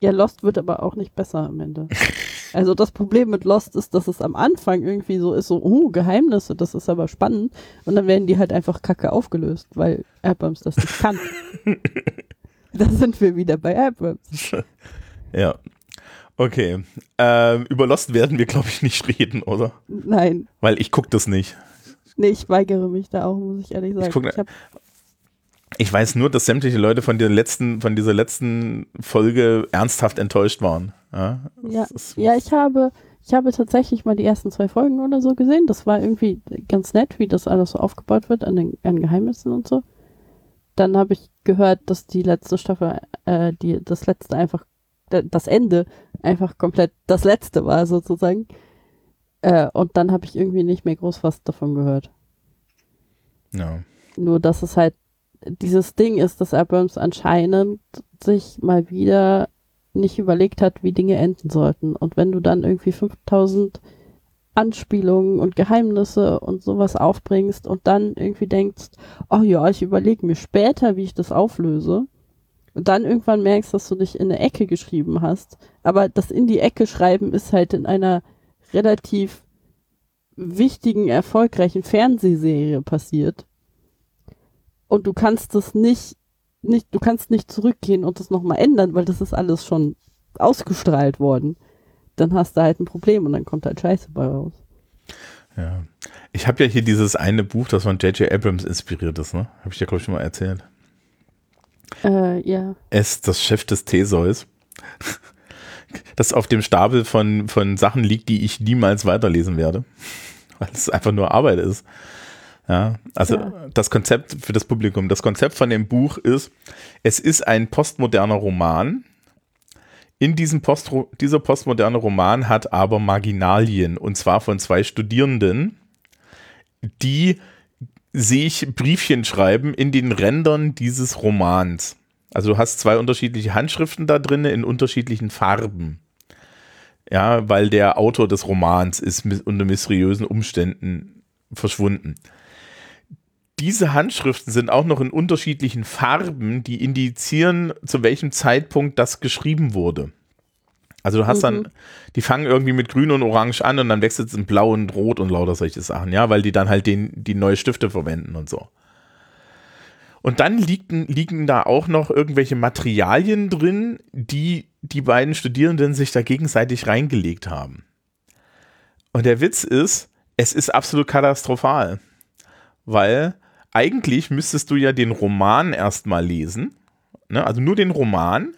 Ja, 0.00 0.10
Lost 0.10 0.42
wird 0.42 0.56
aber 0.58 0.82
auch 0.82 0.96
nicht 0.96 1.14
besser 1.14 1.40
am 1.40 1.60
Ende. 1.60 1.88
Also 2.52 2.74
das 2.74 2.90
Problem 2.90 3.30
mit 3.30 3.44
Lost 3.44 3.76
ist, 3.76 3.94
dass 3.94 4.08
es 4.08 4.20
am 4.20 4.36
Anfang 4.36 4.82
irgendwie 4.82 5.18
so 5.18 5.34
ist, 5.34 5.48
so, 5.48 5.62
oh, 5.62 5.90
Geheimnisse, 5.90 6.54
das 6.54 6.74
ist 6.74 6.88
aber 6.88 7.08
spannend. 7.08 7.52
Und 7.84 7.94
dann 7.94 8.06
werden 8.06 8.26
die 8.26 8.38
halt 8.38 8.52
einfach 8.52 8.82
kacke 8.82 9.12
aufgelöst, 9.12 9.68
weil 9.74 10.04
Abrams 10.22 10.60
das 10.60 10.76
nicht 10.76 10.98
kann. 10.98 11.18
da 12.72 12.88
sind 12.88 13.20
wir 13.20 13.36
wieder 13.36 13.56
bei 13.56 13.78
Abrams. 13.78 14.52
Ja. 15.32 15.54
Okay. 16.36 16.82
Ähm, 17.18 17.66
über 17.68 17.86
Lost 17.86 18.14
werden 18.14 18.36
wir, 18.36 18.46
glaube 18.46 18.66
ich, 18.66 18.82
nicht 18.82 19.06
reden, 19.06 19.44
oder? 19.44 19.70
Nein. 19.86 20.48
Weil 20.60 20.80
ich 20.80 20.90
gucke 20.90 21.08
das 21.08 21.28
nicht. 21.28 21.56
Nee, 22.16 22.30
ich 22.30 22.48
weigere 22.48 22.88
mich 22.88 23.10
da 23.10 23.26
auch, 23.26 23.36
muss 23.36 23.66
ich 23.66 23.74
ehrlich 23.74 23.94
sagen. 23.94 24.06
Ich, 24.06 24.12
guck, 24.12 24.26
ich, 24.26 24.34
ich 25.78 25.92
weiß 25.92 26.16
nur, 26.16 26.30
dass 26.30 26.46
sämtliche 26.46 26.78
Leute 26.78 27.02
von 27.02 27.18
letzten, 27.18 27.80
von 27.80 27.94
dieser 27.94 28.12
letzten 28.12 28.86
Folge 29.00 29.68
ernsthaft 29.72 30.18
enttäuscht 30.18 30.62
waren. 30.62 30.92
Ja, 31.12 31.50
ja, 31.62 31.86
ja, 32.16 32.36
ich 32.36 32.52
habe, 32.52 32.92
ich 33.22 33.34
habe 33.34 33.50
tatsächlich 33.52 34.04
mal 34.04 34.14
die 34.14 34.24
ersten 34.24 34.50
zwei 34.50 34.68
Folgen 34.68 35.00
oder 35.00 35.20
so 35.20 35.34
gesehen. 35.34 35.66
Das 35.66 35.86
war 35.86 36.00
irgendwie 36.00 36.40
ganz 36.68 36.94
nett, 36.94 37.18
wie 37.18 37.26
das 37.26 37.48
alles 37.48 37.72
so 37.72 37.78
aufgebaut 37.78 38.28
wird 38.28 38.44
an 38.44 38.56
den 38.56 38.78
an 38.84 39.00
Geheimnissen 39.00 39.52
und 39.52 39.66
so. 39.66 39.82
Dann 40.76 40.96
habe 40.96 41.14
ich 41.14 41.30
gehört, 41.42 41.80
dass 41.86 42.06
die 42.06 42.22
letzte 42.22 42.58
Staffel, 42.58 43.00
äh, 43.24 43.52
die, 43.60 43.84
das 43.84 44.06
letzte 44.06 44.36
einfach, 44.36 44.64
das 45.08 45.48
Ende 45.48 45.86
einfach 46.22 46.56
komplett 46.58 46.92
das 47.06 47.24
letzte 47.24 47.64
war 47.64 47.86
sozusagen. 47.86 48.46
Äh, 49.42 49.68
und 49.72 49.96
dann 49.96 50.12
habe 50.12 50.26
ich 50.26 50.36
irgendwie 50.36 50.62
nicht 50.62 50.84
mehr 50.84 50.96
groß 50.96 51.24
was 51.24 51.42
davon 51.42 51.74
gehört. 51.74 52.12
Ja. 53.52 53.82
Nur, 54.16 54.38
dass 54.38 54.62
es 54.62 54.76
halt 54.76 54.94
dieses 55.44 55.94
Ding 55.94 56.18
ist, 56.18 56.40
dass 56.40 56.54
Abrams 56.54 56.98
anscheinend 56.98 57.80
sich 58.22 58.58
mal 58.60 58.90
wieder 58.90 59.48
nicht 59.92 60.18
überlegt 60.18 60.62
hat, 60.62 60.82
wie 60.82 60.92
Dinge 60.92 61.16
enden 61.16 61.50
sollten. 61.50 61.96
Und 61.96 62.16
wenn 62.16 62.32
du 62.32 62.40
dann 62.40 62.62
irgendwie 62.62 62.92
5000 62.92 63.80
Anspielungen 64.54 65.38
und 65.38 65.56
Geheimnisse 65.56 66.40
und 66.40 66.62
sowas 66.62 66.96
aufbringst 66.96 67.66
und 67.66 67.86
dann 67.86 68.14
irgendwie 68.14 68.46
denkst, 68.46 68.90
oh 69.30 69.42
ja, 69.42 69.68
ich 69.68 69.82
überlege 69.82 70.26
mir 70.26 70.34
später, 70.34 70.96
wie 70.96 71.04
ich 71.04 71.14
das 71.14 71.32
auflöse. 71.32 72.06
Und 72.74 72.88
dann 72.88 73.04
irgendwann 73.04 73.42
merkst, 73.42 73.74
dass 73.74 73.88
du 73.88 73.94
dich 73.94 74.18
in 74.18 74.30
eine 74.30 74.38
Ecke 74.38 74.66
geschrieben 74.66 75.22
hast. 75.22 75.58
Aber 75.82 76.08
das 76.08 76.30
in 76.30 76.46
die 76.46 76.60
Ecke 76.60 76.86
schreiben 76.86 77.32
ist 77.32 77.52
halt 77.52 77.74
in 77.74 77.86
einer 77.86 78.22
relativ 78.72 79.44
wichtigen, 80.36 81.08
erfolgreichen 81.08 81.82
Fernsehserie 81.82 82.82
passiert. 82.82 83.46
Und 84.88 85.06
du 85.06 85.12
kannst 85.12 85.54
das 85.54 85.74
nicht 85.74 86.16
nicht, 86.62 86.88
du 86.90 86.98
kannst 86.98 87.30
nicht 87.30 87.50
zurückgehen 87.50 88.04
und 88.04 88.20
das 88.20 88.30
nochmal 88.30 88.58
ändern, 88.58 88.94
weil 88.94 89.04
das 89.04 89.20
ist 89.20 89.34
alles 89.34 89.66
schon 89.66 89.96
ausgestrahlt 90.38 91.20
worden. 91.20 91.56
Dann 92.16 92.34
hast 92.34 92.56
du 92.56 92.62
halt 92.62 92.80
ein 92.80 92.84
Problem 92.84 93.26
und 93.26 93.32
dann 93.32 93.44
kommt 93.44 93.66
halt 93.66 93.80
Scheiße 93.80 94.10
bei 94.10 94.26
raus. 94.26 94.52
Ja. 95.56 95.84
Ich 96.32 96.46
habe 96.46 96.64
ja 96.64 96.70
hier 96.70 96.82
dieses 96.82 97.16
eine 97.16 97.44
Buch, 97.44 97.68
das 97.68 97.82
von 97.82 97.98
J.J. 97.98 98.30
Abrams 98.30 98.64
inspiriert 98.64 99.18
ist, 99.18 99.34
ne? 99.34 99.48
Habe 99.60 99.70
ich 99.72 99.78
dir, 99.78 99.86
glaube 99.86 99.98
ich, 99.98 100.04
schon 100.04 100.14
mal 100.14 100.20
erzählt. 100.20 100.62
Äh, 102.04 102.48
ja. 102.48 102.76
Es, 102.90 103.20
das 103.20 103.42
Chef 103.42 103.64
des 103.64 103.84
Theseus. 103.84 104.46
Das 106.14 106.32
auf 106.32 106.46
dem 106.46 106.62
Stapel 106.62 107.04
von, 107.04 107.48
von 107.48 107.76
Sachen 107.76 108.04
liegt, 108.04 108.28
die 108.28 108.44
ich 108.44 108.60
niemals 108.60 109.06
weiterlesen 109.06 109.56
werde. 109.56 109.82
Weil 110.60 110.68
es 110.72 110.88
einfach 110.88 111.10
nur 111.10 111.32
Arbeit 111.32 111.58
ist. 111.58 111.84
Ja, 112.70 113.00
also 113.16 113.34
ja. 113.34 113.68
das 113.74 113.90
Konzept 113.90 114.36
für 114.40 114.52
das 114.52 114.64
Publikum, 114.64 115.08
das 115.08 115.24
Konzept 115.24 115.56
von 115.56 115.70
dem 115.70 115.88
Buch 115.88 116.18
ist, 116.18 116.52
es 117.02 117.18
ist 117.18 117.44
ein 117.44 117.66
postmoderner 117.66 118.36
Roman. 118.36 119.04
In 120.20 120.36
diesem 120.36 120.60
Post, 120.60 120.92
dieser 121.20 121.40
postmoderne 121.40 121.98
Roman 121.98 122.48
hat 122.48 122.72
aber 122.72 123.00
Marginalien 123.00 123.98
und 123.98 124.16
zwar 124.16 124.40
von 124.40 124.60
zwei 124.60 124.84
Studierenden, 124.84 125.78
die 127.02 127.40
sich 128.12 128.68
Briefchen 128.72 129.24
schreiben 129.24 129.74
in 129.74 129.90
den 129.90 130.12
Rändern 130.12 130.76
dieses 130.76 131.24
Romans. 131.24 131.96
Also 132.32 132.52
du 132.52 132.58
hast 132.58 132.78
zwei 132.78 132.98
unterschiedliche 132.98 133.52
Handschriften 133.52 134.06
da 134.06 134.20
drin 134.20 134.44
in 134.44 134.62
unterschiedlichen 134.62 135.30
Farben. 135.30 135.98
Ja, 137.10 137.48
weil 137.48 137.68
der 137.68 137.98
Autor 137.98 138.28
des 138.28 138.46
Romans 138.46 139.00
ist 139.00 139.26
unter 139.44 139.64
mysteriösen 139.64 140.24
Umständen 140.24 141.24
verschwunden 141.52 142.14
diese 143.60 143.92
Handschriften 143.92 144.52
sind 144.52 144.70
auch 144.70 144.84
noch 144.84 145.00
in 145.00 145.10
unterschiedlichen 145.10 145.84
Farben, 145.84 146.64
die 146.64 146.82
indizieren, 146.82 147.72
zu 147.84 148.02
welchem 148.02 148.32
Zeitpunkt 148.32 148.98
das 148.98 149.20
geschrieben 149.20 149.74
wurde. 149.74 150.12
Also 151.02 151.18
du 151.18 151.26
hast 151.26 151.38
mhm. 151.38 151.42
dann, 151.42 151.68
die 152.16 152.22
fangen 152.22 152.46
irgendwie 152.46 152.72
mit 152.72 152.88
grün 152.88 153.10
und 153.10 153.22
orange 153.22 153.62
an 153.62 153.78
und 153.78 153.88
dann 153.88 154.02
wechselt 154.02 154.28
es 154.28 154.34
in 154.34 154.46
blau 154.46 154.72
und 154.72 154.94
rot 154.94 155.20
und 155.20 155.30
lauter 155.30 155.54
solche 155.54 155.80
Sachen, 155.80 156.12
ja, 156.12 156.28
weil 156.28 156.42
die 156.42 156.52
dann 156.52 156.68
halt 156.68 156.86
den, 156.86 157.10
die 157.14 157.34
neue 157.34 157.56
Stifte 157.56 157.90
verwenden 157.90 158.36
und 158.36 158.48
so. 158.48 158.68
Und 160.22 160.40
dann 160.40 160.58
liegen, 160.58 161.06
liegen 161.06 161.46
da 161.46 161.62
auch 161.62 161.88
noch 161.88 162.10
irgendwelche 162.10 162.56
Materialien 162.56 163.48
drin, 163.48 163.98
die 164.12 164.68
die 164.82 165.00
beiden 165.00 165.34
Studierenden 165.34 165.94
sich 165.94 166.12
da 166.12 166.22
gegenseitig 166.22 166.86
reingelegt 166.86 167.48
haben. 167.48 167.84
Und 169.12 169.26
der 169.26 169.40
Witz 169.40 169.64
ist, 169.64 170.08
es 170.36 170.52
ist 170.52 170.74
absolut 170.74 171.06
katastrophal, 171.06 172.00
weil 172.84 173.34
eigentlich 173.72 174.30
müsstest 174.30 174.70
du 174.70 174.76
ja 174.76 174.92
den 174.92 175.10
Roman 175.10 175.72
erstmal 175.72 176.24
lesen, 176.24 176.74
ne? 177.28 177.46
also 177.46 177.60
nur 177.60 177.76
den 177.76 177.90
Roman, 177.90 178.54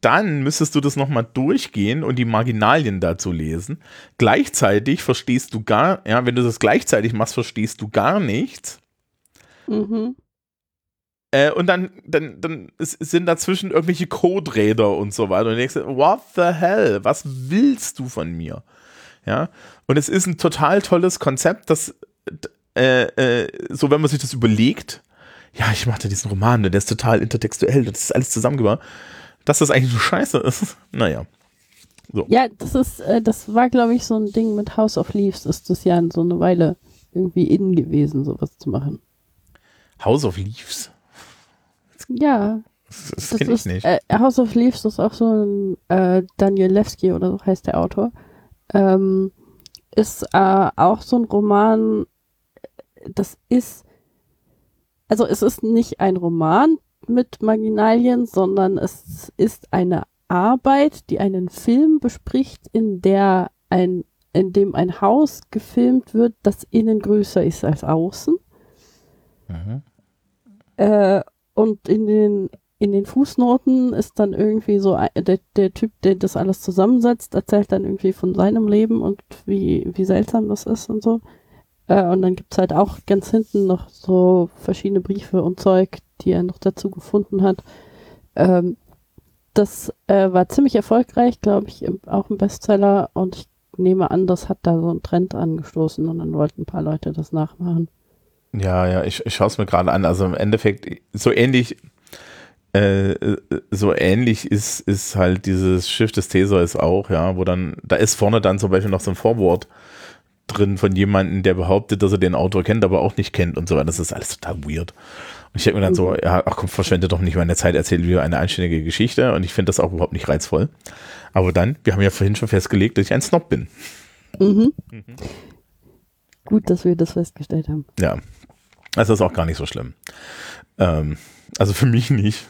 dann 0.00 0.42
müsstest 0.42 0.74
du 0.74 0.80
das 0.80 0.96
nochmal 0.96 1.26
durchgehen 1.34 2.04
und 2.04 2.16
die 2.16 2.24
Marginalien 2.24 3.00
dazu 3.00 3.32
lesen. 3.32 3.80
Gleichzeitig 4.18 5.02
verstehst 5.02 5.52
du 5.54 5.64
gar, 5.64 6.06
ja, 6.06 6.24
wenn 6.26 6.36
du 6.36 6.42
das 6.42 6.60
gleichzeitig 6.60 7.12
machst, 7.12 7.34
verstehst 7.34 7.80
du 7.80 7.88
gar 7.88 8.20
nichts. 8.20 8.78
Mhm. 9.66 10.16
Äh, 11.32 11.50
und 11.50 11.66
dann, 11.66 11.90
dann, 12.06 12.40
dann 12.40 12.72
sind 12.78 13.26
dazwischen 13.26 13.70
irgendwelche 13.70 14.06
Coderäder 14.06 14.96
und 14.96 15.12
so 15.12 15.28
weiter. 15.28 15.46
Und 15.46 15.52
du 15.52 15.56
denkst, 15.56 15.76
what 15.76 16.20
the 16.36 16.52
hell? 16.52 17.02
Was 17.02 17.22
willst 17.24 17.98
du 17.98 18.08
von 18.08 18.32
mir? 18.32 18.62
Ja. 19.24 19.48
Und 19.86 19.96
es 19.96 20.08
ist 20.08 20.26
ein 20.26 20.38
total 20.38 20.82
tolles 20.82 21.18
Konzept, 21.18 21.68
das, 21.68 21.94
äh, 22.76 23.04
äh, 23.42 23.48
so 23.70 23.90
wenn 23.90 24.00
man 24.00 24.10
sich 24.10 24.20
das 24.20 24.32
überlegt, 24.32 25.02
ja, 25.54 25.66
ich 25.72 25.86
mache 25.86 26.00
da 26.02 26.08
diesen 26.08 26.30
Roman, 26.30 26.62
der 26.62 26.74
ist 26.74 26.88
total 26.88 27.20
intertextuell, 27.22 27.84
das 27.84 28.02
ist 28.02 28.14
alles 28.14 28.30
zusammengebracht, 28.30 28.80
dass 29.44 29.58
das 29.58 29.70
eigentlich 29.70 29.92
so 29.92 29.98
scheiße 29.98 30.38
ist. 30.38 30.76
Naja. 30.92 31.26
So. 32.12 32.24
Ja, 32.28 32.46
das 32.48 32.74
ist, 32.74 33.00
äh, 33.00 33.20
das 33.20 33.52
war, 33.52 33.68
glaube 33.68 33.94
ich, 33.94 34.06
so 34.06 34.16
ein 34.16 34.30
Ding 34.30 34.54
mit 34.54 34.76
House 34.76 34.96
of 34.96 35.12
Leaves, 35.12 35.44
ist 35.44 35.70
das 35.70 35.84
ja 35.84 36.00
so 36.12 36.20
eine 36.20 36.38
Weile 36.38 36.76
irgendwie 37.12 37.48
innen 37.48 37.74
gewesen, 37.74 38.24
sowas 38.24 38.58
zu 38.58 38.70
machen. 38.70 39.00
House 40.04 40.24
of 40.24 40.36
Leaves? 40.36 40.90
Ja. 42.08 42.60
Das, 42.86 43.10
das, 43.10 43.28
das 43.30 43.38
kenne 43.38 43.54
ich 43.54 43.64
nicht. 43.64 43.84
Äh, 43.84 43.98
House 44.12 44.38
of 44.38 44.54
Leaves 44.54 44.84
ist 44.84 45.00
auch 45.00 45.12
so 45.12 45.24
ein 45.24 45.76
äh, 45.88 46.22
Daniel 46.36 46.70
Levski 46.70 47.12
oder 47.12 47.30
so 47.30 47.44
heißt 47.44 47.66
der 47.66 47.78
Autor. 47.78 48.12
Ähm, 48.72 49.32
ist 49.96 50.22
äh, 50.32 50.70
auch 50.76 51.02
so 51.02 51.18
ein 51.18 51.24
Roman, 51.24 52.06
das 53.14 53.38
ist, 53.48 53.84
also 55.08 55.26
es 55.26 55.42
ist 55.42 55.62
nicht 55.62 56.00
ein 56.00 56.16
Roman 56.16 56.78
mit 57.08 57.42
Marginalien, 57.42 58.26
sondern 58.26 58.78
es 58.78 59.32
ist 59.36 59.72
eine 59.72 60.04
Arbeit, 60.28 61.08
die 61.10 61.20
einen 61.20 61.48
Film 61.48 62.00
bespricht, 62.00 62.66
in 62.72 63.00
der 63.00 63.50
ein, 63.70 64.04
in 64.32 64.52
dem 64.52 64.74
ein 64.74 65.00
Haus 65.00 65.42
gefilmt 65.50 66.14
wird, 66.14 66.34
das 66.42 66.66
innen 66.70 66.98
größer 66.98 67.44
ist 67.44 67.64
als 67.64 67.84
außen. 67.84 68.36
Mhm. 69.48 69.82
Äh, 70.76 71.22
und 71.54 71.88
in 71.88 72.06
den, 72.06 72.50
in 72.78 72.92
den 72.92 73.06
Fußnoten 73.06 73.92
ist 73.92 74.18
dann 74.18 74.32
irgendwie 74.32 74.78
so 74.78 74.98
der, 75.16 75.38
der 75.56 75.72
Typ, 75.72 75.92
der 76.02 76.16
das 76.16 76.36
alles 76.36 76.60
zusammensetzt, 76.60 77.34
erzählt 77.34 77.72
dann 77.72 77.84
irgendwie 77.84 78.12
von 78.12 78.34
seinem 78.34 78.68
Leben 78.68 79.00
und 79.00 79.22
wie, 79.46 79.88
wie 79.94 80.04
seltsam 80.04 80.48
das 80.48 80.66
ist 80.66 80.90
und 80.90 81.02
so. 81.02 81.20
Äh, 81.88 82.04
und 82.04 82.22
dann 82.22 82.36
gibt 82.36 82.52
es 82.52 82.58
halt 82.58 82.72
auch 82.72 82.98
ganz 83.06 83.30
hinten 83.30 83.66
noch 83.66 83.88
so 83.88 84.50
verschiedene 84.56 85.00
Briefe 85.00 85.42
und 85.42 85.60
Zeug, 85.60 85.98
die 86.20 86.32
er 86.32 86.42
noch 86.42 86.58
dazu 86.58 86.90
gefunden 86.90 87.42
hat. 87.42 87.62
Ähm, 88.34 88.76
das 89.54 89.92
äh, 90.06 90.32
war 90.32 90.48
ziemlich 90.48 90.74
erfolgreich, 90.76 91.40
glaube 91.40 91.68
ich, 91.68 91.82
im, 91.82 92.00
auch 92.06 92.28
ein 92.30 92.38
Bestseller 92.38 93.10
und 93.14 93.36
ich 93.36 93.48
nehme 93.78 94.10
an, 94.10 94.26
das 94.26 94.48
hat 94.48 94.58
da 94.62 94.78
so 94.78 94.90
einen 94.90 95.02
Trend 95.02 95.34
angestoßen 95.34 96.06
und 96.08 96.18
dann 96.18 96.32
wollten 96.32 96.62
ein 96.62 96.66
paar 96.66 96.82
Leute 96.82 97.12
das 97.12 97.32
nachmachen. 97.32 97.88
Ja, 98.52 98.86
ja, 98.86 99.04
ich, 99.04 99.24
ich 99.24 99.34
schaue 99.34 99.48
es 99.48 99.58
mir 99.58 99.66
gerade 99.66 99.92
an. 99.92 100.04
Also 100.04 100.24
im 100.24 100.34
Endeffekt 100.34 101.02
so 101.12 101.30
ähnlich, 101.30 101.76
äh, 102.72 103.14
so 103.70 103.94
ähnlich 103.94 104.50
ist, 104.50 104.80
ist 104.80 105.16
halt 105.16 105.46
dieses 105.46 105.90
Schiff 105.90 106.12
des 106.12 106.28
Theseus 106.28 106.76
auch, 106.76 107.10
ja, 107.10 107.36
wo 107.36 107.44
dann, 107.44 107.76
da 107.82 107.96
ist 107.96 108.14
vorne 108.14 108.40
dann 108.40 108.58
zum 108.58 108.70
Beispiel 108.70 108.90
noch 108.90 109.00
so 109.00 109.10
ein 109.10 109.16
Vorwort 109.16 109.68
drin 110.46 110.78
von 110.78 110.94
jemandem, 110.94 111.42
der 111.42 111.54
behauptet, 111.54 112.02
dass 112.02 112.12
er 112.12 112.18
den 112.18 112.34
Autor 112.34 112.62
kennt, 112.62 112.84
aber 112.84 113.00
auch 113.00 113.16
nicht 113.16 113.32
kennt 113.32 113.56
und 113.56 113.68
so 113.68 113.76
weiter. 113.76 113.86
Das 113.86 113.98
ist 113.98 114.12
alles 114.12 114.38
total 114.38 114.64
weird. 114.64 114.92
Und 115.52 115.56
ich 115.56 115.64
denke 115.64 115.78
mir 115.78 115.84
dann 115.84 115.94
so, 115.94 116.10
mhm. 116.10 116.18
ja, 116.22 116.42
ach 116.46 116.56
komm, 116.56 116.68
verschwende 116.68 117.08
doch 117.08 117.20
nicht 117.20 117.36
meine 117.36 117.56
Zeit, 117.56 117.74
erzähl 117.74 118.02
wieder 118.02 118.22
eine 118.22 118.38
einständige 118.38 118.84
Geschichte 118.84 119.32
und 119.34 119.44
ich 119.44 119.52
finde 119.52 119.70
das 119.70 119.80
auch 119.80 119.92
überhaupt 119.92 120.12
nicht 120.12 120.28
reizvoll. 120.28 120.68
Aber 121.32 121.52
dann, 121.52 121.76
wir 121.84 121.92
haben 121.92 122.02
ja 122.02 122.10
vorhin 122.10 122.36
schon 122.36 122.48
festgelegt, 122.48 122.98
dass 122.98 123.06
ich 123.06 123.12
ein 123.12 123.22
Snob 123.22 123.48
bin. 123.48 123.68
Mhm. 124.38 124.72
Mhm. 124.90 125.04
Gut, 126.44 126.70
dass 126.70 126.84
wir 126.84 126.94
das 126.94 127.12
festgestellt 127.12 127.68
haben. 127.68 127.84
Ja, 127.98 128.18
das 128.94 129.10
ist 129.10 129.20
auch 129.20 129.32
gar 129.32 129.46
nicht 129.46 129.56
so 129.56 129.66
schlimm. 129.66 129.94
Ähm, 130.78 131.16
also 131.58 131.72
für 131.72 131.86
mich 131.86 132.10
nicht. 132.10 132.46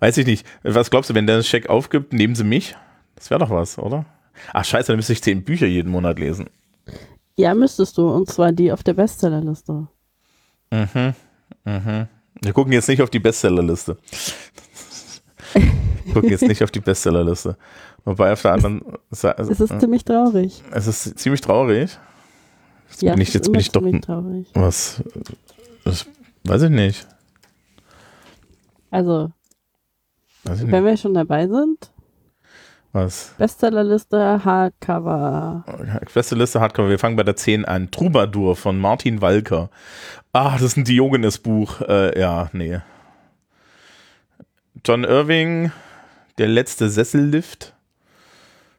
Weiß 0.00 0.16
ich 0.16 0.26
nicht. 0.26 0.46
Was 0.62 0.90
glaubst 0.90 1.10
du, 1.10 1.14
wenn 1.14 1.26
der 1.26 1.42
Scheck 1.42 1.68
aufgibt, 1.68 2.12
nehmen 2.12 2.34
sie 2.34 2.44
mich? 2.44 2.76
Das 3.14 3.30
wäre 3.30 3.38
doch 3.38 3.50
was, 3.50 3.78
oder? 3.78 4.06
Ach 4.52 4.64
scheiße, 4.64 4.88
dann 4.88 4.96
müsste 4.96 5.12
ich 5.12 5.22
zehn 5.22 5.44
Bücher 5.44 5.66
jeden 5.66 5.90
Monat 5.90 6.18
lesen. 6.18 6.48
Ja, 7.36 7.54
müsstest 7.54 7.96
du. 7.98 8.08
Und 8.08 8.28
zwar 8.28 8.52
die 8.52 8.72
auf 8.72 8.82
der 8.82 8.94
Bestsellerliste. 8.94 9.88
Mhm. 10.70 11.14
Mhm. 11.64 12.08
Wir 12.40 12.52
gucken 12.52 12.72
jetzt 12.72 12.88
nicht 12.88 13.02
auf 13.02 13.10
die 13.10 13.20
Bestsellerliste. 13.20 13.96
Wir 16.04 16.14
gucken 16.14 16.30
jetzt 16.30 16.42
nicht 16.42 16.62
auf 16.62 16.70
die 16.70 16.80
Bestsellerliste. 16.80 17.56
Wobei 18.04 18.32
auf 18.32 18.42
der 18.42 18.52
anderen 18.52 18.82
Seite. 19.10 19.42
Es 19.42 19.60
ist 19.60 19.70
äh, 19.70 19.78
ziemlich 19.78 20.04
traurig. 20.04 20.62
Es 20.72 20.86
ist 20.86 21.18
ziemlich 21.18 21.40
traurig. 21.40 21.98
Jetzt 22.90 23.02
ja, 23.02 23.12
bin 23.12 23.22
ich, 23.22 23.32
jetzt 23.32 23.50
bin 23.50 23.60
ich 23.60 23.70
doch. 23.70 23.82
Traurig. 24.00 24.48
Was? 24.54 25.02
Das 25.84 26.06
weiß 26.44 26.62
ich 26.62 26.70
nicht. 26.70 27.06
Also, 28.90 29.30
wenn 30.44 30.66
nicht. 30.66 30.84
wir 30.84 30.96
schon 30.96 31.14
dabei 31.14 31.46
sind. 31.46 31.91
Was? 32.92 33.34
Bestsellerliste 33.38 34.44
Hardcover. 34.44 35.64
Bestsellerliste 36.12 36.60
Hardcover. 36.60 36.90
Wir 36.90 36.98
fangen 36.98 37.16
bei 37.16 37.22
der 37.22 37.36
10 37.36 37.64
an. 37.64 37.90
Troubadour 37.90 38.54
von 38.54 38.78
Martin 38.78 39.22
Walker. 39.22 39.70
Ah, 40.32 40.52
das 40.52 40.62
ist 40.62 40.76
ein 40.76 40.84
Diogenes-Buch. 40.84 41.80
Äh, 41.82 42.20
ja, 42.20 42.50
nee. 42.52 42.80
John 44.84 45.04
Irving, 45.04 45.72
der 46.38 46.48
letzte 46.48 46.90
Sessellift. 46.90 47.72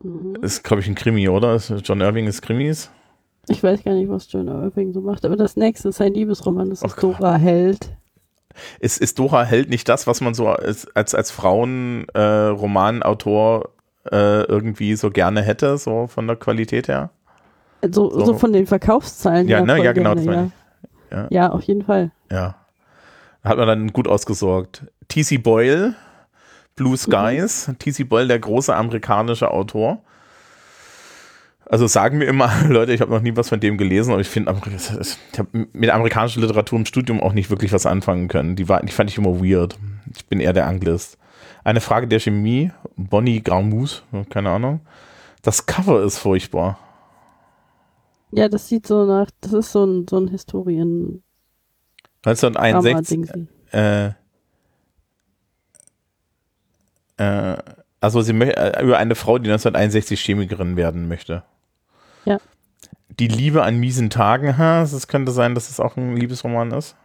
Mhm. 0.04 0.36
Ist, 0.42 0.64
glaube 0.64 0.82
ich, 0.82 0.88
ein 0.88 0.96
Krimi, 0.96 1.30
oder? 1.30 1.56
John 1.56 2.02
Irving 2.02 2.28
ist 2.28 2.42
Krimis. 2.42 2.90
Ich 3.48 3.64
weiß 3.64 3.84
gar 3.84 3.94
nicht, 3.94 4.10
was 4.10 4.30
John 4.32 4.48
Irving 4.48 4.94
so 4.94 5.02
macht, 5.02 5.26
aber 5.26 5.36
das 5.36 5.58
nächste 5.58 5.90
ist 5.90 6.00
ein 6.02 6.14
Liebesroman, 6.14 6.70
das 6.70 6.82
ist 6.82 6.98
oh 6.98 7.02
Dora 7.02 7.36
Held. 7.36 7.94
Ist, 8.80 9.02
ist 9.02 9.20
Dora 9.20 9.44
Held 9.44 9.70
nicht 9.70 9.90
das, 9.90 10.08
was 10.08 10.22
man 10.22 10.34
so 10.34 10.48
als, 10.48 10.88
als, 10.96 11.14
als 11.16 11.32
Frauen-Romanautor 11.32 13.73
äh, 14.12 14.44
irgendwie 14.44 14.96
so 14.96 15.10
gerne 15.12 15.42
hätte, 15.42 15.78
so 15.78 16.08
von 16.08 16.28
der 16.28 16.36
Qualität 16.36 16.88
her? 16.88 17.10
So, 17.82 18.10
so, 18.10 18.26
so 18.26 18.34
von 18.36 18.54
den 18.54 18.66
Verkaufszahlen 18.66 19.48
ja, 19.48 19.62
ne? 19.62 19.84
ja, 19.84 19.92
genau. 19.92 20.16
Gerne, 20.16 20.52
ja. 21.12 21.18
Ja. 21.18 21.28
ja, 21.30 21.50
auf 21.52 21.64
jeden 21.64 21.84
Fall. 21.84 22.12
Ja. 22.32 22.56
Hat 23.44 23.58
man 23.58 23.68
dann 23.68 23.94
gut 23.94 24.08
ausgesorgt. 24.08 24.86
T.C. 25.10 25.38
Boyle, 25.38 25.96
Blue 26.76 26.98
Skies. 26.98 27.68
Mhm. 27.68 27.78
T.C. 27.78 28.04
Boyle, 28.06 28.28
der 28.28 28.40
große 28.40 28.74
amerikanische 28.74 29.52
Autor 29.52 30.02
also 31.74 31.88
sagen 31.88 32.20
mir 32.20 32.26
immer 32.26 32.52
Leute, 32.70 32.94
ich 32.94 33.02
habe 33.02 33.12
noch 33.12 33.22
nie 33.22 33.36
was 33.36 33.50
von 33.50 33.60
dem 33.60 33.78
gelesen, 33.78 34.12
aber 34.12 34.22
ich 34.22 34.28
finde, 34.28 34.54
ich 34.76 35.40
habe 35.40 35.68
mit 35.74 35.90
amerikanischer 35.90 36.42
Literatur 36.42 36.78
im 36.78 36.86
Studium 36.86 37.20
auch 37.22 37.34
nicht 37.34 37.50
wirklich 37.50 37.74
was 37.74 37.86
anfangen 37.86 38.28
können. 38.28 38.56
Die, 38.56 38.70
war, 38.70 38.82
die 38.82 38.92
fand 38.92 39.10
ich 39.10 39.18
immer 39.18 39.42
weird. 39.44 39.78
Ich 40.16 40.26
bin 40.28 40.40
eher 40.40 40.54
der 40.54 40.68
Anglist. 40.68 41.18
Eine 41.64 41.82
Frage 41.82 42.08
der 42.08 42.20
Chemie, 42.20 42.72
Bonnie 42.96 43.42
Gramus, 43.42 44.04
keine 44.30 44.50
Ahnung. 44.52 44.82
Das 45.42 45.66
Cover 45.66 46.04
ist 46.04 46.18
furchtbar. 46.18 46.80
Ja, 48.32 48.50
das 48.50 48.68
sieht 48.68 48.88
so 48.88 49.06
nach, 49.06 49.30
das 49.42 49.54
ist 49.54 49.72
so 49.72 49.86
ein, 49.86 50.08
so 50.10 50.18
ein 50.18 50.28
Historien. 50.28 51.22
1961. 52.26 53.48
Äh, 53.72 54.12
äh, 57.18 57.58
also 58.00 58.22
sie 58.22 58.34
äh, 58.34 58.84
über 58.84 58.98
eine 58.98 59.16
Frau, 59.16 59.38
die 59.38 59.50
1961 59.50 60.20
Chemikerin 60.22 60.76
werden 60.78 61.08
möchte. 61.08 61.44
Ja. 62.26 62.40
Die 63.20 63.28
Liebe 63.28 63.64
an 63.64 63.78
miesen 63.80 64.10
Tagen, 64.10 64.48
es 64.82 65.08
könnte 65.08 65.32
sein, 65.32 65.54
dass 65.54 65.70
es 65.70 65.80
auch 65.80 65.96
ein 65.98 66.18
Liebesroman 66.18 66.72
ist. 66.72 66.96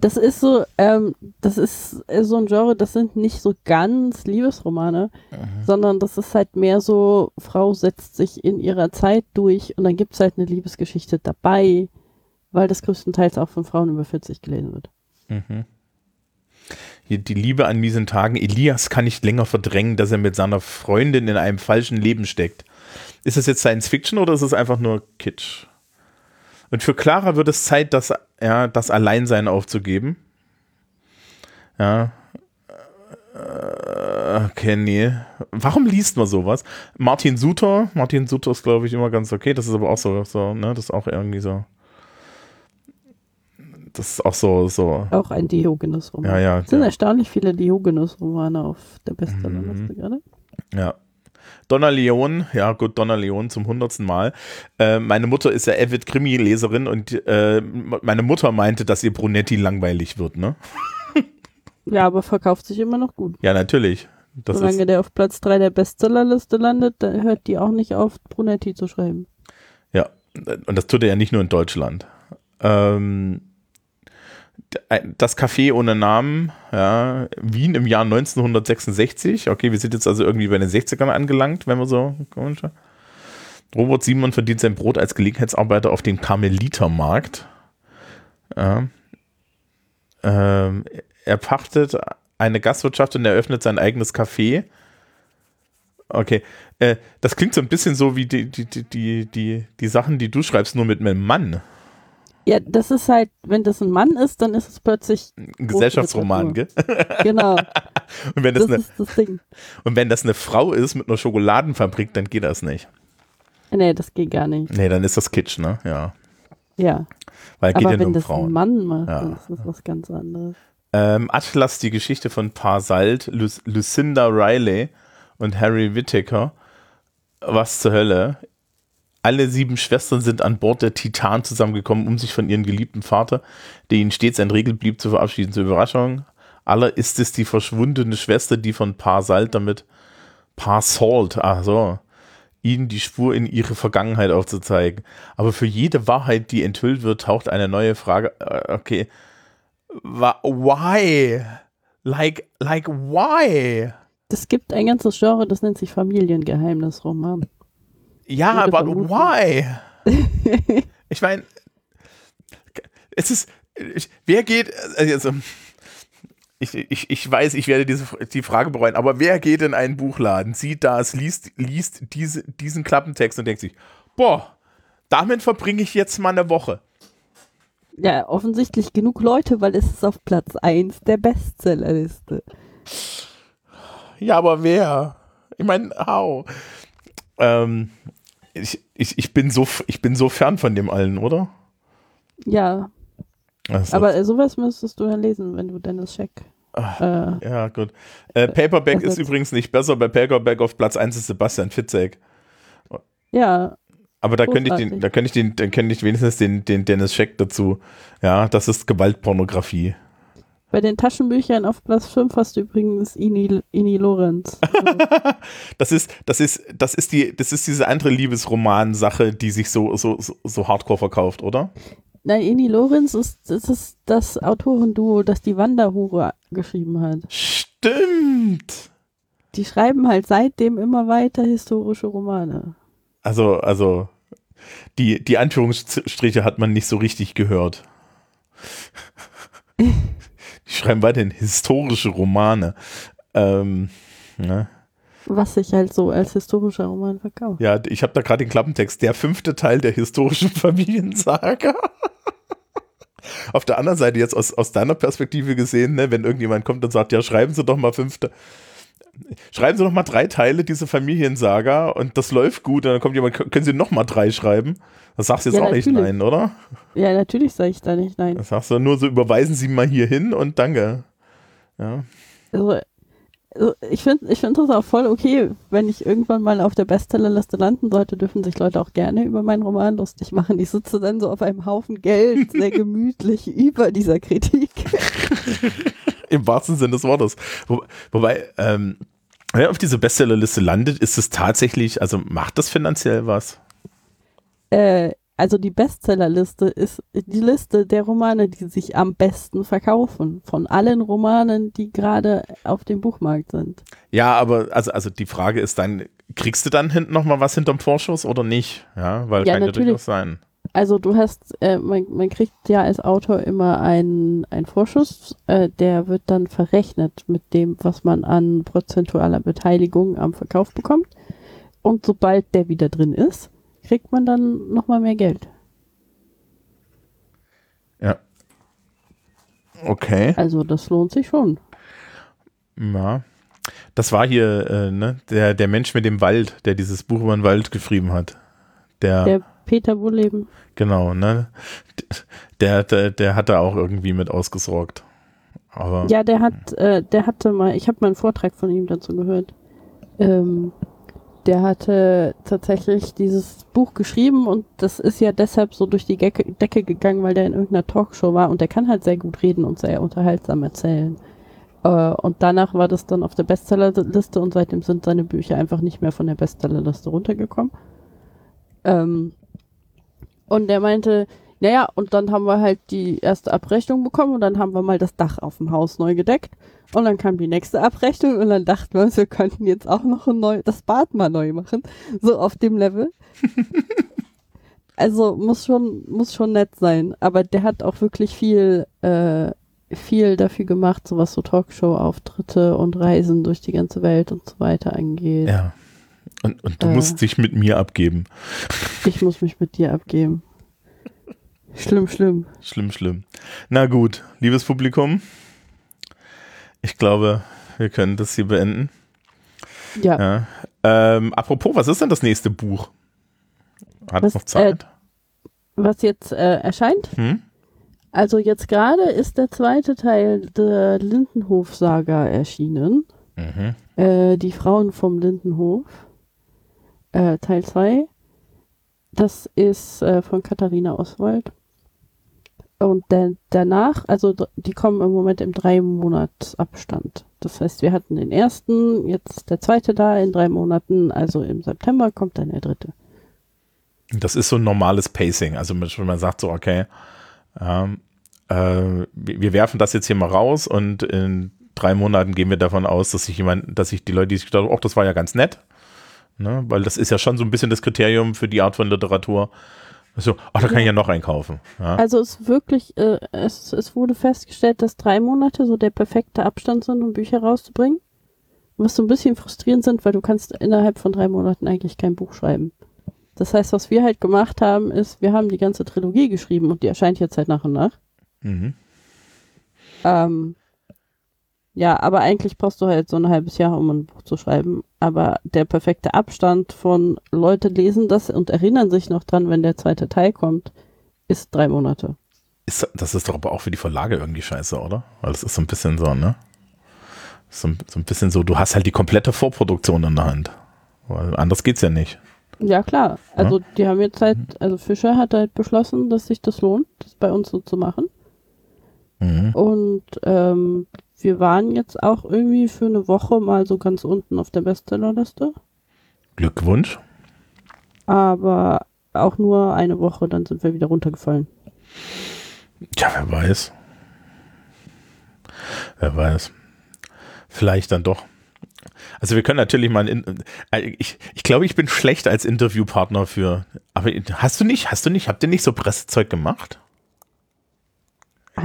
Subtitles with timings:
[0.00, 5.10] Das ist so, ähm, das ist so ein Genre, das sind nicht so ganz Liebesromane,
[5.30, 5.64] mhm.
[5.64, 9.96] sondern das ist halt mehr so, Frau setzt sich in ihrer Zeit durch und dann
[9.96, 11.88] gibt es halt eine Liebesgeschichte dabei,
[12.52, 14.90] weil das größtenteils auch von Frauen über 40 gelesen wird.
[15.28, 15.64] Mhm.
[17.08, 18.36] Die Liebe an miesen Tagen.
[18.36, 22.64] Elias kann nicht länger verdrängen, dass er mit seiner Freundin in einem falschen Leben steckt.
[23.24, 25.66] Ist es jetzt Science Fiction oder ist es einfach nur Kitsch?
[26.74, 28.12] Und für Clara wird es Zeit, das,
[28.42, 30.16] ja, das Alleinsein aufzugeben.
[31.78, 32.10] Ja.
[33.32, 35.12] Äh, Okay, nee.
[35.52, 36.64] Warum liest man sowas?
[36.98, 39.54] Martin Suter, Martin Suter ist, glaube ich, immer ganz okay.
[39.54, 41.64] Das ist aber auch so, so, ne, das ist auch irgendwie so.
[43.92, 45.06] Das ist auch so, so.
[45.12, 46.28] Auch ein Diogenes-Roman.
[46.28, 46.58] Ja, ja.
[46.58, 46.86] Es sind ja.
[46.86, 49.96] erstaunlich viele Diogenes-Romane auf der Bestsellerliste Mhm.
[49.96, 50.20] gerade.
[50.74, 50.94] Ja.
[51.68, 54.32] Donna Leon, ja gut, Donna Leon zum hundertsten Mal.
[54.78, 59.56] Äh, meine Mutter ist ja avid Krimi-Leserin und äh, meine Mutter meinte, dass ihr Brunetti
[59.56, 60.56] langweilig wird, ne?
[61.86, 63.36] Ja, aber verkauft sich immer noch gut.
[63.42, 64.08] Ja, natürlich.
[64.34, 68.22] Das Solange der auf Platz 3 der Bestsellerliste landet, dann hört die auch nicht auf,
[68.24, 69.26] Brunetti zu schreiben.
[69.92, 70.08] ja,
[70.66, 72.06] und das tut er ja nicht nur in Deutschland.
[72.60, 73.42] Ähm,
[75.18, 79.50] das Café ohne Namen, ja, Wien im Jahr 1966.
[79.50, 82.14] Okay, wir sind jetzt also irgendwie bei den 60ern angelangt, wenn wir so.
[83.74, 87.46] Robert Simon verdient sein Brot als Gelegenheitsarbeiter auf dem Karmelitermarkt.
[88.56, 88.88] Ja.
[90.22, 90.84] Ähm,
[91.24, 91.96] er pachtet
[92.38, 94.64] eine Gastwirtschaft und eröffnet sein eigenes Café.
[96.08, 96.42] Okay,
[96.78, 100.30] äh, das klingt so ein bisschen so wie die, die, die, die, die, Sachen, die
[100.30, 101.62] du schreibst, nur mit einem Mann.
[102.46, 106.52] Ja, das ist halt, wenn das ein Mann ist, dann ist es plötzlich, Ein Gesellschaftsroman,
[106.52, 106.68] gell?
[107.22, 107.56] genau,
[108.36, 109.18] Und wenn das, das eine, das
[109.84, 112.88] und wenn das eine Frau ist mit einer Schokoladenfabrik, dann geht das nicht.
[113.70, 114.72] Nee, das geht gar nicht.
[114.76, 115.78] Nee, dann ist das Kitsch, ne?
[115.84, 116.12] Ja.
[116.76, 117.06] Ja,
[117.60, 118.52] Weil geht aber ja nur wenn um das ein Frauen.
[118.52, 119.20] Mann macht, Ja.
[119.22, 120.54] dann ist das was ganz anderes.
[120.92, 124.90] Ähm, Atlas, die Geschichte von Parsalt, Lu Lucinda Riley
[125.38, 126.52] und Harry Whittaker.
[127.40, 128.36] Was zur Hölle?
[129.24, 133.40] Alle sieben Schwestern sind an Bord der Titan zusammengekommen, um sich von ihrem geliebten Vater,
[133.88, 135.50] der ihnen stets ein Regel blieb, zu verabschieden.
[135.50, 136.26] Zur Überraschung
[136.66, 139.86] aller ist es die verschwundene Schwester, die von Parsalt damit
[140.56, 141.98] Parsalt, ach so,
[142.60, 145.02] ihnen die Spur in ihre Vergangenheit aufzuzeigen.
[145.38, 148.34] Aber für jede Wahrheit, die enthüllt wird, taucht eine neue Frage.
[148.40, 149.08] Äh, okay.
[150.02, 151.42] Why?
[152.02, 153.90] Like, like, why?
[154.28, 157.46] Es gibt ein ganzes Genre, das nennt sich Familiengeheimnisroman.
[158.26, 159.66] Ja, aber why?
[161.08, 161.44] ich meine,
[163.16, 165.34] es ist, ich, wer geht, also,
[166.58, 169.96] ich, ich, ich weiß, ich werde diese, die Frage bereuen, aber wer geht in einen
[169.96, 173.74] Buchladen, sieht das, liest, liest diese, diesen Klappentext und denkt sich,
[174.16, 174.56] boah,
[175.08, 176.80] damit verbringe ich jetzt mal eine Woche.
[177.96, 182.42] Ja, offensichtlich genug Leute, weil es ist auf Platz 1 der Bestsellerliste.
[184.18, 185.16] Ja, aber wer?
[185.58, 186.44] Ich meine, how?
[187.38, 187.90] Ähm,
[188.52, 191.48] ich, ich, ich, bin so, ich bin so fern von dem allen, oder?
[192.44, 192.90] Ja,
[193.68, 196.30] ist- aber äh, sowas müsstest du ja lesen, wenn du Dennis Scheck.
[196.72, 197.92] Ach, Äh, Ja, gut.
[198.34, 199.96] Äh, Paperback ist übrigens nicht besser.
[199.96, 202.18] Bei Paperback auf Platz 1 ist Sebastian Fitzek.
[203.30, 203.76] ja,
[204.20, 206.84] Aber da könnte ich den, da könnte ich den, dann könnte ich wenigstens den, den
[206.84, 207.78] Dennis Scheck dazu.
[208.22, 209.94] Ja, das ist Gewaltpornografie.
[210.74, 214.58] Bei den Taschenbüchern auf Platz 5 hast du übrigens Ini, Ini Lorenz.
[215.78, 219.96] Das ist, das ist, das ist die, das ist diese andere Liebesroman-Sache, die sich so,
[219.96, 221.70] so, so, so hardcore verkauft, oder?
[222.24, 227.20] nein, Ini Lorenz ist das, ist das Autorenduo, das die Wanderhure geschrieben hat.
[227.28, 228.90] Stimmt.
[229.54, 232.74] Die schreiben halt seitdem immer weiter historische Romane.
[233.22, 234.08] Also, also,
[234.98, 237.84] die, die Anführungsstriche hat man nicht so richtig gehört.
[240.68, 242.74] Die schreiben weiterhin historische Romane.
[243.34, 243.90] Ähm,
[244.38, 244.68] ne?
[245.26, 247.60] Was sich halt so als historischer Roman verkauft.
[247.60, 249.00] Ja, ich habe da gerade den Klappentext.
[249.02, 251.74] Der fünfte Teil der historischen Familiensaga.
[253.52, 256.90] Auf der anderen Seite, jetzt aus, aus deiner Perspektive gesehen, ne, wenn irgendjemand kommt und
[256.90, 258.30] sagt, ja, schreiben Sie doch mal fünfte.
[259.50, 262.84] Schreiben Sie doch mal drei Teile dieser Familiensaga und das läuft gut.
[262.84, 264.74] Und dann kommt jemand, können Sie noch mal drei schreiben?
[265.16, 266.12] Das sagst du jetzt Ja, auch nicht natürlich.
[266.12, 266.50] nein, oder?
[266.94, 268.36] Ja, natürlich sage ich da nicht nein.
[268.36, 271.04] Das sagst du nur so, überweisen Sie mal hier hin und danke.
[271.78, 272.04] Ja.
[272.52, 272.80] Also,
[273.54, 276.84] also ich finde ich find das auch voll okay, wenn ich irgendwann mal auf der
[276.84, 280.58] Bestsellerliste landen sollte, dürfen sich Leute auch gerne über meinen Roman lustig machen.
[280.58, 284.70] Ich sitze dann so auf einem Haufen Geld, sehr gemütlich über dieser Kritik.
[286.28, 287.36] Im wahrsten Sinne des Wortes.
[287.68, 288.98] Wo, wobei, ähm,
[289.52, 293.60] wer auf diese Bestsellerliste landet, ist es tatsächlich, also macht das finanziell was?
[294.74, 300.42] Äh, also die Bestsellerliste ist die Liste der Romane, die sich am besten verkaufen.
[300.44, 303.82] Von allen Romanen, die gerade auf dem Buchmarkt sind.
[304.12, 306.04] Ja, aber also, also die Frage ist dann,
[306.36, 308.86] kriegst du dann hinten noch mal was hinterm Vorschuss oder nicht?
[308.94, 309.88] Ja, weil Ja, kann ja natürlich.
[309.88, 310.38] durchaus sein.
[310.72, 315.68] Also du hast, äh, man, man kriegt ja als Autor immer einen, einen Vorschuss, äh,
[315.68, 321.08] der wird dann verrechnet mit dem, was man an prozentualer Beteiligung am Verkauf bekommt.
[321.82, 323.50] Und sobald der wieder drin ist,
[323.84, 325.48] kriegt man dann nochmal mehr Geld.
[328.00, 328.18] Ja.
[329.84, 330.34] Okay.
[330.36, 331.58] Also das lohnt sich schon.
[332.76, 333.22] Ja.
[333.94, 337.36] Das war hier, äh, ne, der, der Mensch mit dem Wald, der dieses Buch über
[337.36, 338.36] den Wald geschrieben hat.
[339.00, 340.48] Der, der Peter Wohleben.
[340.74, 341.48] Genau, ne?
[342.60, 345.04] Der, der, der hat da auch irgendwie mit ausgesorgt.
[345.70, 348.86] Aber, ja, der hat, äh, der hatte mal, ich habe mal einen Vortrag von ihm
[348.86, 349.54] dazu gehört.
[350.18, 350.72] Ähm,
[351.46, 356.82] der hatte tatsächlich dieses Buch geschrieben und das ist ja deshalb so durch die Decke,
[356.82, 359.78] gegangen, weil der in irgendeiner Talkshow war und der kann halt sehr gut reden und
[359.78, 361.16] sehr unterhaltsam erzählen.
[361.82, 365.80] Äh, und danach war das dann auf der Bestsellerliste und seitdem sind seine Bücher einfach
[365.80, 367.70] nicht mehr von der Bestsellerliste runtergekommen.
[368.84, 369.32] Ähm,
[370.46, 371.26] und der meinte,
[371.64, 374.98] naja, und dann haben wir halt die erste Abrechnung bekommen und dann haben wir mal
[374.98, 376.50] das Dach auf dem Haus neu gedeckt.
[376.92, 380.04] Und dann kam die nächste Abrechnung und dann dachten wir uns, wir könnten jetzt auch
[380.04, 381.82] noch ein neu, das Bad mal neu machen.
[382.20, 383.14] So auf dem Level.
[384.96, 387.14] also muss schon, muss schon nett sein.
[387.20, 389.52] Aber der hat auch wirklich viel, äh,
[389.90, 394.56] viel dafür gemacht, so was so Talkshow-Auftritte und Reisen durch die ganze Welt und so
[394.58, 395.48] weiter angeht.
[395.48, 395.72] Ja.
[396.42, 398.24] Und, und du äh, musst dich mit mir abgeben.
[399.06, 400.42] Ich muss mich mit dir abgeben.
[401.76, 402.46] Schlimm, schlimm.
[402.60, 403.24] Schlimm, schlimm.
[403.68, 405.20] Na gut, liebes Publikum,
[406.82, 407.42] ich glaube,
[407.78, 408.90] wir können das hier beenden.
[410.02, 410.18] Ja.
[410.18, 410.46] ja.
[410.82, 412.90] Ähm, apropos, was ist denn das nächste Buch?
[414.12, 414.82] Hat was, noch Zeit?
[414.82, 417.08] Äh, was jetzt äh, erscheint?
[417.16, 417.42] Hm?
[418.12, 423.06] Also jetzt gerade ist der zweite Teil der Lindenhof-Saga erschienen.
[423.36, 423.74] Mhm.
[423.96, 425.86] Äh, die Frauen vom Lindenhof.
[427.12, 428.06] Äh, Teil 2.
[429.12, 431.52] Das ist äh, von Katharina Oswald.
[432.78, 437.24] Und der, danach, also die kommen im Moment im drei Monats Abstand.
[437.40, 441.62] Das heißt, wir hatten den ersten, jetzt der zweite da in drei Monaten, also im
[441.62, 442.92] September kommt dann der dritte.
[444.10, 445.56] Das ist so ein normales Pacing.
[445.56, 446.86] Also wenn man sagt so, okay,
[447.60, 448.00] ähm,
[448.48, 452.86] äh, wir werfen das jetzt hier mal raus und in drei Monaten gehen wir davon
[452.86, 455.12] aus, dass sich jemand, dass sich die Leute, die sich gedacht, oh, das war ja
[455.12, 455.58] ganz nett,
[456.38, 456.64] ne?
[456.68, 459.50] weil das ist ja schon so ein bisschen das Kriterium für die Art von Literatur,
[460.16, 460.80] so, ach, da kann ja.
[460.80, 461.60] ich ja noch einkaufen.
[461.78, 461.96] Ja.
[461.96, 466.84] Also es wirklich, äh, es, es wurde festgestellt, dass drei Monate so der perfekte Abstand
[466.84, 468.00] sind, um Bücher rauszubringen.
[468.76, 472.16] Was so ein bisschen frustrierend sind, weil du kannst innerhalb von drei Monaten eigentlich kein
[472.16, 472.72] Buch schreiben.
[473.36, 476.82] Das heißt, was wir halt gemacht haben, ist, wir haben die ganze Trilogie geschrieben und
[476.82, 477.98] die erscheint jetzt halt nach und nach.
[478.40, 478.74] Mhm.
[480.04, 480.56] Ähm,
[481.74, 484.84] ja, aber eigentlich brauchst du halt so ein halbes Jahr, um ein Buch zu schreiben.
[485.00, 489.76] Aber der perfekte Abstand von Leute lesen das und erinnern sich noch dran, wenn der
[489.76, 490.72] zweite Teil kommt,
[491.26, 492.14] ist drei Monate.
[492.66, 495.02] Ist, das ist doch aber auch für die Verlage irgendwie scheiße, oder?
[495.20, 496.36] Weil es ist so ein bisschen so, ne?
[497.50, 500.50] So, so ein bisschen so, du hast halt die komplette Vorproduktion in der Hand.
[501.08, 502.20] Weil anders geht's ja nicht.
[502.60, 503.18] Ja, klar.
[503.34, 503.64] Also ja?
[503.76, 507.32] die haben jetzt halt, also Fischer hat halt beschlossen, dass sich das lohnt, das bei
[507.32, 508.06] uns so zu machen.
[509.18, 509.54] Mhm.
[509.54, 510.86] Und ähm,
[511.20, 515.52] wir waren jetzt auch irgendwie für eine Woche mal so ganz unten auf der Bestsellerliste.
[516.36, 516.98] Glückwunsch.
[518.06, 521.46] Aber auch nur eine Woche, dann sind wir wieder runtergefallen.
[522.96, 523.72] Tja, wer weiß.
[526.00, 526.52] Wer weiß.
[527.48, 528.24] Vielleicht dann doch.
[529.20, 533.26] Also wir können natürlich mal, in, äh, ich, ich glaube, ich bin schlecht als Interviewpartner
[533.26, 536.80] für, aber hast du nicht, hast du nicht, habt ihr nicht so Pressezeug gemacht?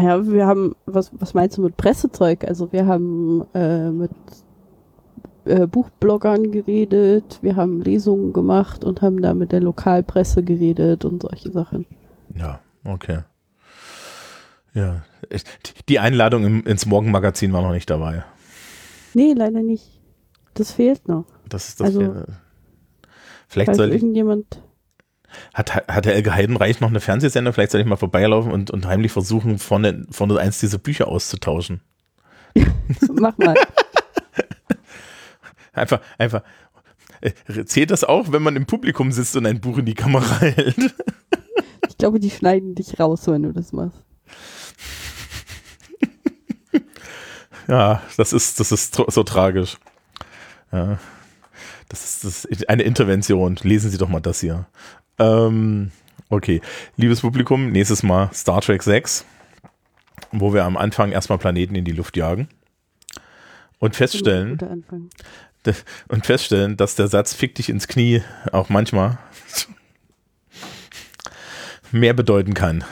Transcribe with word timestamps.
Ja, 0.02 0.26
wir 0.26 0.46
haben, 0.46 0.76
was, 0.86 1.12
was 1.20 1.34
meinst 1.34 1.58
du 1.58 1.62
mit 1.62 1.78
Pressezeug? 1.78 2.46
Also 2.46 2.72
wir 2.72 2.86
haben 2.86 3.46
äh, 3.54 3.90
mit 3.90 4.12
äh, 5.46 5.68
Buchbloggern 5.68 6.52
geredet, 6.52 7.40
wir 7.42 7.56
haben 7.56 7.82
Lesungen 7.82 8.34
gemacht 8.34 8.84
und 8.84 9.02
haben 9.02 9.22
da 9.22 9.34
mit 9.34 9.52
der 9.52 9.62
Lokalpresse 9.62 10.44
geredet 10.44 11.06
und 11.06 11.24
solche 11.24 11.52
Sachen. 11.52 11.86
Ja, 12.36 12.60
okay. 12.86 13.20
Ja, 14.74 15.04
die 15.90 16.00
Einladung 16.00 16.46
im, 16.46 16.64
ins 16.64 16.86
Morgenmagazin 16.86 17.52
war 17.52 17.62
noch 17.62 17.72
nicht 17.72 17.90
dabei. 17.90 18.24
Nee, 19.14 19.34
leider 19.34 19.62
nicht. 19.62 20.00
Das 20.54 20.72
fehlt 20.72 21.08
noch. 21.08 21.26
Das 21.48 21.70
ist 21.70 21.80
das. 21.80 21.88
Also, 21.88 22.24
Vielleicht 23.48 23.76
soll 23.76 23.90
ich, 23.90 23.96
irgendjemand 23.96 24.62
hat, 25.54 25.88
hat 25.88 26.06
der 26.06 26.16
Elke 26.16 26.34
Heidenreich 26.34 26.80
noch 26.80 26.90
eine 26.90 27.00
Fernsehsendung? 27.00 27.54
Vielleicht 27.54 27.72
soll 27.72 27.82
ich 27.82 27.88
mal 27.88 27.96
vorbeilaufen 27.96 28.52
und, 28.52 28.72
und 28.72 28.86
heimlich 28.88 29.12
versuchen, 29.12 29.60
vorne, 29.60 30.06
vorne 30.12 30.40
eins 30.40 30.60
dieser 30.60 30.78
Bücher 30.78 31.08
auszutauschen. 31.08 31.82
Mach 33.14 33.38
mal. 33.38 33.56
einfach, 35.74 36.02
einfach. 36.18 36.44
Äh, 37.22 37.66
zählt 37.66 37.92
das 37.92 38.04
auch, 38.04 38.32
wenn 38.32 38.42
man 38.42 38.56
im 38.56 38.66
Publikum 38.66 39.12
sitzt 39.12 39.36
und 39.36 39.46
ein 39.46 39.60
Buch 39.60 39.78
in 39.78 39.86
die 39.86 39.96
Kamera 39.96 40.40
hält? 40.40 40.96
ich 41.88 41.98
glaube, 41.98 42.20
die 42.20 42.30
schneiden 42.30 42.76
dich 42.76 43.00
raus, 43.00 43.28
wenn 43.28 43.44
du 43.44 43.52
das 43.52 43.74
machst. 43.74 44.04
ja, 47.68 48.02
das 48.18 48.34
ist, 48.34 48.60
das 48.60 48.72
ist 48.72 48.96
so 48.96 49.24
tragisch. 49.24 49.78
Ja. 50.72 51.00
Das 51.90 52.04
ist, 52.06 52.24
das 52.24 52.46
ist 52.46 52.70
eine 52.70 52.84
Intervention. 52.84 53.58
Lesen 53.64 53.90
Sie 53.90 53.98
doch 53.98 54.10
mal 54.10 54.20
das 54.20 54.40
hier. 54.40 54.68
Ähm, 55.20 55.92
okay, 56.30 56.62
liebes 56.96 57.22
Publikum, 57.22 57.72
nächstes 57.72 58.04
Mal 58.04 58.30
Star 58.34 58.62
Trek 58.62 58.82
6, 58.82 59.26
wo 60.32 60.54
wir 60.54 60.64
am 60.64 60.78
Anfang 60.78 61.12
erstmal 61.12 61.38
Planeten 61.38 61.76
in 61.76 61.86
die 61.86 61.92
Luft 61.92 62.18
jagen 62.18 62.48
und 63.80 63.96
feststellen, 63.96 64.58
und 66.08 66.26
feststellen, 66.26 66.78
dass 66.78 66.96
der 66.96 67.08
Satz 67.08 67.34
fick 67.34 67.56
dich 67.56 67.70
ins 67.70 67.88
Knie 67.88 68.22
auch 68.52 68.70
manchmal 68.70 69.18
mehr 71.92 72.14
bedeuten 72.14 72.54
kann. 72.54 72.84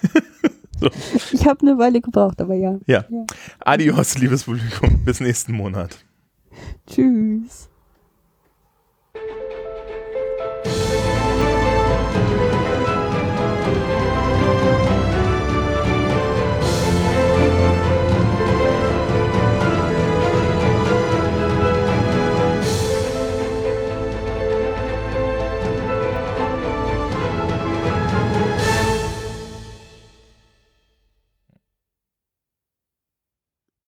so. 0.80 0.90
Ich 1.32 1.46
habe 1.46 1.60
eine 1.60 1.78
Weile 1.78 2.00
gebraucht, 2.00 2.40
aber 2.40 2.54
ja. 2.54 2.78
ja. 2.86 3.04
Ja. 3.08 3.26
Adios, 3.60 4.18
liebes 4.18 4.44
Publikum. 4.44 5.04
Bis 5.04 5.20
nächsten 5.20 5.52
Monat. 5.52 6.04
Tschüss. 6.86 7.68